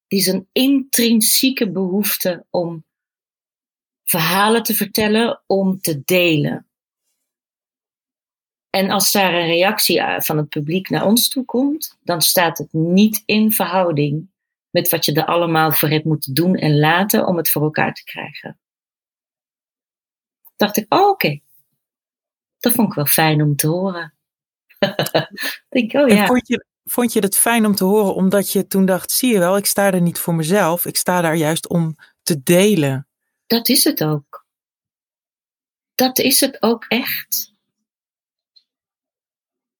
Die 0.08 0.20
is 0.20 0.28
een 0.28 0.50
intrinsieke 0.52 1.72
behoefte 1.72 2.46
om 2.50 2.86
verhalen 4.04 4.64
te 4.64 4.74
vertellen, 4.74 5.44
om 5.48 5.82
te 5.82 6.02
delen. 6.04 6.68
En 8.76 8.90
als 8.90 9.12
daar 9.12 9.34
een 9.34 9.46
reactie 9.46 10.00
eh, 10.00 10.22
van 10.22 10.38
het 10.38 10.50
publiek 10.50 10.90
naar 10.90 11.06
ons 11.06 11.30
toe 11.30 11.46
komt, 11.46 11.98
dan 12.04 12.22
staat 12.22 12.58
het 12.58 12.74
niet 12.74 13.24
in 13.26 13.52
verhouding 13.52 14.30
met 14.70 14.90
wat 14.90 15.06
je 15.06 15.14
er 15.14 15.26
allemaal 15.26 15.72
voor 15.72 15.90
hebt 15.90 16.06
moeten 16.06 16.34
doen 16.34 16.56
en 16.56 16.80
laten 16.80 17.28
om 17.28 17.38
het 17.38 17.50
voor 17.50 17.62
elkaar 17.62 17.94
te 17.94 18.04
krijgen. 18.04 18.60
Dacht 20.56 20.78
ik, 20.78 20.94
oh 20.94 21.08
oké. 21.08 21.40
Dat 22.60 22.74
vond 22.74 22.88
ik 22.88 22.94
wel 22.94 23.06
fijn 23.06 23.42
om 23.42 23.56
te 23.56 23.68
horen. 23.68 24.14
denk, 25.70 25.94
oh, 25.94 26.08
ja. 26.08 26.26
vond, 26.26 26.48
je, 26.48 26.66
vond 26.84 27.14
je 27.14 27.20
het 27.20 27.38
fijn 27.38 27.66
om 27.66 27.76
te 27.76 27.84
horen 27.84 28.16
omdat 28.16 28.52
je 28.52 28.68
toen 28.68 28.86
dacht, 28.86 29.12
zie 29.12 29.32
je 29.32 29.40
wel, 29.40 29.58
ik 29.58 29.66
sta 29.66 29.92
er 29.92 30.02
niet 30.02 30.20
voor 30.20 30.36
mezelf. 30.36 30.86
Ik 30.86 30.98
sta 30.98 31.22
daar 31.22 31.36
juist 31.36 31.68
om 31.68 31.96
te 32.24 32.44
delen. 32.44 33.08
Dat 33.48 33.70
is 33.70 33.84
het 33.84 34.04
ook. 34.04 34.46
Dat 35.96 36.20
is 36.20 36.40
het 36.40 36.62
ook 36.62 36.86
echt. 36.88 37.53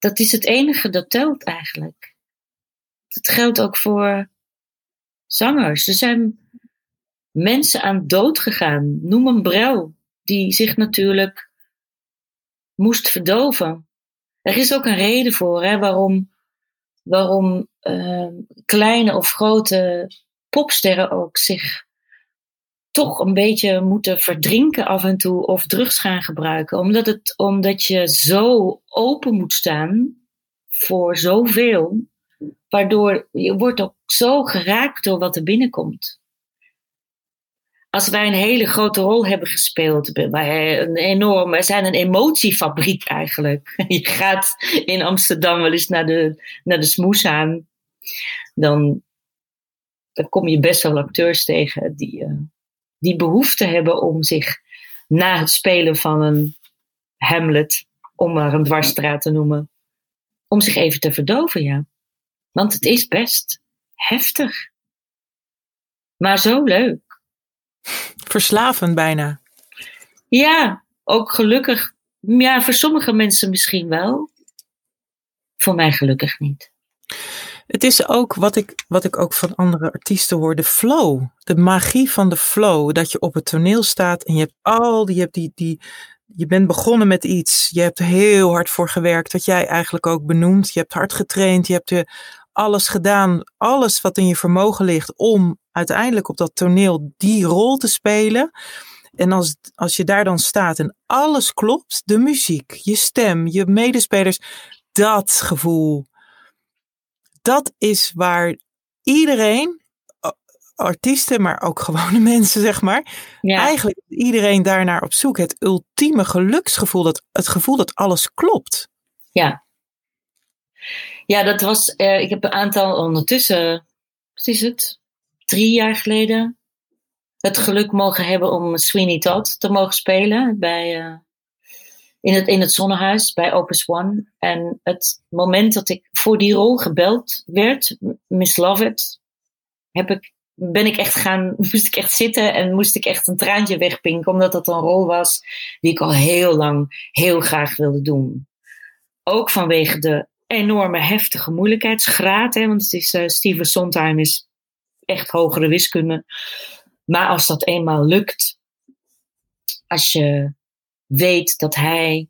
Dat 0.04 0.18
is 0.18 0.32
het 0.32 0.44
enige 0.44 0.88
dat 0.88 1.10
telt 1.10 1.44
eigenlijk. 1.44 2.14
Dat 3.08 3.28
geldt 3.28 3.60
ook 3.60 3.76
voor 3.76 4.30
zangers. 5.26 5.86
Er 5.86 5.94
zijn 5.94 6.48
mensen 7.30 7.82
aan 7.82 8.06
dood 8.06 8.38
gegaan. 8.38 8.98
Noem 9.02 9.26
een 9.26 9.42
Brel, 9.42 9.94
die 10.22 10.52
zich 10.52 10.76
natuurlijk 10.76 11.50
moest 12.74 13.08
verdoven. 13.08 13.88
Er 14.42 14.56
is 14.56 14.74
ook 14.74 14.84
een 14.84 14.96
reden 14.96 15.32
voor 15.32 15.64
hè, 15.64 15.78
waarom, 15.78 16.34
waarom 17.02 17.68
uh, 17.82 18.28
kleine 18.64 19.16
of 19.16 19.30
grote 19.30 20.10
popsterren 20.48 21.10
ook 21.10 21.36
zich 21.36 21.86
toch 22.94 23.18
een 23.18 23.34
beetje 23.34 23.80
moeten 23.80 24.18
verdrinken 24.18 24.86
af 24.86 25.04
en 25.04 25.16
toe 25.16 25.46
of 25.46 25.66
drugs 25.66 25.98
gaan 25.98 26.22
gebruiken. 26.22 26.78
Omdat, 26.78 27.06
het, 27.06 27.34
omdat 27.36 27.84
je 27.84 28.08
zo 28.08 28.80
open 28.88 29.34
moet 29.34 29.52
staan 29.52 30.16
voor 30.68 31.16
zoveel, 31.16 32.06
waardoor 32.68 33.28
je 33.32 33.56
wordt 33.56 33.80
ook 33.80 33.94
zo 34.06 34.42
geraakt 34.42 35.04
door 35.04 35.18
wat 35.18 35.36
er 35.36 35.42
binnenkomt. 35.42 36.20
Als 37.90 38.08
wij 38.08 38.26
een 38.26 38.32
hele 38.32 38.66
grote 38.66 39.00
rol 39.00 39.26
hebben 39.26 39.48
gespeeld, 39.48 40.10
wij 40.30 40.80
een 40.80 40.96
enorme, 40.96 41.56
we 41.56 41.62
zijn 41.62 41.84
een 41.84 41.94
emotiefabriek 41.94 43.04
eigenlijk. 43.04 43.74
Je 43.88 44.06
gaat 44.06 44.54
in 44.84 45.02
Amsterdam 45.02 45.60
wel 45.60 45.72
eens 45.72 45.88
naar 45.88 46.06
de, 46.06 46.42
naar 46.64 46.80
de 46.80 46.86
smoes 46.86 47.26
aan, 47.26 47.66
dan, 48.54 49.02
dan 50.12 50.28
kom 50.28 50.48
je 50.48 50.60
best 50.60 50.82
wel 50.82 50.98
acteurs 50.98 51.44
tegen 51.44 51.96
die, 51.96 52.20
uh, 52.20 52.40
die 53.04 53.16
behoefte 53.16 53.64
hebben 53.64 54.02
om 54.02 54.22
zich 54.22 54.60
na 55.08 55.38
het 55.38 55.50
spelen 55.50 55.96
van 55.96 56.22
een 56.22 56.56
Hamlet, 57.16 57.86
om 58.14 58.32
maar 58.32 58.52
een 58.52 58.64
dwarsstraat 58.64 59.20
te 59.20 59.30
noemen, 59.30 59.70
om 60.48 60.60
zich 60.60 60.74
even 60.76 61.00
te 61.00 61.12
verdoven, 61.12 61.62
ja. 61.62 61.84
Want 62.52 62.72
het 62.72 62.84
is 62.84 63.06
best 63.06 63.60
heftig. 63.94 64.68
Maar 66.16 66.38
zo 66.38 66.62
leuk. 66.62 67.20
Verslavend 68.16 68.94
bijna. 68.94 69.40
Ja, 70.28 70.84
ook 71.04 71.32
gelukkig. 71.32 71.94
Ja, 72.20 72.62
voor 72.62 72.74
sommige 72.74 73.12
mensen 73.12 73.50
misschien 73.50 73.88
wel. 73.88 74.30
Voor 75.56 75.74
mij 75.74 75.92
gelukkig 75.92 76.38
niet. 76.38 76.72
Het 77.66 77.84
is 77.84 78.08
ook 78.08 78.34
wat 78.34 78.56
ik, 78.56 78.84
wat 78.88 79.04
ik 79.04 79.18
ook 79.18 79.34
van 79.34 79.54
andere 79.54 79.92
artiesten 79.92 80.36
hoor, 80.36 80.54
de 80.54 80.64
flow. 80.64 81.22
De 81.38 81.56
magie 81.56 82.10
van 82.10 82.28
de 82.28 82.36
flow. 82.36 82.92
Dat 82.92 83.12
je 83.12 83.20
op 83.20 83.34
het 83.34 83.44
toneel 83.44 83.82
staat 83.82 84.22
en 84.22 84.34
je 84.34 84.40
hebt 84.40 84.54
al 84.62 85.04
die, 85.04 85.14
je, 85.14 85.20
hebt 85.20 85.34
die, 85.34 85.52
die, 85.54 85.80
je 86.26 86.46
bent 86.46 86.66
begonnen 86.66 87.08
met 87.08 87.24
iets. 87.24 87.68
Je 87.72 87.80
hebt 87.80 87.98
heel 87.98 88.50
hard 88.50 88.70
voor 88.70 88.88
gewerkt, 88.88 89.32
wat 89.32 89.44
jij 89.44 89.66
eigenlijk 89.66 90.06
ook 90.06 90.26
benoemt. 90.26 90.72
Je 90.72 90.80
hebt 90.80 90.92
hard 90.92 91.12
getraind, 91.12 91.66
je 91.66 91.72
hebt 91.72 91.90
er 91.90 92.08
alles 92.52 92.88
gedaan, 92.88 93.40
alles 93.56 94.00
wat 94.00 94.18
in 94.18 94.26
je 94.26 94.36
vermogen 94.36 94.84
ligt 94.84 95.16
om 95.16 95.58
uiteindelijk 95.72 96.28
op 96.28 96.36
dat 96.36 96.54
toneel 96.54 97.12
die 97.16 97.44
rol 97.44 97.76
te 97.76 97.88
spelen. 97.88 98.50
En 99.14 99.32
als, 99.32 99.56
als 99.74 99.96
je 99.96 100.04
daar 100.04 100.24
dan 100.24 100.38
staat 100.38 100.78
en 100.78 100.96
alles 101.06 101.52
klopt, 101.52 102.02
de 102.04 102.18
muziek, 102.18 102.72
je 102.72 102.96
stem, 102.96 103.46
je 103.46 103.66
medespelers, 103.66 104.40
dat 104.92 105.32
gevoel, 105.32 106.06
dat 107.44 107.72
is 107.78 108.12
waar 108.14 108.56
iedereen, 109.02 109.82
artiesten, 110.74 111.42
maar 111.42 111.62
ook 111.62 111.80
gewone 111.88 112.18
mensen, 112.18 112.60
zeg 112.60 112.80
maar, 112.80 113.12
eigenlijk 113.42 114.00
iedereen 114.08 114.62
daarnaar 114.62 115.02
op 115.02 115.12
zoek. 115.12 115.38
Het 115.38 115.56
ultieme 115.58 116.24
geluksgevoel, 116.24 117.02
dat, 117.02 117.22
het 117.32 117.48
gevoel 117.48 117.76
dat 117.76 117.94
alles 117.94 118.34
klopt. 118.34 118.88
Ja. 119.32 119.64
Ja, 121.26 121.42
dat 121.42 121.60
was, 121.60 121.94
uh, 121.96 122.20
ik 122.20 122.30
heb 122.30 122.44
een 122.44 122.52
aantal 122.52 122.96
ondertussen, 122.96 123.86
wat 124.34 124.46
is 124.46 124.60
het, 124.60 125.00
drie 125.44 125.72
jaar 125.72 125.96
geleden, 125.96 126.58
het 127.38 127.58
geluk 127.58 127.92
mogen 127.92 128.26
hebben 128.26 128.52
om 128.52 128.76
Sweeney 128.76 129.18
Todd 129.18 129.60
te 129.60 129.70
mogen 129.70 129.94
spelen 129.94 130.58
bij, 130.58 131.00
uh, 131.00 131.16
in 132.24 132.34
het, 132.34 132.48
in 132.48 132.60
het 132.60 132.72
zonnehuis 132.72 133.32
bij 133.32 133.52
Opus 133.52 133.88
One. 133.88 134.32
En 134.38 134.80
het 134.82 135.22
moment 135.28 135.72
dat 135.72 135.88
ik 135.88 136.08
voor 136.12 136.38
die 136.38 136.54
rol 136.54 136.76
gebeld 136.76 137.42
werd, 137.46 137.96
Miss 138.26 138.56
Lovett, 138.56 139.20
heb 139.90 140.10
ik, 140.10 140.32
ben 140.54 140.86
ik 140.86 140.96
echt 140.96 141.14
gaan, 141.14 141.54
moest 141.72 141.86
ik 141.86 141.96
echt 141.96 142.12
zitten 142.12 142.54
en 142.54 142.74
moest 142.74 142.96
ik 142.96 143.04
echt 143.04 143.28
een 143.28 143.36
traantje 143.36 143.78
wegpinken, 143.78 144.32
omdat 144.32 144.52
dat 144.52 144.68
een 144.68 144.78
rol 144.78 145.06
was 145.06 145.40
die 145.80 145.90
ik 145.90 146.00
al 146.00 146.12
heel 146.12 146.56
lang 146.56 147.08
heel 147.10 147.40
graag 147.40 147.76
wilde 147.76 148.02
doen. 148.02 148.48
Ook 149.22 149.50
vanwege 149.50 149.98
de 149.98 150.26
enorme 150.46 151.00
heftige 151.00 151.50
moeilijkheidsgraad, 151.50 152.54
hè, 152.54 152.66
want 152.66 152.82
het 152.82 152.92
is, 152.92 153.14
uh, 153.14 153.26
Steven 153.26 153.64
Sondheim 153.64 154.18
is 154.18 154.48
echt 155.04 155.30
hogere 155.30 155.68
wiskunde. 155.68 156.24
Maar 157.04 157.28
als 157.28 157.46
dat 157.46 157.66
eenmaal 157.66 158.04
lukt, 158.04 158.58
als 159.86 160.12
je 160.12 160.54
weet 161.16 161.58
dat 161.58 161.74
hij 161.74 162.28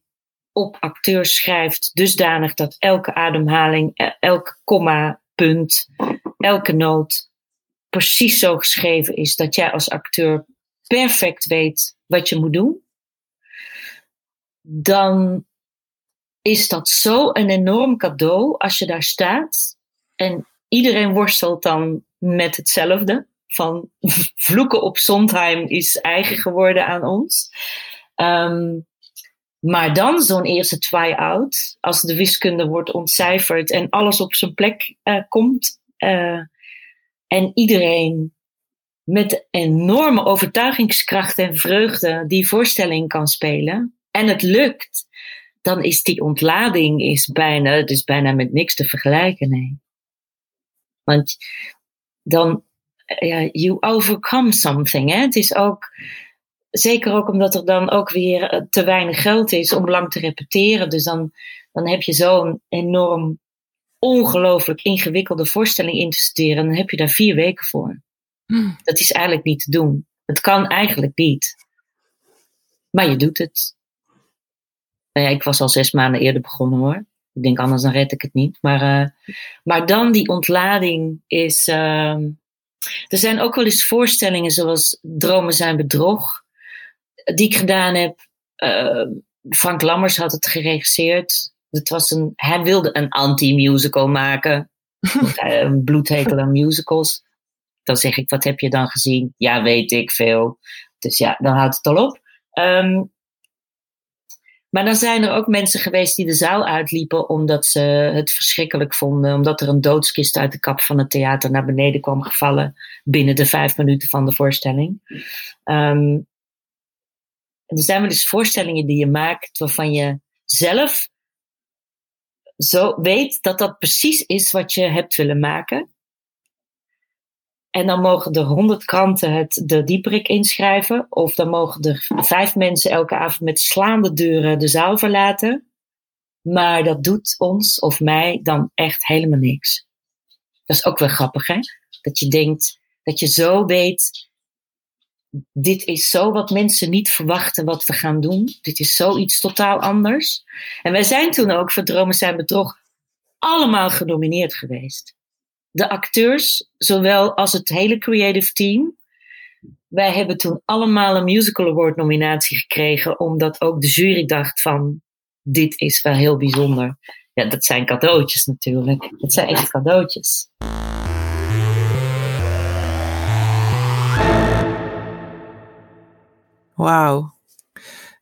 op 0.53 0.77
acteurs 0.81 1.35
schrijft 1.35 1.91
dusdanig 1.95 2.55
dat 2.55 2.77
elke 2.79 3.15
ademhaling, 3.15 3.91
e, 3.95 4.11
elk 4.21 4.61
komma, 4.65 5.21
punt, 5.35 5.89
elke 6.39 6.73
noot 6.73 7.31
precies 7.89 8.39
zo 8.39 8.57
geschreven 8.57 9.17
is 9.17 9.37
dat 9.37 9.55
jij 9.55 9.73
als 9.73 9.91
acteur 9.91 10.45
perfect 10.87 11.45
weet 11.45 11.97
wat 12.07 12.29
je 12.29 12.37
moet 12.37 12.53
doen, 12.53 12.83
dan 14.61 15.45
is 16.43 16.69
dat 16.69 16.89
zo 16.89 17.31
een 17.33 17.51
enorm 17.51 17.97
cadeau 17.97 18.55
als 18.59 18.79
je 18.79 18.87
daar 18.87 19.03
staat 19.03 19.77
en 20.15 20.47
iedereen 20.69 21.13
worstelt 21.13 21.63
dan 21.63 22.05
met 22.19 22.57
hetzelfde. 22.57 23.27
Van 23.47 23.91
vloeken 24.47 24.83
op 24.83 24.99
Sondheim 24.99 25.67
is 25.69 25.97
eigen 25.97 26.37
geworden 26.37 26.87
aan 26.87 27.05
ons. 27.05 27.51
Um, 28.17 28.87
maar 29.59 29.95
dan 29.95 30.23
zo'n 30.23 30.45
eerste 30.45 30.79
try-out, 30.79 31.77
als 31.81 32.01
de 32.01 32.17
wiskunde 32.17 32.67
wordt 32.67 32.93
ontcijferd 32.93 33.71
en 33.71 33.89
alles 33.91 34.21
op 34.21 34.35
zijn 34.35 34.55
plek 34.55 34.97
uh, 35.05 35.23
komt. 35.29 35.81
Uh, 35.99 36.41
en 37.27 37.51
iedereen 37.55 38.35
met 39.03 39.47
enorme 39.51 40.25
overtuigingskracht 40.25 41.39
en 41.39 41.57
vreugde 41.57 42.25
die 42.27 42.49
voorstelling 42.49 43.09
kan 43.09 43.27
spelen. 43.27 43.99
En 44.11 44.27
het 44.27 44.43
lukt. 44.43 45.07
Dan 45.61 45.83
is 45.83 46.03
die 46.03 46.21
ontlading 46.21 47.01
is 47.01 47.27
bijna, 47.27 47.71
het 47.71 47.91
is 47.91 48.05
bijna 48.05 48.33
met 48.33 48.53
niks 48.53 48.75
te 48.75 48.85
vergelijken. 48.85 49.49
Nee. 49.49 49.79
Want 51.05 51.37
dan, 52.23 52.65
ja, 53.05 53.49
you 53.53 53.77
overcome 53.81 54.53
something. 54.53 55.11
Hè? 55.11 55.19
Het 55.19 55.37
is 55.37 55.55
ook, 55.55 55.89
Zeker 56.75 57.13
ook 57.13 57.29
omdat 57.29 57.55
er 57.55 57.65
dan 57.65 57.91
ook 57.91 58.11
weer 58.11 58.43
eh, 58.43 58.61
te 58.71 58.85
weinig 58.85 59.23
geld 59.23 59.53
is 59.53 59.73
om 59.73 59.89
lang 59.89 60.11
te 60.11 60.19
repeteren. 60.19 60.89
Dus 60.89 61.05
dan, 61.05 61.33
dan 61.73 61.89
heb 61.89 62.03
je 62.03 62.13
zo'n 62.13 62.63
enorm 62.69 63.39
ongelooflijk 63.99 64.83
ingewikkelde 64.83 65.47
voorstelling 65.47 65.99
in 65.99 66.11
te 66.11 66.19
studeren, 66.19 66.65
dan 66.65 66.75
heb 66.75 66.91
je 66.91 66.97
daar 66.97 67.09
vier 67.09 67.35
weken 67.35 67.67
voor. 67.67 68.03
Hmm. 68.47 68.77
Dat 68.83 68.99
is 68.99 69.13
eigenlijk 69.13 69.47
niet 69.47 69.61
te 69.61 69.71
doen. 69.71 70.07
Het 70.25 70.41
kan 70.41 70.67
eigenlijk 70.67 71.17
niet. 71.17 71.55
Maar 72.91 73.09
je 73.09 73.17
doet 73.17 73.39
het. 73.39 73.77
Nou 75.13 75.27
ja, 75.27 75.33
ik 75.33 75.43
was 75.43 75.61
al 75.61 75.69
zes 75.69 75.93
maanden 75.93 76.21
eerder 76.21 76.41
begonnen 76.43 76.79
hoor. 76.79 77.05
Ik 77.33 77.43
denk 77.43 77.59
anders 77.59 77.83
dan 77.83 77.93
red 77.93 78.13
ik 78.13 78.23
het 78.23 78.35
niet. 78.35 78.59
Maar, 78.61 79.03
uh, 79.03 79.09
maar 79.63 79.87
dan 79.87 80.13
die 80.13 80.29
ontlading 80.29 81.23
is. 81.27 81.69
Uh, 81.69 82.17
er 83.09 83.19
zijn 83.19 83.41
ook 83.41 83.55
wel 83.55 83.65
eens 83.65 83.87
voorstellingen 83.87 84.51
zoals 84.51 84.99
Dromen 85.03 85.53
zijn 85.53 85.77
bedrog. 85.77 86.44
Die 87.25 87.47
ik 87.47 87.57
gedaan 87.57 87.95
heb. 87.95 88.29
Uh, 88.57 89.07
Frank 89.49 89.83
Lammers 89.83 90.17
had 90.17 90.33
het 90.33 90.47
geregisseerd. 90.47 91.53
Het 91.71 91.89
was 91.89 92.11
een, 92.11 92.33
hij 92.37 92.63
wilde 92.63 92.97
een 92.97 93.09
anti-musical 93.09 94.09
maken. 94.09 94.71
een 95.37 95.85
bloedhekel 95.85 96.39
aan 96.39 96.53
musicals. 96.53 97.23
Dan 97.83 97.97
zeg 97.97 98.17
ik, 98.17 98.31
wat 98.31 98.45
heb 98.45 98.61
je 98.61 98.71
dan 98.71 98.89
gezien? 98.89 99.35
Ja, 99.37 99.63
weet 99.63 99.93
ik 99.93 100.11
veel. 100.11 100.59
Dus 100.99 101.19
ja, 101.19 101.37
dan 101.41 101.57
houdt 101.57 101.77
het 101.77 101.87
al 101.87 102.07
op. 102.07 102.21
Um, 102.59 103.13
maar 104.75 104.85
dan 104.85 104.95
zijn 104.95 105.23
er 105.23 105.31
ook 105.31 105.47
mensen 105.47 105.81
geweest 105.81 106.17
die 106.17 106.27
de 106.27 106.35
zaal 106.35 106.67
uitliepen 106.67 107.29
omdat 107.29 107.67
ze 107.67 107.81
het 108.15 108.31
verschrikkelijk 108.31 108.95
vonden. 108.95 109.35
Omdat 109.35 109.61
er 109.61 109.69
een 109.69 109.81
doodskist 109.81 110.37
uit 110.37 110.53
de 110.53 110.59
kap 110.59 110.81
van 110.81 110.99
het 110.99 111.11
theater 111.11 111.51
naar 111.51 111.65
beneden 111.65 112.01
kwam 112.01 112.23
gevallen 112.23 112.75
binnen 113.05 113.37
de 113.37 113.47
vijf 113.47 113.77
minuten 113.77 114.09
van 114.09 114.27
de 114.27 114.33
voorstelling. 114.33 115.01
Um, 115.65 116.27
er 117.67 117.83
zijn 117.83 118.01
wel 118.01 118.11
eens 118.11 118.29
voorstellingen 118.29 118.87
die 118.87 118.99
je 118.99 119.07
maakt 119.07 119.59
waarvan 119.59 119.93
je 119.93 120.21
zelf 120.45 121.09
zo 122.57 123.01
weet 123.01 123.43
dat 123.43 123.59
dat 123.59 123.79
precies 123.79 124.23
is 124.23 124.51
wat 124.51 124.73
je 124.73 124.83
hebt 124.83 125.15
willen 125.15 125.39
maken. 125.39 125.95
En 127.71 127.87
dan 127.87 128.01
mogen 128.01 128.33
er 128.33 128.45
honderd 128.45 128.85
kranten 128.85 129.33
het, 129.33 129.63
de 129.65 129.85
dieperik 129.85 130.29
inschrijven. 130.29 131.07
Of 131.09 131.35
dan 131.35 131.49
mogen 131.49 131.83
er 131.83 132.07
vijf 132.25 132.55
mensen 132.55 132.91
elke 132.91 133.15
avond 133.15 133.41
met 133.41 133.61
slaande 133.61 134.13
deuren 134.13 134.59
de 134.59 134.69
zaal 134.69 134.99
verlaten. 134.99 135.69
Maar 136.41 136.85
dat 136.85 137.05
doet 137.05 137.35
ons 137.39 137.79
of 137.79 138.01
mij 138.01 138.41
dan 138.43 138.71
echt 138.75 139.07
helemaal 139.07 139.39
niks. 139.39 139.87
Dat 140.65 140.77
is 140.77 140.85
ook 140.85 140.99
wel 140.99 141.09
grappig, 141.09 141.47
hè? 141.47 141.59
Dat 142.01 142.19
je 142.19 142.29
denkt, 142.29 142.81
dat 143.03 143.19
je 143.19 143.27
zo 143.27 143.65
weet, 143.65 144.31
dit 145.53 145.85
is 145.85 146.11
zo 146.11 146.31
wat 146.31 146.51
mensen 146.51 146.91
niet 146.91 147.11
verwachten 147.11 147.65
wat 147.65 147.85
we 147.85 147.93
gaan 147.93 148.21
doen. 148.21 148.49
Dit 148.61 148.79
is 148.79 148.97
zoiets 148.97 149.41
totaal 149.41 149.81
anders. 149.81 150.45
En 150.83 150.93
wij 150.93 151.03
zijn 151.03 151.31
toen 151.31 151.51
ook 151.51 151.73
voor 151.73 151.85
Dromen 151.85 152.15
zijn 152.15 152.37
bedrog 152.37 152.79
allemaal 153.39 153.91
genomineerd 153.91 154.55
geweest 154.55 155.15
de 155.75 155.89
acteurs, 155.89 156.69
zowel 156.77 157.37
als 157.37 157.53
het 157.53 157.69
hele 157.69 157.99
creative 157.99 158.53
team. 158.53 158.97
Wij 159.87 160.13
hebben 160.13 160.37
toen 160.37 160.61
allemaal 160.65 161.17
een 161.17 161.25
Musical 161.25 161.69
Award 161.69 161.97
nominatie 161.97 162.57
gekregen, 162.59 163.21
omdat 163.21 163.61
ook 163.61 163.81
de 163.81 163.89
jury 163.89 164.25
dacht 164.25 164.61
van, 164.61 165.03
dit 165.43 165.81
is 165.81 166.03
wel 166.03 166.13
heel 166.13 166.37
bijzonder. 166.37 166.97
Ja, 167.33 167.45
dat 167.45 167.65
zijn 167.65 167.87
cadeautjes 167.87 168.45
natuurlijk. 168.45 169.15
Dat 169.19 169.33
zijn 169.33 169.49
echt 169.49 169.71
cadeautjes. 169.71 170.49
Wauw. 176.75 177.33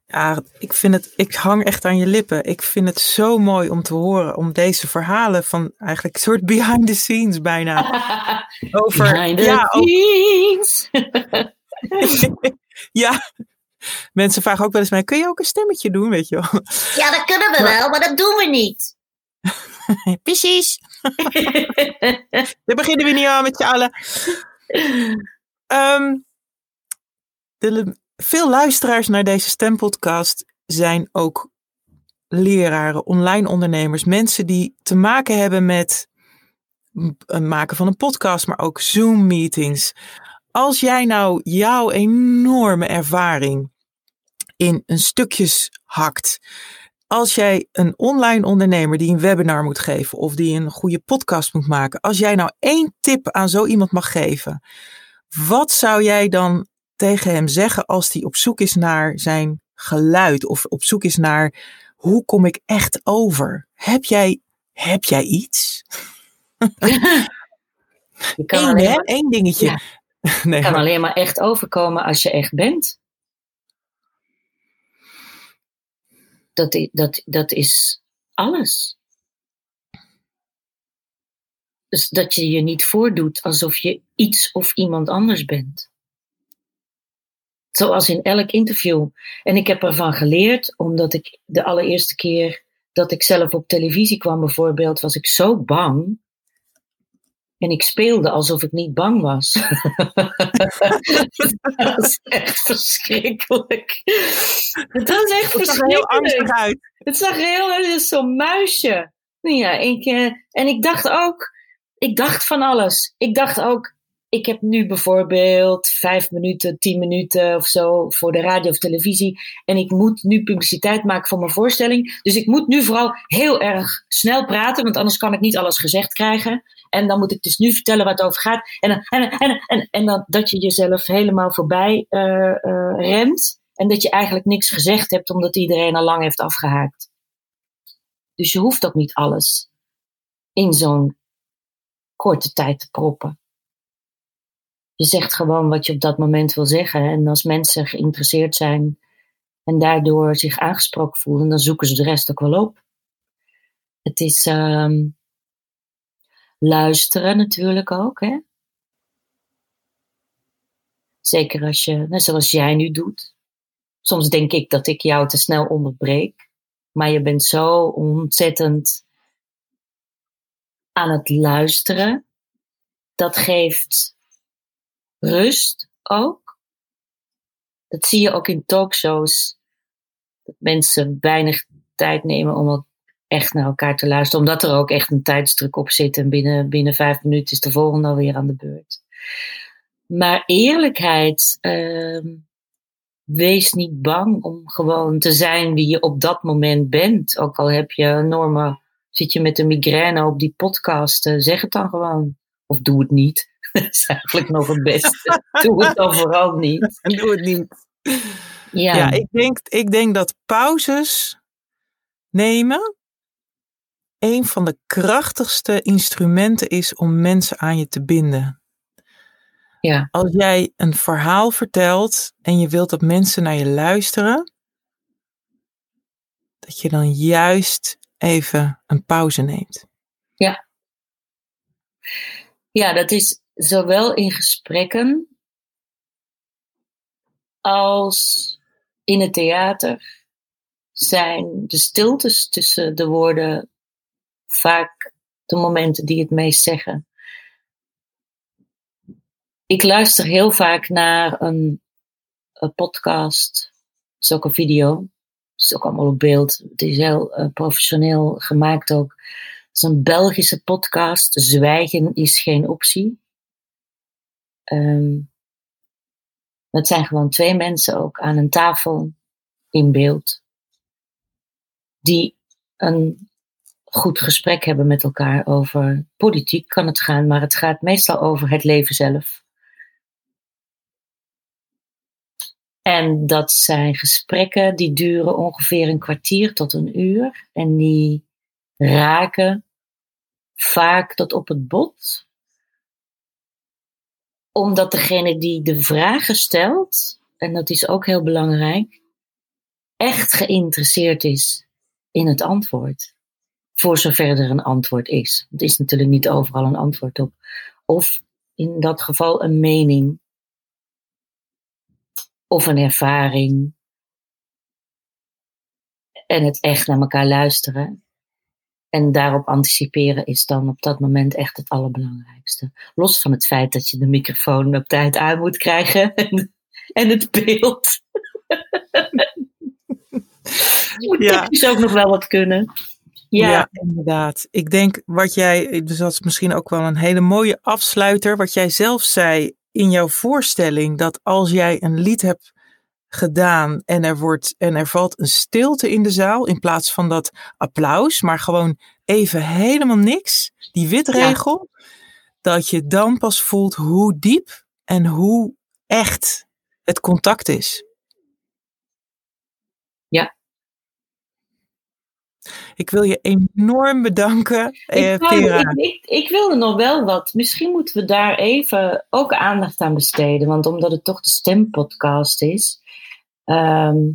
Ja, 0.07 0.43
ik 0.59 0.73
vind 0.73 0.95
het, 0.95 1.13
ik 1.17 1.35
hang 1.35 1.65
echt 1.65 1.85
aan 1.85 1.97
je 1.97 2.07
lippen. 2.07 2.45
Ik 2.45 2.63
vind 2.63 2.89
het 2.89 3.01
zo 3.01 3.39
mooi 3.39 3.69
om 3.71 3.83
te 3.83 3.95
horen, 3.95 4.37
om 4.37 4.53
deze 4.53 4.89
verhalen 4.89 5.45
van 5.45 5.73
eigenlijk 5.79 6.15
een 6.15 6.23
soort 6.23 6.45
behind 6.45 6.87
the 6.87 6.95
scenes 6.95 7.41
bijna. 7.41 7.81
over, 8.71 9.13
behind 9.13 9.39
the 9.39 9.45
ja, 9.45 9.67
scenes. 9.67 10.91
ja, 13.05 13.33
mensen 14.13 14.43
vragen 14.43 14.65
ook 14.65 14.73
wel 14.73 14.81
eens 14.81 14.91
mij, 14.91 15.03
kun 15.03 15.19
je 15.19 15.29
ook 15.29 15.39
een 15.39 15.45
stemmetje 15.45 15.91
doen, 15.91 16.11
weet 16.11 16.29
je 16.29 16.35
wel? 16.35 16.63
Ja, 16.97 17.11
dat 17.11 17.25
kunnen 17.25 17.51
we 17.51 17.63
wel, 17.63 17.89
maar 17.89 18.01
dat 18.01 18.17
doen 18.17 18.37
we 18.37 18.47
niet. 18.51 18.97
Precies. 20.23 20.79
We 22.65 22.75
beginnen 22.75 23.07
we 23.07 23.13
niet 23.13 23.27
aan 23.27 23.43
met 23.43 23.57
z'n 23.57 23.63
allen. 23.63 23.93
Um, 25.67 26.25
de, 27.59 27.97
veel 28.23 28.51
luisteraars 28.51 29.09
naar 29.09 29.25
deze 29.25 29.49
stempodcast 29.49 30.45
zijn 30.67 31.09
ook 31.13 31.51
leraren, 32.29 33.07
online 33.07 33.49
ondernemers, 33.49 34.05
mensen 34.05 34.47
die 34.47 34.75
te 34.83 34.95
maken 34.95 35.39
hebben 35.39 35.67
met 35.67 36.09
het 37.27 37.43
maken 37.43 37.77
van 37.77 37.87
een 37.87 37.97
podcast, 37.97 38.47
maar 38.47 38.59
ook 38.59 38.81
Zoom-meetings. 38.81 39.93
Als 40.51 40.81
jij 40.81 41.05
nou 41.05 41.41
jouw 41.43 41.91
enorme 41.91 42.87
ervaring 42.87 43.71
in 44.57 44.83
een 44.87 44.99
stukjes 44.99 45.71
hakt, 45.85 46.39
als 47.07 47.35
jij 47.35 47.69
een 47.73 47.99
online 47.99 48.47
ondernemer 48.47 48.99
die 48.99 49.11
een 49.11 49.21
webinar 49.21 49.65
moet 49.65 49.79
geven 49.79 50.19
of 50.19 50.35
die 50.35 50.61
een 50.61 50.71
goede 50.71 50.99
podcast 50.99 51.55
moet 51.55 51.67
maken, 51.67 52.01
als 52.01 52.19
jij 52.19 52.35
nou 52.35 52.51
één 52.59 52.95
tip 53.01 53.31
aan 53.31 53.49
zo 53.49 53.67
iemand 53.67 53.93
mag 53.93 54.13
geven, 54.13 54.63
wat 55.49 55.71
zou 55.71 56.03
jij 56.03 56.29
dan 56.29 56.67
tegen 57.03 57.35
hem 57.35 57.49
zeggen 57.49 57.85
als 57.85 58.13
hij 58.13 58.25
op 58.25 58.37
zoek 58.37 58.61
is 58.61 58.75
naar 58.75 59.19
zijn 59.19 59.61
geluid 59.75 60.47
of 60.47 60.65
op 60.65 60.85
zoek 60.85 61.05
is 61.05 61.17
naar 61.17 61.55
hoe 61.97 62.25
kom 62.25 62.45
ik 62.45 62.61
echt 62.67 63.01
over? 63.05 63.67
Heb 63.75 64.05
jij, 64.05 64.41
heb 64.73 65.05
jij 65.05 65.23
iets? 65.23 65.85
Je 68.37 68.45
kan 68.47 68.79
Eén, 68.79 68.87
hè? 68.87 69.01
Eén 69.03 69.31
dingetje. 69.31 69.67
Ja. 69.67 69.81
Nee, 70.43 70.63
kan 70.63 70.75
alleen 70.75 71.01
maar 71.01 71.13
echt 71.13 71.41
overkomen 71.41 72.05
als 72.05 72.23
je 72.23 72.31
echt 72.31 72.55
bent. 72.55 73.01
Dat, 76.53 76.89
dat, 76.93 77.23
dat 77.25 77.53
is 77.53 78.03
alles. 78.35 78.99
Dus 81.89 82.09
dat 82.09 82.35
je 82.35 82.49
je 82.49 82.61
niet 82.61 82.85
voordoet 82.85 83.43
alsof 83.43 83.77
je 83.77 84.03
iets 84.15 84.53
of 84.53 84.75
iemand 84.75 85.09
anders 85.09 85.45
bent. 85.45 85.92
Zoals 87.73 88.09
in 88.09 88.23
elk 88.23 88.51
interview. 88.51 89.07
En 89.43 89.57
ik 89.57 89.67
heb 89.67 89.83
ervan 89.83 90.13
geleerd, 90.13 90.75
omdat 90.77 91.15
ik 91.15 91.39
de 91.45 91.65
allereerste 91.65 92.15
keer 92.15 92.65
dat 92.93 93.13
ik 93.13 93.23
zelf 93.23 93.53
op 93.53 93.69
televisie 93.69 94.19
kwam, 94.19 94.41
bijvoorbeeld, 94.41 95.01
was 95.01 95.15
ik 95.15 95.27
zo 95.27 95.57
bang. 95.57 96.21
En 97.59 97.71
ik 97.71 97.83
speelde 97.83 98.31
alsof 98.31 98.63
ik 98.63 98.73
niet 98.73 98.95
bang 98.95 99.21
was. 99.21 99.53
dat 101.77 101.97
was 101.97 102.21
echt 102.23 102.61
verschrikkelijk. 102.61 104.01
Het 104.89 105.09
was 105.09 105.31
echt 105.31 105.53
het 105.53 105.63
verschrikkelijk. 105.63 105.67
Zag 105.67 105.89
heel 105.89 106.09
angstig 106.09 106.51
uit. 106.51 106.79
Het 106.95 107.17
zag 107.17 107.37
heel 107.37 107.99
zo'n 107.99 108.37
muisje. 108.37 109.13
Ja, 109.41 109.71
ik, 109.71 110.05
uh, 110.05 110.33
en 110.51 110.67
ik 110.67 110.83
dacht 110.83 111.09
ook, 111.09 111.51
ik 111.99 112.17
dacht 112.17 112.47
van 112.47 112.63
alles. 112.63 113.15
Ik 113.19 113.35
dacht 113.35 113.61
ook, 113.61 113.95
ik 114.33 114.47
heb 114.47 114.61
nu 114.61 114.87
bijvoorbeeld 114.87 115.87
vijf 115.87 116.31
minuten, 116.31 116.79
tien 116.79 116.99
minuten 116.99 117.57
of 117.57 117.67
zo 117.67 118.11
voor 118.11 118.33
de 118.33 118.41
radio 118.41 118.71
of 118.71 118.79
televisie. 118.79 119.41
En 119.65 119.77
ik 119.77 119.91
moet 119.91 120.23
nu 120.23 120.43
publiciteit 120.43 121.05
maken 121.05 121.29
voor 121.29 121.39
mijn 121.39 121.51
voorstelling. 121.51 122.21
Dus 122.23 122.37
ik 122.37 122.47
moet 122.47 122.67
nu 122.67 122.83
vooral 122.83 123.15
heel 123.27 123.61
erg 123.61 124.05
snel 124.09 124.45
praten, 124.45 124.85
want 124.85 124.97
anders 124.97 125.17
kan 125.17 125.33
ik 125.33 125.41
niet 125.41 125.57
alles 125.57 125.79
gezegd 125.79 126.13
krijgen. 126.13 126.63
En 126.91 127.07
dan 127.07 127.19
moet 127.19 127.33
ik 127.33 127.43
dus 127.43 127.57
nu 127.57 127.73
vertellen 127.73 128.05
waar 128.05 128.15
het 128.15 128.23
over 128.23 128.41
gaat. 128.41 128.69
En, 128.81 128.91
en, 128.91 129.31
en, 129.31 129.63
en, 129.67 129.89
en 129.91 130.07
dan, 130.07 130.25
dat 130.27 130.51
je 130.51 130.59
jezelf 130.59 131.07
helemaal 131.07 131.53
voorbij 131.53 132.07
uh, 132.11 132.23
uh, 132.23 132.95
rent. 132.97 133.61
En 133.75 133.89
dat 133.89 134.03
je 134.03 134.11
eigenlijk 134.11 134.45
niks 134.45 134.71
gezegd 134.71 135.11
hebt, 135.11 135.31
omdat 135.31 135.57
iedereen 135.57 135.97
al 135.97 136.05
lang 136.05 136.23
heeft 136.23 136.41
afgehaakt. 136.41 137.11
Dus 138.35 138.53
je 138.53 138.59
hoeft 138.59 138.87
ook 138.87 138.95
niet 138.95 139.15
alles 139.15 139.71
in 140.53 140.73
zo'n 140.73 141.17
korte 142.17 142.53
tijd 142.53 142.79
te 142.79 142.89
proppen 142.91 143.41
je 144.95 145.05
zegt 145.05 145.35
gewoon 145.35 145.69
wat 145.69 145.87
je 145.87 145.93
op 145.93 146.01
dat 146.01 146.19
moment 146.19 146.55
wil 146.55 146.67
zeggen. 146.67 147.01
En 147.01 147.27
als 147.27 147.43
mensen 147.43 147.87
geïnteresseerd 147.87 148.55
zijn 148.55 148.99
en 149.65 149.79
daardoor 149.79 150.37
zich 150.37 150.59
aangesproken 150.59 151.21
voelen, 151.21 151.49
dan 151.49 151.59
zoeken 151.59 151.87
ze 151.87 151.95
de 151.95 152.03
rest 152.03 152.31
ook 152.31 152.41
wel 152.41 152.63
op. 152.63 152.83
Het 154.03 154.21
is 154.21 154.47
um, 154.47 155.17
luisteren 156.59 157.37
natuurlijk 157.37 157.91
ook. 157.91 158.21
Hè? 158.21 158.39
Zeker 161.21 161.63
als 161.65 161.85
je, 161.85 162.07
net 162.09 162.23
zoals 162.23 162.51
jij 162.51 162.75
nu 162.75 162.91
doet. 162.91 163.35
Soms 164.01 164.29
denk 164.29 164.53
ik 164.53 164.71
dat 164.71 164.87
ik 164.87 165.01
jou 165.01 165.29
te 165.29 165.37
snel 165.37 165.65
onderbreek. 165.65 166.51
Maar 166.93 167.11
je 167.11 167.23
bent 167.23 167.43
zo 167.43 167.85
ontzettend 167.87 169.05
aan 170.93 171.11
het 171.11 171.29
luisteren. 171.29 172.27
Dat 173.15 173.37
geeft 173.37 174.17
rust 175.23 175.89
ook. 176.03 176.59
Dat 177.89 178.05
zie 178.05 178.21
je 178.21 178.33
ook 178.33 178.49
in 178.49 178.65
talkshows. 178.67 179.59
Dat 180.43 180.55
mensen 180.59 181.17
weinig 181.21 181.65
tijd 181.95 182.25
nemen 182.25 182.55
om 182.55 182.87
echt 183.27 183.53
naar 183.53 183.65
elkaar 183.65 183.97
te 183.97 184.07
luisteren. 184.07 184.47
Omdat 184.47 184.63
er 184.63 184.75
ook 184.75 184.91
echt 184.91 185.11
een 185.11 185.23
tijdsdruk 185.23 185.77
op 185.77 185.91
zit. 185.91 186.17
En 186.17 186.29
binnen, 186.29 186.69
binnen 186.69 186.95
vijf 186.95 187.23
minuten 187.23 187.53
is 187.53 187.61
de 187.61 187.71
volgende 187.71 188.09
alweer 188.09 188.35
aan 188.35 188.47
de 188.47 188.55
beurt. 188.55 189.03
Maar 190.07 190.43
eerlijkheid, 190.47 191.59
ehm, 191.61 192.27
wees 193.25 193.73
niet 193.73 194.03
bang 194.03 194.43
om 194.43 194.69
gewoon 194.69 195.19
te 195.19 195.33
zijn 195.33 195.75
wie 195.75 195.89
je 195.89 196.01
op 196.01 196.21
dat 196.21 196.43
moment 196.43 196.91
bent. 196.91 197.39
Ook 197.39 197.59
al 197.59 197.71
heb 197.71 197.91
je 197.91 198.07
enorme, 198.07 198.81
zit 199.11 199.33
je 199.33 199.41
met 199.41 199.59
een 199.59 199.67
migraine 199.67 200.27
op 200.27 200.39
die 200.39 200.55
podcast, 200.57 201.27
eh, 201.27 201.35
zeg 201.37 201.61
het 201.61 201.71
dan 201.71 201.89
gewoon. 201.89 202.37
Of 202.67 202.79
doe 202.79 203.01
het 203.01 203.11
niet. 203.11 203.52
Dat 203.83 203.89
is 203.91 204.07
eigenlijk 204.07 204.49
nog 204.49 204.67
het 204.67 204.83
beste. 204.83 205.43
doe 205.63 205.85
het 205.85 205.97
dan 205.97 206.15
vooral 206.15 206.53
niet. 206.53 206.99
Doe 207.19 207.31
het 207.31 207.41
niet. 207.41 207.67
Ja, 208.71 208.97
Ja, 208.97 209.11
ik, 209.11 209.27
denk, 209.31 209.59
ik 209.69 209.91
denk 209.91 210.15
dat 210.15 210.35
pauzes 210.47 211.41
nemen 212.31 212.97
een 214.19 214.45
van 214.45 214.65
de 214.65 214.79
krachtigste 214.87 215.83
instrumenten 215.83 216.69
is 216.69 216.95
om 216.95 217.21
mensen 217.21 217.59
aan 217.59 217.79
je 217.79 217.89
te 217.89 218.05
binden. 218.05 218.63
ja, 219.81 220.09
Als 220.11 220.33
jij 220.33 220.73
een 220.77 220.95
verhaal 220.95 221.51
vertelt 221.51 222.33
en 222.43 222.59
je 222.59 222.69
wilt 222.69 222.91
dat 222.91 223.01
mensen 223.01 223.43
naar 223.43 223.55
je 223.55 223.67
luisteren, 223.67 224.53
dat 226.59 226.81
je 226.81 226.89
dan 226.89 227.11
juist 227.11 227.99
even 228.19 228.83
een 228.87 229.05
pauze 229.05 229.43
neemt. 229.43 229.87
ja, 232.71 232.93
dat 232.93 233.11
is 233.11 233.42
zowel 233.63 234.15
in 234.15 234.31
gesprekken 234.31 235.37
als 237.61 238.59
in 239.05 239.21
het 239.21 239.33
theater 239.33 240.25
zijn 240.93 241.67
de 241.67 241.77
stiltes 241.77 242.49
tussen 242.49 242.95
de 242.95 243.07
woorden 243.07 243.71
vaak 244.47 245.13
de 245.45 245.57
momenten 245.57 246.07
die 246.07 246.21
het 246.21 246.31
meest 246.31 246.63
zeggen. 246.63 247.07
Ik 249.67 249.83
luister 249.83 250.25
heel 250.25 250.51
vaak 250.51 250.89
naar 250.89 251.41
een, 251.41 251.83
een 252.53 252.75
podcast. 252.75 253.73
Het 254.15 254.25
is 254.31 254.33
ook 254.33 254.45
een 254.45 254.55
video. 254.55 255.01
Het 255.53 255.63
is 255.63 255.75
ook 255.75 255.85
allemaal 255.85 256.07
op 256.07 256.19
beeld. 256.19 256.63
Het 256.71 256.83
is 256.83 256.97
heel 256.97 257.35
eh, 257.35 257.47
professioneel 257.53 258.35
gemaakt 258.35 258.93
ook. 258.93 259.15
Het 259.69 259.77
is 259.77 259.83
een 259.83 260.03
Belgische 260.03 260.63
podcast. 260.63 261.41
Zwijgen 261.41 262.15
is 262.15 262.41
geen 262.41 262.69
optie. 262.69 263.22
Ehm 264.73 265.21
het 266.71 266.87
zijn 266.87 267.07
gewoon 267.07 267.31
twee 267.31 267.55
mensen 267.55 267.99
ook 267.99 268.21
aan 268.21 268.37
een 268.37 268.51
tafel 268.51 269.13
in 269.71 269.93
beeld. 269.93 270.43
Die 272.01 272.37
een 272.77 273.31
goed 273.85 274.21
gesprek 274.21 274.65
hebben 274.65 274.87
met 274.87 275.03
elkaar 275.03 275.47
over 275.47 276.07
politiek 276.17 276.69
kan 276.69 276.87
het 276.87 277.01
gaan, 277.01 277.27
maar 277.27 277.41
het 277.41 277.55
gaat 277.55 277.83
meestal 277.83 278.21
over 278.21 278.51
het 278.51 278.65
leven 278.65 278.95
zelf. 278.95 279.45
En 282.83 283.27
dat 283.27 283.53
zijn 283.53 283.95
gesprekken 283.95 284.77
die 284.77 284.93
duren 284.93 285.37
ongeveer 285.37 285.89
een 285.89 285.99
kwartier 285.99 286.55
tot 286.55 286.73
een 286.73 287.01
uur 287.01 287.49
en 287.53 287.77
die 287.77 288.27
raken 288.77 289.65
vaak 290.55 291.15
tot 291.15 291.33
op 291.33 291.49
het 291.49 291.69
bot 291.69 292.27
omdat 294.53 294.91
degene 294.91 295.39
die 295.39 295.63
de 295.63 295.81
vragen 295.81 296.35
stelt, 296.35 297.21
en 297.37 297.53
dat 297.53 297.71
is 297.71 297.89
ook 297.89 298.07
heel 298.07 298.23
belangrijk, 298.23 299.01
echt 299.97 300.33
geïnteresseerd 300.33 301.25
is 301.25 301.67
in 302.11 302.27
het 302.27 302.43
antwoord. 302.43 303.15
Voor 303.75 303.99
zover 303.99 304.39
er 304.39 304.51
een 304.51 304.63
antwoord 304.63 305.09
is. 305.09 305.47
Het 305.51 305.63
is 305.63 305.79
natuurlijk 305.79 306.11
niet 306.11 306.29
overal 306.29 306.65
een 306.65 306.77
antwoord 306.77 307.19
op. 307.19 307.33
Of 307.85 308.23
in 308.55 308.81
dat 308.81 309.03
geval 309.03 309.43
een 309.43 309.61
mening. 309.61 310.21
Of 312.47 312.67
een 312.67 312.79
ervaring. 312.79 313.75
En 316.27 316.45
het 316.45 316.61
echt 316.61 316.87
naar 316.87 317.01
elkaar 317.01 317.27
luisteren. 317.27 318.05
En 318.93 319.13
daarop 319.13 319.49
anticiperen 319.49 320.25
is 320.25 320.45
dan 320.45 320.69
op 320.69 320.83
dat 320.83 321.01
moment 321.01 321.35
echt 321.35 321.57
het 321.57 321.69
allerbelangrijkste. 321.69 322.71
Los 322.95 323.21
van 323.21 323.33
het 323.33 323.47
feit 323.47 323.73
dat 323.73 323.89
je 323.89 323.99
de 323.99 324.07
microfoon 324.07 324.77
op 324.77 324.87
tijd 324.87 325.17
aan 325.17 325.39
moet 325.39 325.57
krijgen 325.57 326.15
en, 326.25 326.53
en 326.93 327.09
het 327.09 327.31
beeld. 327.31 328.01
moet 331.07 331.23
Ja. 331.23 331.41
technisch 331.41 331.67
ook 331.67 331.79
nog 331.79 331.93
wel 331.93 332.09
wat 332.09 332.27
kunnen. 332.27 332.73
Ja. 333.29 333.51
Ja, 333.51 333.69
inderdaad. 333.71 334.47
Ik 334.51 334.71
denk 334.71 335.03
wat 335.05 335.35
jij, 335.35 335.83
dus 335.85 335.97
dat 335.97 336.13
is 336.13 336.21
misschien 336.21 336.55
ook 336.55 336.69
wel 336.69 336.81
een 336.81 336.97
hele 336.97 337.21
mooie 337.21 337.59
afsluiter, 337.63 338.37
wat 338.37 338.53
jij 338.53 338.71
zelf 338.71 339.03
zei 339.03 339.53
in 339.71 339.91
jouw 339.91 340.09
voorstelling, 340.09 340.99
dat 340.99 341.21
als 341.23 341.51
jij 341.51 341.83
een 341.83 342.01
lied 342.01 342.23
hebt 342.23 342.53
gedaan 343.15 343.83
en 343.85 344.05
er, 344.05 344.19
wordt, 344.19 344.55
en 344.59 344.75
er 344.75 344.87
valt 344.87 345.21
een 345.21 345.27
stilte 345.27 345.91
in 345.91 346.03
de 346.03 346.11
zaal, 346.11 346.47
in 346.47 346.59
plaats 346.59 346.93
van 346.93 347.09
dat 347.09 347.31
applaus, 347.57 348.21
maar 348.21 348.39
gewoon 348.39 348.79
even 349.05 349.47
helemaal 349.47 349.97
niks, 349.97 350.53
die 350.73 350.89
witregel, 350.89 351.71
dat 352.41 352.69
je 352.69 352.87
dan 352.87 353.19
pas 353.19 353.43
voelt 353.43 353.75
hoe 353.75 354.19
diep 354.19 354.65
en 354.85 355.07
hoe 355.07 355.55
echt 355.87 356.47
het 356.83 357.01
contact 357.01 357.49
is. 357.49 357.85
Ja. 360.09 360.37
Ik 362.75 362.91
wil 362.91 363.03
je 363.03 363.19
enorm 363.23 364.03
bedanken, 364.03 364.79
eh, 364.87 365.13
ik, 365.13 365.25
Vera. 365.25 365.59
ik, 365.59 365.77
ik, 365.77 366.05
ik 366.05 366.29
wilde 366.29 366.57
nog 366.57 366.77
wel 366.77 367.05
wat. 367.05 367.35
Misschien 367.35 367.71
moeten 367.71 368.01
we 368.01 368.05
daar 368.05 368.35
even 368.35 369.07
ook 369.11 369.33
aandacht 369.33 369.81
aan 369.81 369.95
besteden. 369.95 370.49
Want 370.49 370.67
omdat 370.67 370.91
het 370.91 371.05
toch 371.05 371.21
de 371.21 371.29
stempodcast 371.29 372.43
is. 372.43 372.82
Ehm, 373.53 374.11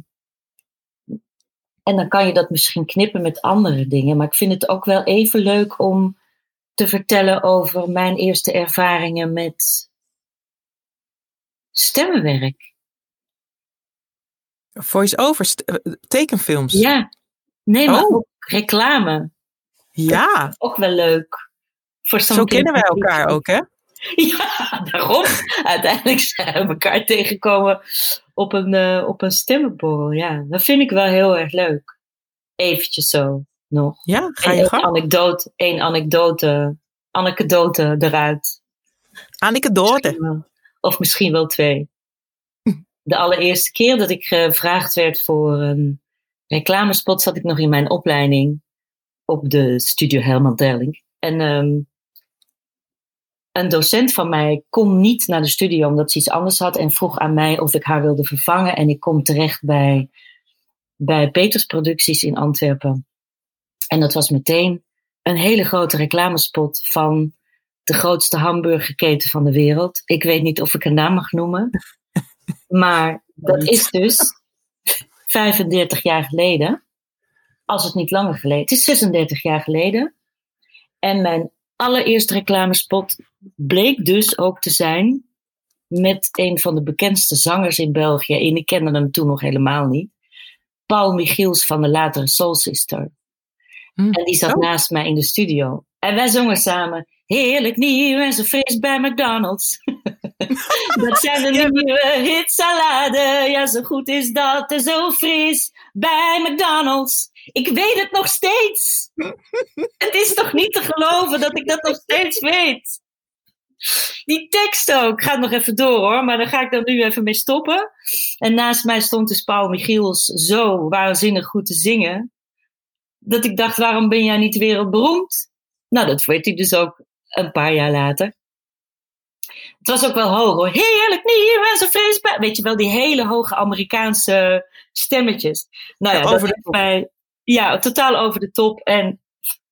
en 1.84 1.96
dan 1.96 2.08
kan 2.08 2.28
je 2.28 2.34
dat 2.34 2.50
misschien 2.50 2.86
knippen 2.86 3.22
met 3.22 3.42
andere 3.42 3.88
dingen. 3.88 4.18
Maar 4.18 4.28
ik 4.28 4.36
vind 4.36 4.52
het 4.54 4.70
ook 4.70 4.86
wel 4.86 5.04
even 5.04 5.40
leuk 5.40 5.80
om 5.80 6.18
te 6.74 6.88
vertellen 6.88 7.44
over 7.44 7.90
mijn 7.90 8.16
eerste 8.16 8.52
ervaringen 8.52 9.34
met 9.34 9.90
stemmenwerk. 11.72 12.76
Voice-over, 14.74 15.54
eh, 15.66 15.94
tekenfilms. 16.08 16.74
Ja, 16.74 17.10
nee, 17.64 17.90
maar 17.90 18.04
Oh. 18.04 18.16
ook 18.16 18.28
reclame. 18.40 19.30
Ja, 19.92 20.54
Ook 20.58 20.76
wel 20.76 20.92
leuk. 20.92 21.50
Voor 22.02 22.20
zo 22.22 22.44
kennen 22.44 22.74
wij 22.74 22.82
elkaar 22.82 23.28
ook, 23.28 23.48
hè? 23.48 23.60
Ja, 24.32 24.82
daarom. 24.92 25.26
Uiteindelijk 25.64 26.20
zijn 26.20 26.54
we 26.54 26.74
elkaar 26.74 27.06
tegengekomen 27.06 27.82
op 28.34 28.54
een, 28.54 28.74
eh, 28.74 29.04
op 29.08 29.22
een 29.22 29.32
stemmenborrel. 29.32 30.12
Ja, 30.12 30.46
dat 30.50 30.64
vind 30.64 30.82
ik 30.82 30.90
wel 30.90 31.06
heel 31.06 31.38
erg 31.38 31.52
leuk. 31.52 32.00
Eventjes 32.56 33.10
zo 33.10 33.44
nog. 33.68 34.00
Ja, 34.04 34.30
ga 34.34 34.52
je 34.52 34.68
gang. 34.68 34.84
anekdote, 34.84 35.52
één 35.56 35.82
anekdote, 35.82 36.78
anekdote 37.12 37.96
eruit. 38.00 38.62
Wel. 40.20 40.46
Of 40.80 41.00
misschien 41.00 41.32
wel 41.32 41.46
twee. 41.46 41.90
De 43.02 43.18
allereerste 43.18 43.72
keer 43.72 43.98
dat 43.98 44.10
ik 44.10 44.24
gevraagd 44.24 44.94
werd 44.94 45.22
voor 45.22 45.62
een 45.62 46.02
reclamespot, 46.48 47.22
zat 47.22 47.38
ik 47.38 47.44
nog 47.44 47.60
in 47.60 47.70
mijn 47.70 47.90
opleiding 47.90 48.62
op 49.26 49.50
de 49.50 49.80
Studio 49.80 50.22
Helmut 50.22 50.58
Derling. 50.58 51.02
En 51.20 51.42
ehm, 51.42 51.80
een 53.58 53.70
docent 53.70 54.14
van 54.14 54.30
mij 54.30 54.64
kon 54.70 55.00
niet 55.00 55.28
naar 55.28 55.42
de 55.42 55.48
studio 55.48 55.88
omdat 55.88 56.12
ze 56.12 56.18
iets 56.18 56.30
anders 56.30 56.60
had 56.60 56.78
en 56.78 56.92
vroeg 56.92 57.20
aan 57.20 57.34
mij 57.34 57.60
of 57.60 57.74
ik 57.74 57.84
haar 57.84 58.02
wilde 58.02 58.24
vervangen. 58.24 58.76
En 58.76 58.90
ik 58.90 59.00
kom 59.00 59.24
terecht 59.24 59.64
bij, 59.64 60.10
bij 60.96 61.32
Peters 61.32 61.66
Producties 61.66 62.24
in 62.24 62.38
Antwerpen. 62.38 63.08
En 63.88 64.00
dat 64.00 64.14
was 64.14 64.30
meteen 64.30 64.84
een 65.22 65.38
hele 65.38 65.64
grote 65.64 65.98
reclamespot 65.98 66.82
van 66.84 67.34
de 67.84 67.94
grootste 67.94 68.38
hamburgerketen 68.38 69.30
van 69.30 69.44
de 69.44 69.52
wereld. 69.52 70.02
Ik 70.06 70.24
weet 70.24 70.42
niet 70.42 70.62
of 70.62 70.74
ik 70.74 70.86
een 70.86 70.94
naam 70.94 71.14
mag 71.14 71.32
noemen. 71.32 71.70
Maar 72.68 73.24
dat 73.36 73.64
is 73.64 73.90
dus 73.90 74.20
35 75.26 76.04
jaar 76.04 76.24
geleden. 76.24 76.84
Als 77.66 77.84
het 77.84 77.94
niet 77.94 78.12
langer 78.12 78.38
geleden. 78.38 78.62
Het 78.62 78.72
is 78.72 78.84
36 78.84 79.42
jaar 79.42 79.62
geleden. 79.62 80.16
En 81.00 81.22
mijn 81.22 81.52
allereerste 81.78 82.34
reclamespot 82.34 83.16
bleek 83.56 84.06
dus 84.06 84.38
ook 84.38 84.60
te 84.60 84.70
zijn 84.70 85.26
met 85.88 86.30
een 86.32 86.60
van 86.60 86.76
de 86.76 86.84
bekendste 86.84 87.36
zangers 87.36 87.80
in 87.80 87.92
België. 87.92 88.34
En 88.34 88.56
ik 88.56 88.66
kende 88.66 88.92
hem 88.92 89.12
toen 89.12 89.28
nog 89.28 89.42
helemaal 89.42 89.86
niet. 89.86 90.10
Paul 90.86 91.14
Michiels 91.14 91.66
van 91.66 91.82
de 91.82 91.90
latere 91.90 92.28
Soul 92.28 92.56
Sister. 92.56 93.12
Hm. 93.94 94.12
En 94.12 94.26
die 94.26 94.36
zat 94.36 94.54
Oh. 94.56 94.62
naast 94.62 94.90
mij 94.90 95.08
in 95.08 95.16
de 95.16 95.24
studio. 95.24 95.84
En 96.00 96.16
wij 96.16 96.28
zongen 96.28 96.58
samen. 96.58 97.08
Heerlijk 97.26 97.76
nieuw 97.78 98.20
en 98.20 98.34
zo 98.34 98.44
fris 98.44 98.80
bij 98.80 99.00
McDonald's. 99.00 99.78
dat 101.06 101.20
zijn 101.20 101.44
de 101.44 101.50
nieuwe 101.52 102.20
hitsalade. 102.24 103.50
Ja, 103.50 103.68
zo 103.68 103.82
goed 103.82 104.08
is 104.08 104.32
dat 104.32 104.72
en 104.72 104.82
zo 104.82 105.12
fris 105.12 105.72
bij 105.94 106.48
McDonald's. 106.50 107.30
Ik 107.52 107.68
weet 107.68 108.00
het 108.00 108.12
nog 108.12 108.28
steeds. 108.28 109.12
het 110.06 110.14
is 110.14 110.34
toch 110.34 110.54
niet 110.54 110.74
te 110.74 110.82
geloven 110.82 111.40
dat 111.40 111.58
ik 111.58 111.68
dat 111.68 111.84
nog 111.84 111.96
steeds 111.96 112.40
weet. 112.40 113.02
Die 114.26 114.48
tekst 114.48 114.94
ook. 114.94 115.24
Gaat 115.24 115.40
nog 115.40 115.52
even 115.52 115.76
door 115.76 116.00
hoor, 116.00 116.24
maar 116.24 116.38
daar 116.38 116.48
ga 116.48 116.62
ik 116.62 116.72
dan 116.72 116.82
nu 116.84 117.04
even 117.04 117.24
mee 117.24 117.34
stoppen. 117.34 117.92
En 118.38 118.54
naast 118.54 118.86
mij 118.86 119.02
stond 119.02 119.28
dus 119.28 119.42
Paul 119.42 119.70
Michiels 119.70 120.26
zo 120.26 120.90
waanzinnig 120.90 121.46
goed 121.46 121.66
te 121.66 121.74
zingen. 121.74 122.32
Dat 123.20 123.46
ik 123.46 123.58
dacht, 123.58 123.78
waarom 123.78 124.10
ben 124.10 124.24
jij 124.24 124.38
niet 124.38 124.58
wereldberoemd? 124.58 125.52
Nou, 125.90 126.08
dat 126.08 126.26
weet 126.26 126.46
hij 126.46 126.56
dus 126.56 126.74
ook 126.74 127.02
een 127.28 127.52
paar 127.52 127.74
jaar 127.74 127.92
later. 127.92 128.36
Het 129.78 129.88
was 129.88 130.06
ook 130.06 130.14
wel 130.14 130.36
hoog 130.36 130.54
hoor. 130.54 130.68
Heerlijk 130.68 131.24
nieuw 131.24 131.64
en 131.64 131.88
Facebook. 131.90 132.38
Weet 132.38 132.56
je 132.56 132.62
wel, 132.62 132.76
die 132.76 132.90
hele 132.90 133.26
hoge 133.26 133.56
Amerikaanse 133.56 134.68
stemmetjes. 134.92 135.68
Nou 135.98 136.18
ja, 136.18 136.24
over 136.24 136.48
de 136.48 136.60
top. 136.62 137.16
Ja, 137.54 137.80
totaal 137.80 138.16
over 138.16 138.40
de 138.40 138.52
top. 138.52 138.80
En 138.80 139.22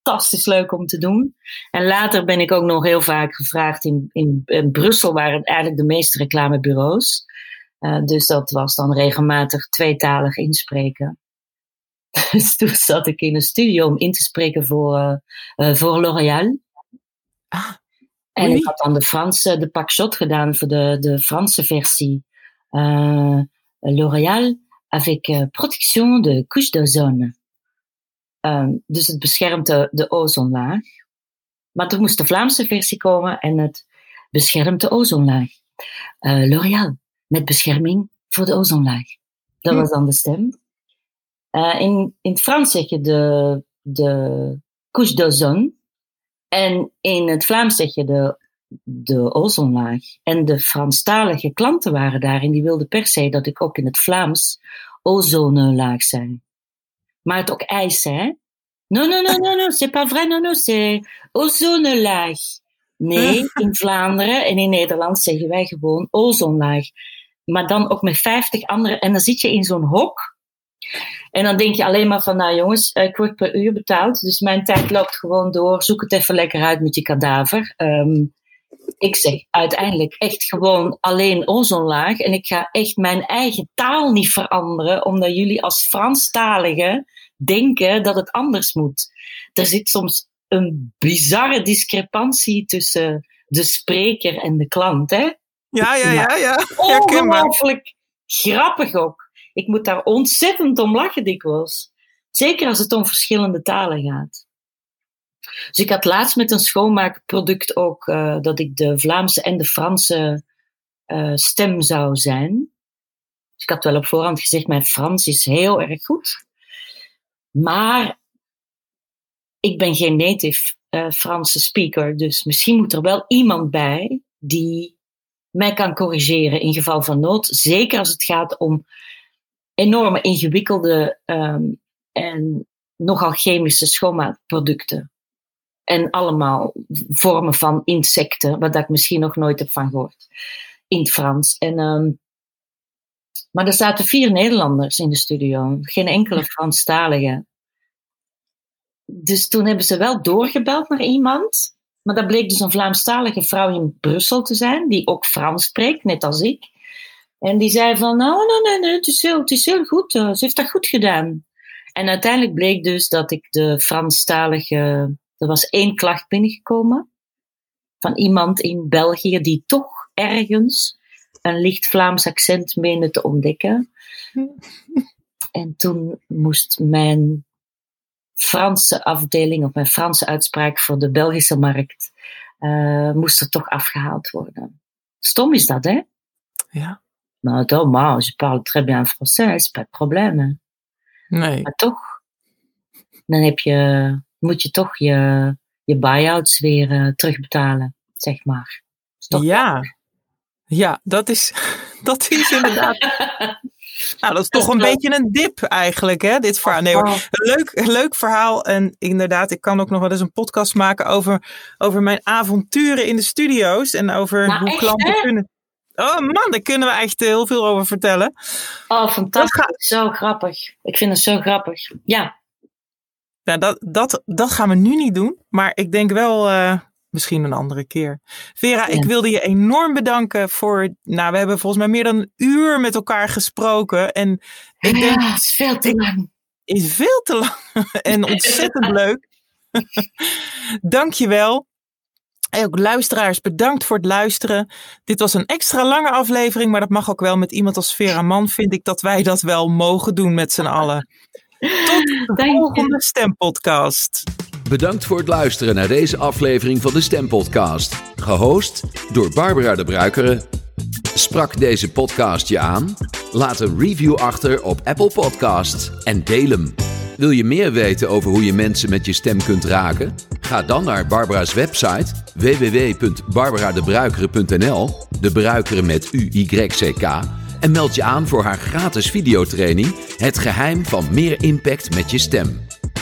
fantastisch 0.02 0.46
leuk 0.46 0.72
om 0.72 0.86
te 0.86 0.98
doen. 0.98 1.36
En 1.72 1.86
later 1.86 2.26
ben 2.26 2.40
ik 2.40 2.52
ook 2.52 2.64
nog 2.64 2.84
heel 2.84 3.02
vaak 3.02 3.36
gevraagd 3.36 3.86
in, 3.86 4.10
in, 4.12 4.42
in 4.46 4.72
Brussel, 4.72 5.14
waren 5.14 5.44
eigenlijk 5.44 5.80
de 5.80 5.86
meeste 5.86 6.18
reclamebureaus. 6.18 7.26
Uh, 7.80 8.04
dus 8.04 8.26
dat 8.26 8.52
was 8.52 8.76
dan 8.76 8.94
regelmatig 8.94 9.70
tweetalig 9.70 10.38
inspreken. 10.38 11.20
Dus 12.32 12.56
toen 12.56 12.68
zat 12.68 13.08
ik 13.08 13.22
in 13.22 13.36
een 13.36 13.42
studio 13.42 13.88
om 13.88 13.98
in 13.98 14.12
te 14.12 14.24
spreken 14.24 14.66
voor, 14.66 14.98
uh, 14.98 15.16
uh, 15.56 15.76
voor 15.76 16.00
L'Oréal. 16.00 16.58
Ah, 17.48 17.74
en 18.34 18.52
ik 18.52 18.66
had 18.66 18.78
dan 18.78 18.94
de 18.94 19.02
Franse, 19.02 19.58
de 19.58 19.70
pakshot 19.70 20.16
gedaan 20.16 20.56
voor 20.56 20.68
de, 20.68 20.98
de 21.00 21.20
Franse 21.20 21.64
versie. 21.64 22.24
L'Oréal 23.80 24.58
avec 24.88 25.50
protection 25.52 26.22
de 26.22 26.46
couche 26.48 26.72
d'ozone. 26.72 27.34
Um, 28.46 28.84
dus 28.88 29.08
het 29.08 29.20
beschermt 29.20 29.66
de, 29.66 29.88
de 29.92 30.10
ozonlaag. 30.10 30.82
Maar 31.72 31.88
er 31.88 32.00
moest 32.00 32.18
de 32.18 32.26
Vlaamse 32.26 32.66
versie 32.66 32.98
komen 32.98 33.40
en 33.40 33.58
het 33.58 33.86
beschermt 34.30 34.82
de 34.82 34.92
ozonlaag. 34.92 35.50
Uh, 36.20 36.50
L'Oréal, 36.50 36.98
met 37.28 37.46
bescherming 37.46 38.10
voor 38.30 38.46
de 38.46 38.54
ozonlaag. 38.54 39.04
Dat 39.60 39.74
hm. 39.74 39.80
was 39.80 39.90
dan 39.90 40.06
de 40.06 40.14
stem. 40.14 40.60
Uh, 41.52 41.80
in, 41.80 42.16
in 42.22 42.32
het 42.32 42.42
Frans 42.42 42.72
zeg 42.72 42.90
je 42.90 43.02
de, 43.02 43.64
de 43.82 44.60
couche 44.92 45.16
d'ozone. 45.16 45.72
En 46.48 46.92
in 47.02 47.30
het 47.30 47.46
Vlaams 47.46 47.76
zeg 47.76 47.94
je 47.94 48.04
de, 48.04 48.38
de 48.84 49.34
ozonlaag. 49.34 50.02
En 50.24 50.46
de 50.46 50.60
Franstalige 50.60 51.54
klanten 51.54 51.92
waren 51.92 52.20
daar 52.20 52.42
en 52.42 52.52
die 52.52 52.64
wilden 52.64 52.88
per 52.88 53.08
se 53.08 53.30
dat 53.30 53.48
ik 53.48 53.62
ook 53.62 53.78
in 53.78 53.86
het 53.86 53.98
Vlaams 53.98 54.62
ozonlaag 55.02 56.04
zei. 56.04 56.44
Maar 57.26 57.38
het 57.38 57.52
ook 57.52 57.62
eisen, 57.62 58.16
hè? 58.16 58.32
Non, 58.88 59.10
non, 59.10 59.24
non, 59.24 59.40
non, 59.42 59.58
non, 59.58 59.72
c'est 59.72 59.92
pas 59.92 60.10
vrai, 60.10 60.28
non, 60.28 60.42
non, 60.42 60.56
c'est 60.56 61.08
ozonelaag. 61.32 62.38
Nee, 62.98 63.44
in 63.64 63.76
Vlaanderen 63.76 64.46
en 64.46 64.58
in 64.58 64.70
Nederland 64.70 65.20
zeggen 65.20 65.48
wij 65.48 65.66
gewoon 65.66 66.08
ozonlaag. 66.12 66.86
Maar 67.46 67.68
dan 67.68 67.90
ook 67.90 68.02
met 68.02 68.18
50 68.18 68.64
andere. 68.64 69.00
En 69.00 69.12
dan 69.12 69.22
zit 69.22 69.42
je 69.42 69.54
in 69.54 69.64
zo'n 69.64 69.84
hok. 69.84 70.36
En 71.32 71.44
dan 71.44 71.58
denk 71.58 71.76
je 71.76 71.86
alleen 71.86 72.08
maar 72.08 72.22
van, 72.22 72.38
nou 72.38 72.56
jongens, 72.56 72.92
ik 72.92 73.18
word 73.18 73.36
per 73.36 73.56
uur 73.56 73.74
betaald. 73.74 74.20
Dus 74.20 74.40
mijn 74.40 74.64
tijd 74.64 74.92
loopt 74.92 75.16
gewoon 75.16 75.52
door. 75.52 75.84
Zoek 75.84 76.02
het 76.02 76.12
even 76.12 76.36
lekker 76.36 76.64
uit 76.64 76.82
met 76.82 76.96
je 76.96 77.02
kadaver. 77.02 77.74
Um, 77.78 78.34
ik 78.98 79.16
zeg 79.16 79.34
uiteindelijk 79.50 80.16
echt 80.18 80.44
gewoon 80.44 80.98
alleen 81.00 81.48
ozonlaag. 81.48 82.20
En 82.20 82.34
ik 82.34 82.46
ga 82.46 82.70
echt 82.72 82.98
mijn 82.98 83.26
eigen 83.26 83.70
taal 83.74 84.12
niet 84.12 84.32
veranderen, 84.32 85.06
omdat 85.06 85.36
jullie 85.36 85.64
als 85.64 85.88
Franstaligen 85.88 87.06
denken 87.36 88.04
dat 88.04 88.16
het 88.16 88.32
anders 88.32 88.74
moet. 88.74 89.08
Er 89.54 89.66
zit 89.66 89.90
soms 89.90 90.28
een 90.48 90.94
bizarre 90.98 91.62
discrepantie 91.62 92.66
tussen 92.66 93.28
de 93.46 93.64
spreker 93.64 94.38
en 94.38 94.58
de 94.58 94.68
klant. 94.68 95.10
Hè? 95.10 95.34
Ja, 95.70 95.96
ja, 95.96 96.12
ja. 96.12 96.36
ja. 96.36 96.66
Ongelooflijk 96.76 97.96
grappig 98.26 98.94
ook. 98.94 99.30
Ik 99.54 99.68
moet 99.68 99.86
daar 99.86 100.04
ontzettend 100.04 100.80
om 100.80 100.96
lachen 100.96 101.24
dikwijls. 101.24 101.94
Zeker 102.30 102.68
als 102.68 102.80
het 102.80 102.92
om 102.92 103.06
verschillende 103.06 103.62
talen 103.62 104.02
gaat. 104.04 104.46
Dus 105.68 105.78
ik 105.78 105.90
had 105.90 106.06
laatst 106.06 106.36
met 106.36 106.52
een 106.52 106.60
schoonmaakproduct 106.60 107.76
ook 107.76 108.08
uh, 108.08 108.38
dat 108.42 108.60
ik 108.60 108.76
de 108.76 109.00
Vlaamse 109.00 109.42
en 109.42 109.58
de 109.58 109.66
Franse 109.66 110.44
uh, 111.08 111.36
stem 111.36 111.82
zou 111.82 112.16
zijn. 112.16 112.70
Dus 113.56 113.64
ik 113.64 113.70
had 113.70 113.84
wel 113.84 113.96
op 113.96 114.06
voorhand 114.06 114.40
gezegd, 114.40 114.68
mijn 114.68 114.86
Frans 114.86 115.28
is 115.28 115.46
heel 115.46 115.82
erg 115.82 116.04
goed. 116.04 116.45
Maar 117.56 118.20
ik 119.60 119.78
ben 119.78 119.96
geen 119.96 120.16
native 120.16 120.76
uh, 120.90 121.10
Franse 121.10 121.60
speaker, 121.60 122.18
dus 122.18 122.44
misschien 122.44 122.76
moet 122.76 122.94
er 122.94 123.02
wel 123.02 123.26
iemand 123.28 123.72
bij 123.72 124.22
die 124.38 124.98
mij 125.50 125.74
kan 125.74 125.94
corrigeren 125.94 126.62
in 126.62 126.74
geval 126.74 127.02
van 127.02 127.20
nood. 127.20 127.46
Zeker 127.46 128.00
als 128.00 128.10
het 128.10 128.24
gaat 128.24 128.58
om 128.58 128.86
enorme 129.74 130.22
ingewikkelde 130.22 131.20
um, 131.26 131.82
en 132.12 132.68
nogal 132.96 133.32
chemische 133.32 133.86
schoonmaakproducten. 133.86 135.12
En 135.84 136.10
allemaal 136.10 136.74
vormen 137.10 137.54
van 137.54 137.82
insecten, 137.84 138.60
wat 138.60 138.76
ik 138.76 138.90
misschien 138.90 139.20
nog 139.20 139.36
nooit 139.36 139.60
heb 139.60 139.70
van 139.70 139.90
gehoord. 139.90 140.28
In 140.88 141.00
het 141.00 141.12
Frans. 141.12 141.58
En, 141.58 141.80
um, 141.80 142.20
maar 143.56 143.66
er 143.66 143.74
zaten 143.74 144.06
vier 144.06 144.32
Nederlanders 144.32 145.00
in 145.00 145.10
de 145.10 145.16
studio. 145.16 145.78
Geen 145.82 146.08
enkele 146.08 146.44
Franstalige. 146.44 147.46
Dus 149.06 149.48
toen 149.48 149.66
hebben 149.66 149.86
ze 149.86 149.98
wel 149.98 150.22
doorgebeld 150.22 150.90
naar 150.90 151.02
iemand. 151.02 151.78
Maar 152.02 152.16
dat 152.16 152.28
bleek 152.28 152.50
dus 152.50 152.60
een 152.60 152.72
Vlaamstalige 152.72 153.42
vrouw 153.42 153.76
in 153.76 153.98
Brussel 154.00 154.42
te 154.42 154.56
zijn, 154.56 154.90
die 154.90 155.08
ook 155.08 155.26
Frans 155.26 155.66
spreekt, 155.66 156.04
net 156.04 156.24
als 156.24 156.42
ik. 156.42 156.64
En 157.40 157.58
die 157.58 157.70
zei 157.70 157.98
van, 157.98 158.18
nou, 158.18 158.46
nee, 158.46 158.62
nee, 158.62 158.80
nee, 158.80 158.96
het 158.96 159.08
is 159.08 159.22
heel, 159.22 159.40
het 159.40 159.52
is 159.52 159.66
heel 159.66 159.86
goed. 159.86 160.14
Uh, 160.14 160.34
ze 160.34 160.46
heeft 160.46 160.56
dat 160.56 160.70
goed 160.70 160.88
gedaan. 160.88 161.46
En 161.92 162.10
uiteindelijk 162.10 162.54
bleek 162.54 162.84
dus 162.84 163.08
dat 163.08 163.32
ik 163.32 163.48
de 163.50 163.80
Franstalige 163.80 165.16
er 165.38 165.48
was 165.48 165.70
één 165.70 165.96
klacht 165.96 166.28
binnengekomen 166.28 167.12
van 168.00 168.18
iemand 168.18 168.60
in 168.60 168.90
België 168.90 169.40
die 169.40 169.64
toch 169.66 170.10
ergens 170.14 171.04
een 171.46 171.60
licht 171.62 171.86
Vlaams 171.86 172.28
accent 172.28 172.76
meende 172.76 173.10
te 173.10 173.22
ontdekken. 173.22 173.92
En 175.52 175.74
toen 175.78 176.22
moest 176.28 176.80
mijn 176.80 177.46
Franse 178.34 179.04
afdeling, 179.04 179.64
of 179.64 179.74
mijn 179.74 179.86
Franse 179.86 180.26
uitspraak 180.26 180.80
voor 180.80 181.00
de 181.00 181.12
Belgische 181.12 181.58
markt, 181.58 182.12
uh, 182.60 183.12
moest 183.12 183.42
er 183.42 183.50
toch 183.50 183.70
afgehaald 183.70 184.30
worden. 184.30 184.82
Stom 185.20 185.54
is 185.54 185.66
dat, 185.66 185.84
hè? 185.84 186.02
Ja. 186.70 187.02
Nou, 187.40 187.66
dommage, 187.66 188.26
je 188.26 188.34
parle 188.36 188.62
très 188.62 188.84
bien 188.84 189.08
français, 189.08 189.72
pas 189.72 189.84
de 189.84 189.88
problème. 189.92 190.58
Nee. 191.28 191.62
Maar 191.62 191.76
toch, 191.76 192.00
dan 193.26 193.42
heb 193.42 193.60
je 193.60 194.24
moet 194.40 194.62
je 194.62 194.72
toch 194.72 194.98
je, 194.98 195.58
je 195.84 195.98
buyouts 195.98 196.60
weer 196.60 196.92
uh, 196.92 197.14
terugbetalen, 197.16 197.96
zeg 198.16 198.46
maar. 198.46 198.84
Ja. 199.28 199.95
Ja, 200.66 201.00
dat 201.04 201.30
is, 201.30 201.54
dat 202.04 202.28
is 202.30 202.52
inderdaad. 202.52 202.98
Nou, 204.20 204.34
dat 204.34 204.44
is 204.44 204.50
toch 204.50 204.68
een 204.68 204.78
beetje 204.78 205.16
een 205.16 205.32
dip 205.32 205.62
eigenlijk, 205.62 206.22
hè, 206.22 206.40
dit 206.40 206.60
verhaal. 206.60 206.82
Nee, 206.82 206.94
hoor. 206.94 207.28
Leuk, 207.32 207.72
leuk 207.88 208.16
verhaal. 208.16 208.64
En 208.64 208.96
inderdaad, 209.00 209.52
ik 209.52 209.62
kan 209.62 209.80
ook 209.80 209.90
nog 209.90 210.02
wel 210.02 210.12
eens 210.12 210.20
een 210.20 210.32
podcast 210.32 210.76
maken 210.76 211.06
over, 211.06 211.44
over 211.78 212.02
mijn 212.02 212.20
avonturen 212.24 213.06
in 213.06 213.16
de 213.16 213.22
studio's. 213.22 213.94
En 213.94 214.10
over 214.10 214.48
nou, 214.48 214.60
hoe 214.60 214.78
klanten 214.78 215.22
kunnen... 215.22 215.50
Oh 215.94 216.20
man, 216.20 216.48
daar 216.50 216.62
kunnen 216.62 216.88
we 216.88 216.94
echt 216.94 217.20
heel 217.20 217.48
veel 217.48 217.68
over 217.68 217.86
vertellen. 217.86 218.34
Oh, 218.88 219.12
fantastisch. 219.12 219.88
Zo 219.88 220.10
grappig. 220.10 220.58
Ik 220.82 220.98
vind 220.98 221.12
het 221.12 221.22
zo 221.22 221.40
grappig. 221.40 221.92
Ja. 222.04 222.40
Nou, 223.44 223.60
dat, 223.60 223.78
dat, 223.80 224.22
dat 224.26 224.52
gaan 224.52 224.70
we 224.70 224.76
nu 224.76 224.96
niet 224.96 225.16
doen. 225.16 225.40
Maar 225.50 225.72
ik 225.74 225.92
denk 225.92 226.12
wel 226.12 226.50
uh, 226.50 226.80
misschien 227.16 227.44
een 227.44 227.54
andere 227.54 227.86
keer. 227.86 228.20
Vera, 228.54 228.88
ik 228.88 229.04
wilde 229.04 229.30
je 229.30 229.42
enorm 229.42 229.94
bedanken 229.94 230.50
voor. 230.50 230.90
Nou, 231.04 231.32
we 231.32 231.38
hebben 231.38 231.60
volgens 231.60 231.82
mij 231.82 231.92
meer 231.92 232.04
dan 232.04 232.16
een 232.18 232.32
uur 232.36 232.80
met 232.80 232.96
elkaar 232.96 233.30
gesproken. 233.30 234.12
En 234.12 234.32
ik 234.80 234.96
ja, 234.96 235.00
denk. 235.00 235.22
Het 235.22 235.38
is 235.38 235.56
veel 235.56 235.78
te 235.78 235.94
lang. 235.96 236.30
Is 236.64 236.94
veel 236.94 237.22
te 237.24 237.36
lang. 237.36 237.92
en 238.14 238.24
ontzettend 238.24 238.88
leuk. 239.02 239.28
Dank 240.82 241.14
je 241.14 241.28
wel. 241.28 241.68
En 242.50 242.66
ook 242.66 242.80
luisteraars, 242.80 243.42
bedankt 243.42 243.84
voor 243.84 243.98
het 243.98 244.06
luisteren. 244.06 244.74
Dit 245.04 245.20
was 245.20 245.34
een 245.34 245.46
extra 245.46 245.86
lange 245.86 246.12
aflevering, 246.12 246.72
maar 246.72 246.80
dat 246.80 246.90
mag 246.90 247.10
ook 247.10 247.20
wel 247.20 247.38
met 247.38 247.52
iemand 247.52 247.76
als 247.76 247.96
Vera 247.96 248.22
Man. 248.22 248.50
Vind 248.50 248.74
ik 248.74 248.84
dat 248.84 249.02
wij 249.02 249.24
dat 249.24 249.42
wel 249.42 249.68
mogen 249.68 250.16
doen 250.16 250.34
met 250.34 250.52
z'n 250.52 250.66
allen. 250.66 251.08
Tot 251.60 252.38
de 252.38 252.44
volgende 252.46 253.02
Stempodcast. 253.02 254.24
Bedankt 254.70 255.06
voor 255.06 255.18
het 255.18 255.28
luisteren 255.28 255.76
naar 255.76 255.88
deze 255.88 256.18
aflevering 256.18 256.82
van 256.82 256.94
de 256.94 257.02
Stempodcast. 257.02 257.96
Gehost 258.16 258.84
door 259.12 259.34
Barbara 259.34 259.76
de 259.76 259.84
Bruikere. 259.84 260.42
Sprak 261.16 261.60
deze 261.60 261.92
podcast 261.92 262.48
je 262.48 262.60
aan? 262.60 262.98
Laat 263.32 263.60
een 263.60 263.80
review 263.80 264.16
achter 264.16 264.64
op 264.64 264.82
Apple 264.84 265.12
Podcasts 265.14 265.92
en 266.04 266.24
deel 266.24 266.50
hem. 266.50 266.76
Wil 267.18 267.30
je 267.30 267.44
meer 267.44 267.72
weten 267.72 268.10
over 268.10 268.32
hoe 268.32 268.46
je 268.46 268.54
mensen 268.54 268.90
met 268.90 269.06
je 269.06 269.14
stem 269.14 269.44
kunt 269.44 269.66
raken? 269.66 270.16
Ga 270.42 270.62
dan 270.62 270.84
naar 270.84 271.08
Barbara's 271.08 271.54
website 271.54 272.06
www.barbaradebruikere.nl, 272.36 275.08
de 275.20 275.32
bruikeren 275.32 275.86
met 275.86 276.10
U-Y-C-K, 276.12 277.20
en 277.60 277.72
meld 277.72 277.96
je 277.96 278.04
aan 278.04 278.28
voor 278.28 278.44
haar 278.44 278.58
gratis 278.58 279.10
videotraining 279.10 279.96
Het 280.18 280.38
geheim 280.38 280.86
van 280.86 281.06
meer 281.12 281.44
impact 281.44 281.96
met 281.96 282.12
je 282.12 282.18
stem. 282.18 282.60